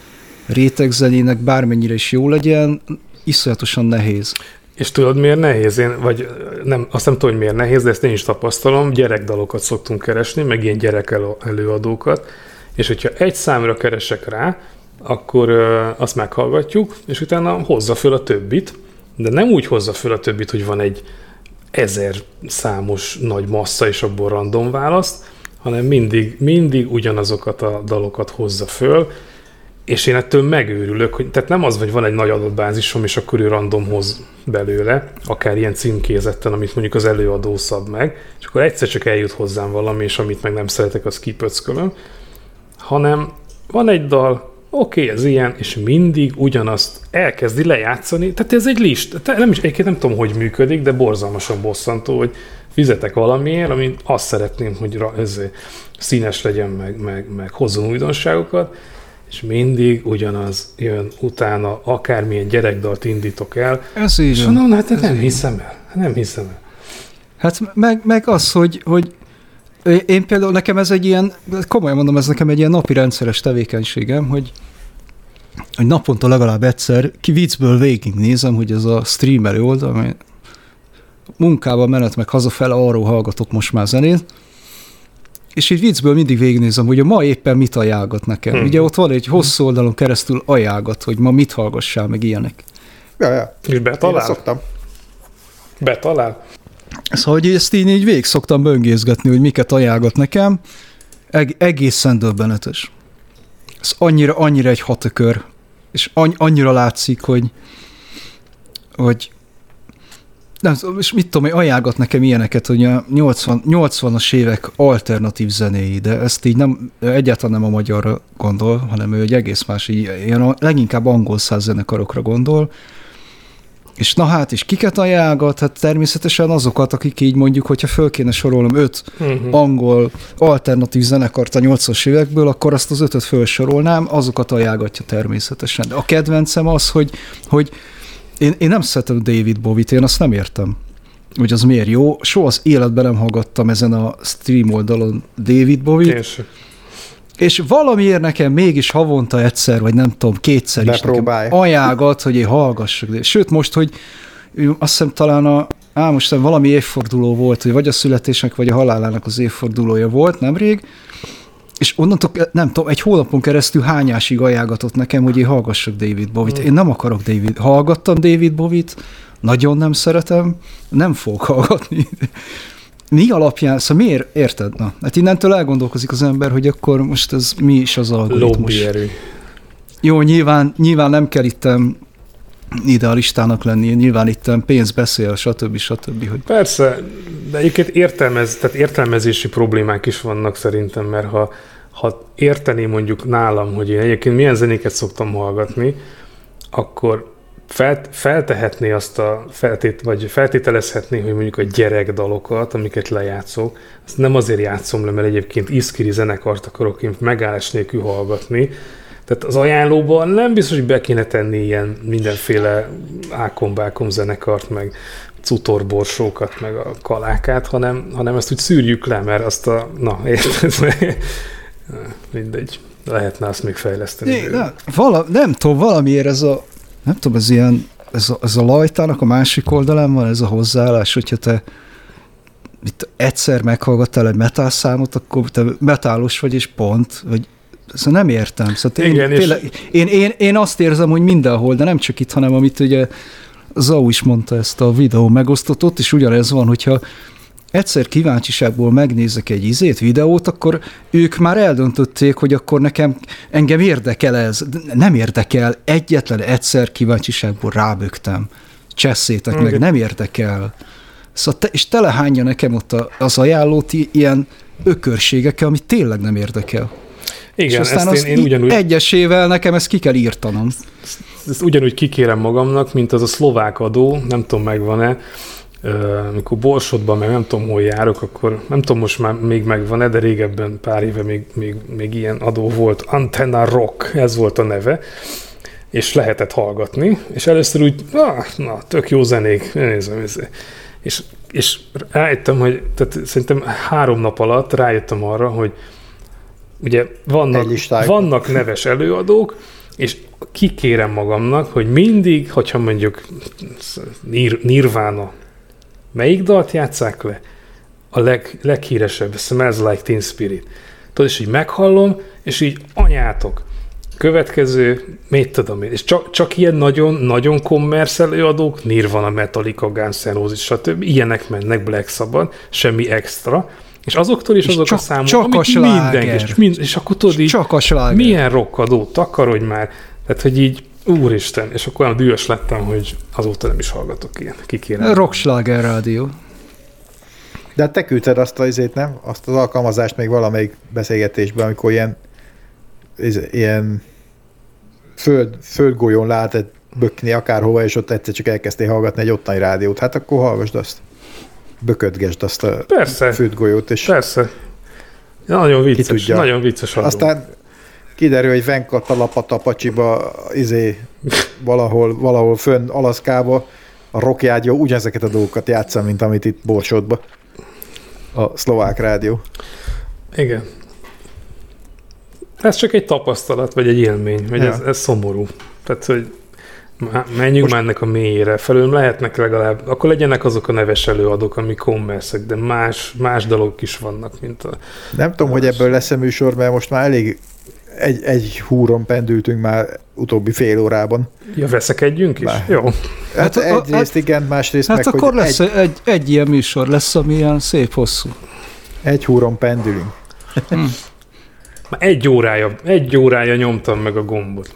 réteg 0.45 0.91
zenének 0.91 1.37
bármennyire 1.37 1.93
is 1.93 2.11
jó 2.11 2.29
legyen, 2.29 2.81
iszonyatosan 3.23 3.85
nehéz. 3.85 4.33
És 4.75 4.91
tudod, 4.91 5.17
miért 5.17 5.39
nehéz? 5.39 5.77
Én, 5.77 6.01
vagy 6.01 6.27
nem, 6.63 6.87
azt 6.91 7.05
nem 7.05 7.13
tudom, 7.13 7.29
hogy 7.29 7.39
miért 7.39 7.55
nehéz, 7.55 7.83
de 7.83 7.89
ezt 7.89 8.03
én 8.03 8.11
is 8.11 8.23
tapasztalom. 8.23 8.91
Gyerekdalokat 8.91 9.61
szoktunk 9.61 10.01
keresni, 10.01 10.43
meg 10.43 10.63
ilyen 10.63 10.77
gyerek 10.77 11.11
elő- 11.11 11.35
előadókat. 11.45 12.25
És 12.75 12.87
hogyha 12.87 13.09
egy 13.09 13.35
számra 13.35 13.73
keresek 13.73 14.29
rá, 14.29 14.57
akkor 15.01 15.49
ö, 15.49 15.87
azt 15.97 16.15
meghallgatjuk, 16.15 16.95
és 17.05 17.21
utána 17.21 17.51
hozza 17.51 17.95
föl 17.95 18.13
a 18.13 18.23
többit, 18.23 18.73
de 19.21 19.29
nem 19.29 19.49
úgy 19.49 19.65
hozza 19.65 19.93
föl 19.93 20.11
a 20.11 20.19
többit, 20.19 20.51
hogy 20.51 20.65
van 20.65 20.79
egy 20.79 21.03
ezer 21.71 22.15
számos 22.47 23.17
nagy 23.17 23.47
massza, 23.47 23.87
és 23.87 24.03
abból 24.03 24.29
random 24.29 24.71
választ, 24.71 25.25
hanem 25.57 25.85
mindig, 25.85 26.35
mindig 26.39 26.91
ugyanazokat 26.91 27.61
a 27.61 27.81
dalokat 27.85 28.29
hozza 28.29 28.65
föl, 28.65 29.07
és 29.85 30.07
én 30.07 30.15
ettől 30.15 30.41
megőrülök, 30.43 31.13
hogy 31.13 31.31
tehát 31.31 31.49
nem 31.49 31.63
az, 31.63 31.77
hogy 31.77 31.91
van 31.91 32.05
egy 32.05 32.13
nagy 32.13 32.29
adatbázisom, 32.29 33.03
és 33.03 33.17
akkor 33.17 33.39
ő 33.39 33.47
random 33.47 33.85
hoz 33.85 34.25
belőle, 34.45 35.11
akár 35.25 35.57
ilyen 35.57 35.73
címkézetten, 35.73 36.53
amit 36.53 36.75
mondjuk 36.75 36.95
az 36.95 37.05
előadó 37.05 37.57
szab 37.57 37.87
meg, 37.87 38.33
és 38.39 38.45
akkor 38.45 38.61
egyszer 38.61 38.87
csak 38.87 39.05
eljut 39.05 39.31
hozzám 39.31 39.71
valami, 39.71 40.03
és 40.03 40.19
amit 40.19 40.41
meg 40.41 40.53
nem 40.53 40.67
szeretek, 40.67 41.05
az 41.05 41.19
kipöckölöm, 41.19 41.93
hanem 42.77 43.31
van 43.71 43.89
egy 43.89 44.07
dal, 44.07 44.53
oké, 44.69 45.01
okay, 45.01 45.15
ez 45.15 45.23
ilyen, 45.23 45.53
és 45.57 45.75
mindig 45.75 46.33
ugyanazt 46.35 46.99
elkezdi 47.11 47.65
lejátszani, 47.65 48.33
tehát 48.33 48.53
ez 48.53 48.67
egy 48.67 48.79
list, 48.79 49.21
te- 49.21 49.37
nem 49.37 49.51
is, 49.51 49.57
egyébként 49.57 49.87
nem 49.87 49.97
tudom, 49.97 50.17
hogy 50.17 50.33
működik, 50.37 50.81
de 50.81 50.91
borzalmasan 50.91 51.61
bosszantó, 51.61 52.17
hogy 52.17 52.35
fizetek 52.73 53.13
valamiért, 53.13 53.69
amit 53.69 54.01
azt 54.03 54.25
szeretném, 54.25 54.75
hogy 54.75 54.97
ra, 54.97 55.13
ez 55.17 55.39
színes 55.99 56.41
legyen, 56.41 56.69
meg, 56.69 57.01
meg, 57.01 57.25
meg 57.35 57.51
hozzon 57.51 57.89
újdonságokat, 57.89 58.75
és 59.29 59.41
mindig 59.41 60.07
ugyanaz 60.07 60.73
jön 60.77 61.07
utána, 61.19 61.81
akármilyen 61.83 62.47
gyerekdalt 62.47 63.05
indítok 63.05 63.55
el, 63.55 63.81
Ez 63.93 64.19
így 64.19 64.29
és 64.29 64.43
mondom, 64.43 64.71
hát 64.71 64.89
nem 64.89 65.17
hiszem 65.17 65.59
el, 65.59 65.75
nem 65.93 66.13
hiszem 66.13 66.43
el. 66.43 66.59
Hát 67.37 67.59
meg, 67.73 68.01
meg 68.03 68.27
az, 68.27 68.51
hogy, 68.51 68.81
hogy 68.85 69.15
Én- 69.85 70.01
Én 70.05 70.25
például 70.27 70.51
nekem 70.51 70.77
ez 70.77 70.91
egy 70.91 71.05
ilyen, 71.05 71.33
komolyan 71.67 71.95
mondom, 71.95 72.17
ez 72.17 72.27
nekem 72.27 72.49
egy 72.49 72.57
ilyen 72.57 72.69
napi 72.71 72.93
rendszeres 72.93 73.39
tevékenységem, 73.39 74.27
hogy, 74.27 74.51
hogy 75.75 75.85
naponta 75.85 76.27
legalább 76.27 76.63
egyszer 76.63 77.11
ki 77.21 77.31
viccből 77.31 77.77
végignézem, 77.77 78.55
hogy 78.55 78.71
ez 78.71 78.83
a 78.85 79.03
streamer 79.03 79.59
oldal, 79.59 79.89
ami 79.89 80.15
munkába 81.37 81.87
menet 81.87 82.15
meg 82.15 82.29
hazafele, 82.29 82.73
arról 82.73 83.03
hallgatok 83.03 83.51
most 83.51 83.73
már 83.73 83.87
zenét, 83.87 84.25
és 85.53 85.69
így 85.69 85.79
viccből 85.79 86.13
mindig 86.13 86.39
végignézem, 86.39 86.85
hogy 86.85 86.99
a 86.99 87.03
ma 87.03 87.23
éppen 87.23 87.57
mit 87.57 87.75
ajánlgat 87.75 88.25
nekem. 88.25 88.53
Hmm. 88.53 88.63
Ugye 88.63 88.81
ott 88.81 88.95
van 88.95 89.11
egy 89.11 89.25
hosszú 89.25 89.65
oldalon 89.65 89.93
keresztül 89.93 90.41
ajánlgat, 90.45 91.03
hogy 91.03 91.17
ma 91.17 91.31
mit 91.31 91.51
hallgassál, 91.51 92.07
meg 92.07 92.23
ilyenek. 92.23 92.63
Ja, 93.17 93.29
ja. 93.33 93.55
És 93.67 93.73
Én 93.73 93.83
betalál? 93.83 94.25
szoktam. 94.25 94.59
Betalál? 95.79 96.43
Szóval, 97.11 97.39
hogy 97.39 97.51
ezt 97.51 97.73
így, 97.73 97.87
így 97.87 98.03
végig 98.03 98.25
szoktam 98.25 98.63
böngészgetni, 98.63 99.29
hogy 99.29 99.39
miket 99.39 99.71
ajánlgat 99.71 100.15
nekem, 100.15 100.59
Eg- 101.29 101.63
egészen 101.63 102.19
döbbenetes. 102.19 102.91
Ez 103.81 103.93
annyira, 103.97 104.35
annyira 104.37 104.69
egy 104.69 104.79
hatökör, 104.79 105.43
és 105.91 106.09
any- 106.13 106.35
annyira 106.37 106.71
látszik, 106.71 107.21
hogy, 107.21 107.51
hogy 108.95 109.31
nem, 110.59 110.75
és 110.97 111.13
mit 111.13 111.29
tudom, 111.29 111.49
hogy 111.49 111.59
ajánlgat 111.59 111.97
nekem 111.97 112.23
ilyeneket, 112.23 112.67
hogy 112.67 112.85
a 112.85 113.05
80, 113.09 113.61
80-as 113.65 114.33
évek 114.33 114.69
alternatív 114.75 115.49
zenéi, 115.49 115.99
de 115.99 116.19
ezt 116.19 116.45
így 116.45 116.55
nem, 116.55 116.91
egyáltalán 116.99 117.59
nem 117.59 117.69
a 117.69 117.73
magyarra 117.73 118.21
gondol, 118.37 118.77
hanem 118.77 119.13
ő 119.13 119.21
egy 119.21 119.33
egész 119.33 119.65
más, 119.65 119.87
így, 119.87 120.11
ilyen 120.25 120.41
a, 120.41 120.55
leginkább 120.59 121.05
angol 121.05 121.37
száz 121.37 121.63
zenekarokra 121.63 122.21
gondol, 122.21 122.71
és 123.99 124.13
na 124.13 124.25
hát, 124.25 124.51
és 124.51 124.63
kiket 124.63 124.97
ajánlgat? 124.97 125.59
Hát 125.59 125.79
természetesen 125.79 126.49
azokat, 126.49 126.93
akik 126.93 127.19
így 127.19 127.35
mondjuk, 127.35 127.65
hogyha 127.65 127.87
föl 127.87 128.09
kéne 128.09 128.31
sorolnom 128.31 128.75
öt 128.75 129.03
Mhm. 129.17 129.53
angol 129.53 130.11
alternatív 130.37 131.01
zenekart 131.01 131.55
a 131.55 131.59
80-as 131.59 132.05
évekből, 132.07 132.47
akkor 132.47 132.73
azt 132.73 132.91
az 132.91 133.01
ötöt 133.01 133.23
felsorolnám, 133.23 134.07
azokat 134.09 134.51
ajánlgatja 134.51 135.05
természetesen. 135.05 135.85
De 135.87 135.95
a 135.95 136.05
kedvencem 136.05 136.67
az, 136.67 136.89
hogy, 136.89 137.11
hogy 137.47 137.69
én, 138.37 138.53
én 138.57 138.69
nem 138.69 138.81
szeretem 138.81 139.23
David 139.23 139.59
Bowie-t, 139.59 139.91
én 139.91 140.03
azt 140.03 140.19
nem 140.19 140.31
értem 140.31 140.75
hogy 141.35 141.53
az 141.53 141.61
miért 141.61 141.87
jó. 141.87 142.17
Soha 142.21 142.47
az 142.47 142.59
életben 142.63 143.03
nem 143.03 143.15
hallgattam 143.15 143.69
ezen 143.69 143.93
a 143.93 144.15
stream 144.23 144.73
oldalon 144.73 145.23
David 145.37 145.81
Bowie-t. 145.83 146.15
És 147.39 147.63
valamiért 147.67 148.21
nekem 148.21 148.51
mégis 148.51 148.91
havonta 148.91 149.41
egyszer, 149.43 149.81
vagy 149.81 149.93
nem 149.93 150.13
tudom, 150.17 150.35
kétszer 150.41 150.83
is 150.87 150.99
nekem 151.01 151.23
ajánlgat, 151.49 152.21
hogy 152.21 152.35
én 152.35 152.45
hallgassak. 152.45 153.09
De- 153.09 153.23
Sőt, 153.23 153.49
most, 153.49 153.73
hogy 153.73 153.89
azt 154.79 154.91
hiszem 154.91 155.13
talán 155.13 155.45
a, 155.45 155.67
á, 155.93 156.09
most 156.09 156.31
nem 156.31 156.41
valami 156.41 156.67
évforduló 156.67 157.35
volt, 157.35 157.63
hogy 157.63 157.71
vagy 157.71 157.87
a 157.87 157.91
születésnek, 157.91 158.55
vagy 158.55 158.67
a 158.67 158.73
halálának 158.75 159.25
az 159.25 159.39
évfordulója 159.39 160.09
volt 160.09 160.39
nemrég, 160.39 160.81
és 161.77 161.93
onnantól, 161.97 162.31
nem 162.51 162.71
tudom, 162.71 162.89
egy 162.89 163.01
hónapon 163.01 163.41
keresztül 163.41 163.81
hányásig 163.81 164.41
ajánlgatott 164.41 164.95
nekem, 164.95 165.23
hogy 165.23 165.37
én 165.37 165.45
hallgassak 165.45 165.95
David 165.95 166.31
Bowie-t. 166.31 166.57
Én 166.57 166.73
nem 166.73 166.89
akarok 166.89 167.21
David, 167.21 167.57
hallgattam 167.57 168.15
David 168.15 168.53
Bowie-t, 168.53 168.95
nagyon 169.39 169.77
nem 169.77 169.91
szeretem, 169.91 170.55
nem 170.89 171.13
fogok 171.13 171.41
hallgatni. 171.41 172.07
Mi 173.09 173.29
alapján, 173.29 173.79
szóval 173.79 174.05
miért, 174.05 174.35
érted? 174.35 174.77
Na, 174.77 174.93
hát 175.01 175.15
innentől 175.15 175.53
elgondolkozik 175.53 176.11
az 176.11 176.23
ember, 176.23 176.51
hogy 176.51 176.67
akkor 176.67 177.01
most 177.01 177.33
ez 177.33 177.53
mi 177.61 177.73
is 177.73 177.97
az 177.97 178.11
algoritmus. 178.11 178.79
Lobbyerő. 178.79 179.09
Jó, 180.01 180.21
nyilván, 180.21 180.73
nyilván 180.77 181.09
nem 181.09 181.27
kell 181.27 181.43
itt 181.43 181.67
idealistának 182.85 183.63
lenni, 183.63 183.87
nyilván 183.87 184.27
itt 184.27 184.51
pénz 184.65 184.91
beszél, 184.91 185.35
stb. 185.35 185.77
stb. 185.77 186.29
Hogy 186.29 186.41
Persze, 186.45 186.99
de 187.51 187.57
egyébként 187.57 187.87
értelmez, 187.87 188.55
tehát 188.55 188.75
értelmezési 188.75 189.49
problémák 189.49 190.05
is 190.05 190.21
vannak 190.21 190.55
szerintem, 190.55 191.05
mert 191.05 191.27
ha, 191.27 191.53
ha 191.91 192.31
érteni 192.35 192.85
mondjuk 192.85 193.25
nálam, 193.25 193.73
hogy 193.73 193.89
én 193.89 193.99
egyébként 193.99 194.35
milyen 194.35 194.55
zenéket 194.55 194.91
szoktam 194.91 195.33
hallgatni, 195.33 195.95
akkor 196.71 197.33
felt, 197.69 198.07
feltehetné 198.11 198.91
azt 198.91 199.19
a 199.19 199.45
feltét, 199.49 200.01
vagy 200.01 200.23
feltételezhetné, 200.23 201.19
hogy 201.19 201.33
mondjuk 201.33 201.57
a 201.57 201.63
gyerekdalokat, 201.63 202.73
amiket 202.73 203.09
lejátszok, 203.09 203.77
azt 204.05 204.17
nem 204.17 204.35
azért 204.35 204.59
játszom 204.59 205.05
le, 205.05 205.11
mert 205.11 205.27
egyébként 205.27 205.69
iszkiri 205.69 206.11
zenekart 206.11 206.65
akarok 206.65 207.01
én 207.01 207.15
megállás 207.19 207.71
nélkül 207.71 208.01
hallgatni, 208.01 208.69
tehát 209.25 209.43
az 209.43 209.55
ajánlóban 209.55 210.29
nem 210.29 210.53
biztos, 210.53 210.77
hogy 210.77 210.85
be 210.85 211.01
kéne 211.01 211.23
tenni 211.25 211.57
ilyen 211.57 211.97
mindenféle 212.03 212.89
ákombákom 213.31 214.09
zenekart, 214.09 214.69
meg 214.69 214.93
cutorborsókat, 215.41 216.59
meg 216.61 216.75
a 216.75 216.91
kalákát, 217.01 217.67
hanem, 217.67 218.09
hanem 218.13 218.35
ezt 218.35 218.51
úgy 218.51 218.57
szűrjük 218.57 219.05
le, 219.05 219.21
mert 219.21 219.45
azt 219.45 219.67
a, 219.67 219.89
na, 219.97 220.19
érted? 220.25 220.73
Mindegy. 222.31 222.79
Lehetne 223.05 223.47
azt 223.47 223.63
még 223.63 223.75
fejleszteni. 223.75 224.31
Né, 224.31 224.47
nem, 224.47 224.73
vala, 224.95 225.25
nem 225.31 225.53
tudom, 225.53 225.77
valamiért 225.77 226.25
ez 226.25 226.41
a, 226.41 226.63
nem 227.03 227.15
tudom, 227.15 227.37
ez 227.37 227.49
ilyen, 227.49 227.87
ez 228.11 228.29
a, 228.29 228.37
ez 228.41 228.55
a 228.55 228.63
lajtának 228.63 229.21
a 229.21 229.25
másik 229.25 229.71
oldalán 229.71 230.13
van 230.13 230.27
ez 230.27 230.41
a 230.41 230.45
hozzáállás, 230.47 231.13
hogyha 231.13 231.35
te 231.35 231.63
itt 232.85 233.09
egyszer 233.15 233.61
meghallgattál 233.61 234.27
egy 234.27 234.35
metal 234.35 234.69
számot, 234.69 235.15
akkor 235.15 235.49
te 235.49 235.63
metálos 235.79 236.39
vagy, 236.39 236.53
és 236.53 236.67
pont, 236.67 237.23
vagy 237.27 237.47
ezt 237.93 238.09
nem 238.09 238.29
értem. 238.29 238.75
Szóval 238.75 239.05
én, 239.05 239.11
Igen, 239.11 239.31
és- 239.31 239.37
tényleg, 239.37 239.71
én, 239.91 240.07
én, 240.07 240.33
én, 240.37 240.57
azt 240.57 240.79
érzem, 240.79 241.09
hogy 241.09 241.21
mindenhol, 241.21 241.75
de 241.75 241.83
nem 241.83 241.97
csak 241.97 242.19
itt, 242.19 242.31
hanem 242.31 242.53
amit 242.53 242.79
ugye 242.79 243.07
Zau 243.75 244.09
is 244.09 244.21
mondta 244.21 244.55
ezt 244.55 244.81
a 244.81 244.91
videó 244.93 245.27
megosztott, 245.27 245.83
ott 245.83 245.99
is 245.99 246.13
ugyanez 246.13 246.51
van, 246.51 246.67
hogyha 246.67 246.99
egyszer 247.71 248.07
kíváncsiságból 248.07 248.91
megnézek 248.91 249.49
egy 249.49 249.65
izét, 249.65 249.99
videót, 249.99 250.47
akkor 250.47 250.79
ők 251.09 251.37
már 251.37 251.57
eldöntötték, 251.57 252.35
hogy 252.35 252.53
akkor 252.53 252.81
nekem, 252.81 253.15
engem 253.49 253.79
érdekel 253.79 254.35
ez. 254.35 254.61
Nem 254.93 255.15
érdekel, 255.15 255.75
egyetlen 255.83 256.41
egyszer 256.41 256.91
kíváncsiságból 256.91 257.71
rábögtem. 257.71 258.47
Cseszétek 258.89 259.55
meg, 259.55 259.67
Igen. 259.67 259.79
nem 259.79 259.95
érdekel. 259.95 260.73
Szóval 261.33 261.59
te, 261.59 261.67
és 261.71 261.87
telehányja 261.87 262.43
nekem 262.43 262.73
ott 262.73 262.93
a, 262.93 263.09
az 263.19 263.37
ajánlót 263.37 263.93
ilyen 263.93 264.47
ökörségekkel, 264.83 265.67
ami 265.67 265.79
tényleg 265.79 266.19
nem 266.19 266.35
érdekel. 266.35 266.91
és 267.55 267.65
Igen, 267.65 267.81
aztán 267.81 268.07
ezt 268.07 268.25
én, 268.25 268.37
én 268.37 268.43
ugyanúgy, 268.43 268.71
egyesével 268.71 269.47
nekem 269.47 269.73
ezt 269.73 269.87
ki 269.87 269.99
kell 269.99 270.13
írtanom. 270.13 270.69
ezt 271.47 271.61
ugyanúgy 271.61 271.93
kikérem 271.93 272.39
magamnak, 272.39 272.93
mint 272.93 273.11
az 273.11 273.21
a 273.21 273.27
szlovák 273.27 273.79
adó, 273.79 274.21
nem 274.27 274.45
tudom 274.45 274.63
megvan-e, 274.63 275.17
amikor 276.29 276.57
Borsodban, 276.57 277.17
meg 277.17 277.29
nem 277.29 277.47
tudom, 277.47 277.69
hol 277.69 277.81
járok, 277.81 278.21
akkor 278.21 278.61
nem 278.67 278.81
tudom, 278.81 279.01
most 279.01 279.19
már 279.19 279.33
még 279.33 279.63
megvan-e, 279.63 280.07
de 280.07 280.19
régebben, 280.19 280.79
pár 280.81 281.03
éve 281.03 281.23
még, 281.23 281.45
még, 281.53 281.75
még 281.95 282.13
ilyen 282.13 282.37
adó 282.37 282.69
volt. 282.69 283.01
Antenna 283.01 283.65
Rock, 283.65 284.11
ez 284.13 284.35
volt 284.35 284.57
a 284.57 284.63
neve, 284.63 284.99
és 285.89 286.13
lehetett 286.13 286.51
hallgatni, 286.51 287.17
és 287.33 287.47
először 287.47 287.81
úgy, 287.81 288.03
na, 288.11 288.45
na 288.57 288.77
tök 288.87 289.09
jó 289.09 289.23
zenék, 289.23 289.73
nézem, 289.73 290.17
nézem. 290.17 290.47
És, 291.01 291.23
és 291.51 291.79
rájöttem, 292.11 292.59
hogy 292.59 292.81
tehát 292.95 293.25
szerintem 293.25 293.63
három 293.89 294.19
nap 294.19 294.39
alatt 294.39 294.73
rájöttem 294.73 295.23
arra, 295.23 295.49
hogy 295.49 295.71
ugye 296.79 297.05
vannak, 297.25 297.67
vannak 298.05 298.51
neves 298.51 298.85
előadók, 298.85 299.55
és 299.95 300.17
kikérem 300.51 301.11
magamnak, 301.11 301.73
hogy 301.73 301.91
mindig, 301.91 302.51
hogyha 302.51 302.77
mondjuk 302.77 303.21
Nir, 304.21 304.59
Nirvana, 304.63 305.31
melyik 306.11 306.43
dalt 306.43 306.71
játsszák 306.71 307.23
le? 307.23 307.39
A 308.09 308.19
leg, 308.19 308.59
leghíresebb, 308.61 309.37
Smells 309.37 309.77
Like 309.77 310.01
Teen 310.03 310.21
Spirit. 310.21 310.67
Tudod, 311.13 311.31
és 311.31 311.39
így 311.39 311.47
meghallom, 311.47 312.15
és 312.43 312.61
így 312.61 312.77
anyátok, 312.93 313.63
következő, 314.17 315.17
mit 315.27 315.51
tudom 315.51 315.83
én, 315.83 315.91
és 315.91 316.03
csak, 316.03 316.29
csak 316.31 316.57
ilyen 316.57 316.75
nagyon-nagyon 316.75 317.61
kommersz 317.61 318.19
előadók, 318.19 318.83
Nirvana, 318.83 319.29
Metallica, 319.29 319.91
Guns 319.91 320.23
N' 320.23 320.29
Roses, 320.33 320.63
stb. 320.63 321.01
Ilyenek 321.01 321.49
mennek 321.49 321.83
Black 321.83 322.07
Sabbath, 322.09 322.55
semmi 322.69 323.09
extra, 323.09 323.69
és 324.05 324.15
azoktól 324.15 324.55
is 324.55 324.65
És 324.65 324.73
azok 324.73 324.85
csak- 324.85 324.97
a 324.97 325.01
számok, 325.01 325.25
csak 325.25 325.39
a 325.41 325.43
amit 325.43 325.63
sláger. 325.63 326.01
mindenki, 326.13 326.43
és, 326.43 326.55
mind, 326.55 326.77
és 326.79 326.95
akkor 326.95 327.17
tudod 327.17 327.39
így, 327.39 327.47
Csak 327.47 327.71
a 327.71 327.79
sláger. 327.79 328.15
milyen 328.15 328.49
rockadó, 328.49 329.09
takarodj 329.13 329.63
már. 329.65 329.89
Tehát, 330.27 330.41
hogy 330.41 330.59
így, 330.59 330.83
úristen, 331.09 331.71
és 331.71 331.87
akkor 331.87 332.05
olyan 332.05 332.17
dühös 332.17 332.45
lettem, 332.45 332.85
hogy 332.85 333.17
azóta 333.35 333.67
nem 333.67 333.79
is 333.79 333.89
hallgatok 333.89 334.39
ilyen, 334.39 334.55
kikérem. 334.65 335.13
Rockschlager 335.13 335.81
rádió. 335.81 336.29
De 337.75 337.83
hát 337.83 337.93
te 337.93 338.05
küldted 338.05 338.37
azt 338.37 338.59
a 338.59 338.67
izét, 338.67 338.93
nem? 338.93 339.19
Azt 339.21 339.47
az 339.47 339.55
alkalmazást 339.55 340.17
még 340.17 340.29
valamelyik 340.29 340.75
beszélgetésben, 340.93 341.65
amikor 341.65 341.91
ilyen, 341.91 342.17
ilyen 343.51 344.01
föld, 345.15 345.57
földgolyón 345.61 346.27
lehetett 346.27 346.73
bökni 346.99 347.31
akárhova, 347.31 347.83
és 347.83 347.95
ott 347.95 348.11
egyszer 348.11 348.33
csak 348.33 348.47
elkezdtél 348.47 348.89
hallgatni 348.89 349.21
egy 349.21 349.29
ottani 349.29 349.59
rádiót. 349.59 349.99
Hát 349.99 350.15
akkor 350.15 350.39
hallgassd 350.39 350.75
azt. 350.75 350.97
Böködgesd 351.79 352.43
azt 352.43 352.63
a 352.63 352.83
Persze, 352.87 353.31
földgolyót, 353.31 353.91
és 353.91 354.05
persze. 354.05 354.49
Ja, 355.47 355.57
nagyon 355.57 355.83
vicces, 355.83 356.25
nagyon 356.25 356.61
vicces 356.61 356.97
adó. 356.97 357.05
aztán 357.05 357.47
kiderül, 358.19 358.49
hogy 358.51 358.65
Venkata 358.65 359.15
Lapatapacsiba 359.15 360.31
izé, 360.53 360.99
valahol, 361.59 362.17
valahol 362.19 362.55
fönn 362.55 362.89
Alaszkába 362.89 363.67
a 364.11 364.19
rockjágyó 364.19 364.75
ugyanezeket 364.77 365.23
a 365.23 365.27
dolgokat 365.27 365.67
játsza, 365.67 366.01
mint 366.01 366.21
amit 366.21 366.45
itt 366.45 366.57
Borsodba. 366.65 367.19
a 368.35 368.57
szlovák 368.57 368.99
rádió. 368.99 369.41
Igen. 370.35 370.63
Ez 372.61 372.75
csak 372.75 372.93
egy 372.93 373.05
tapasztalat, 373.05 373.73
vagy 373.73 373.87
egy 373.87 373.97
élmény, 373.99 374.45
vagy 374.49 374.61
Ja. 374.61 374.71
ez, 374.71 374.79
ez 374.79 374.97
szomorú. 374.97 375.47
Tehát, 375.83 376.05
hogy 376.05 376.33
menjünk 377.37 377.61
Most- 377.61 377.73
már 377.73 377.81
ennek 377.81 378.01
a 378.01 378.05
mélyére. 378.05 378.57
Felül 378.57 378.89
lehetnek 378.89 379.37
legalább, 379.37 379.87
akkor 379.87 380.09
legyenek 380.09 380.45
azok 380.45 380.67
a 380.67 380.71
neves 380.71 381.07
előadók, 381.07 381.57
ami 381.57 381.75
kommerszek, 381.75 382.41
de 382.45 382.55
más, 382.55 383.13
más 383.17 383.45
dolgok 383.45 383.81
is 383.81 383.97
vannak, 383.97 384.41
mint 384.41 384.63
a... 384.63 384.77
Nem 385.17 385.31
tudom, 385.31 385.51
hogy 385.51 385.65
ebből 385.65 385.89
lesz-e 385.89 386.15
műsor, 386.15 386.55
mert 386.55 386.71
most 386.71 386.89
már 386.89 387.05
elég 387.05 387.39
egy, 387.99 388.23
egy 388.23 388.59
húron 388.59 389.05
pendültünk 389.05 389.61
már 389.61 389.85
utóbbi 390.13 390.51
fél 390.51 390.79
órában. 390.79 391.29
Ja, 391.55 391.67
veszekedjünk 391.67 392.39
is? 392.39 392.45
Bár. 392.45 392.65
Jó. 392.67 392.83
Hát, 393.35 393.55
Hát 393.55 393.57
egyrészt 393.57 394.15
igen, 394.15 394.43
másrészt 394.43 394.87
Hát 394.87 394.97
meg, 394.97 395.07
akkor 395.07 395.29
hogy 395.33 395.37
lesz 395.41 395.59
egy, 395.59 395.71
egy, 395.75 395.97
egy 396.03 396.29
ilyen 396.29 396.47
műsor, 396.47 396.87
lesz, 396.87 397.15
ami 397.15 397.33
ilyen 397.35 397.59
szép 397.59 397.93
hosszú. 397.93 398.29
egy 399.01 399.25
húron 399.25 399.57
pendülünk. 399.57 400.11
Már 401.89 402.03
egy 402.03 402.27
órája, 402.27 402.75
egy 402.83 403.17
órája 403.17 403.55
nyomtam 403.55 403.99
meg 403.99 404.17
a 404.17 404.23
gombot. 404.23 404.75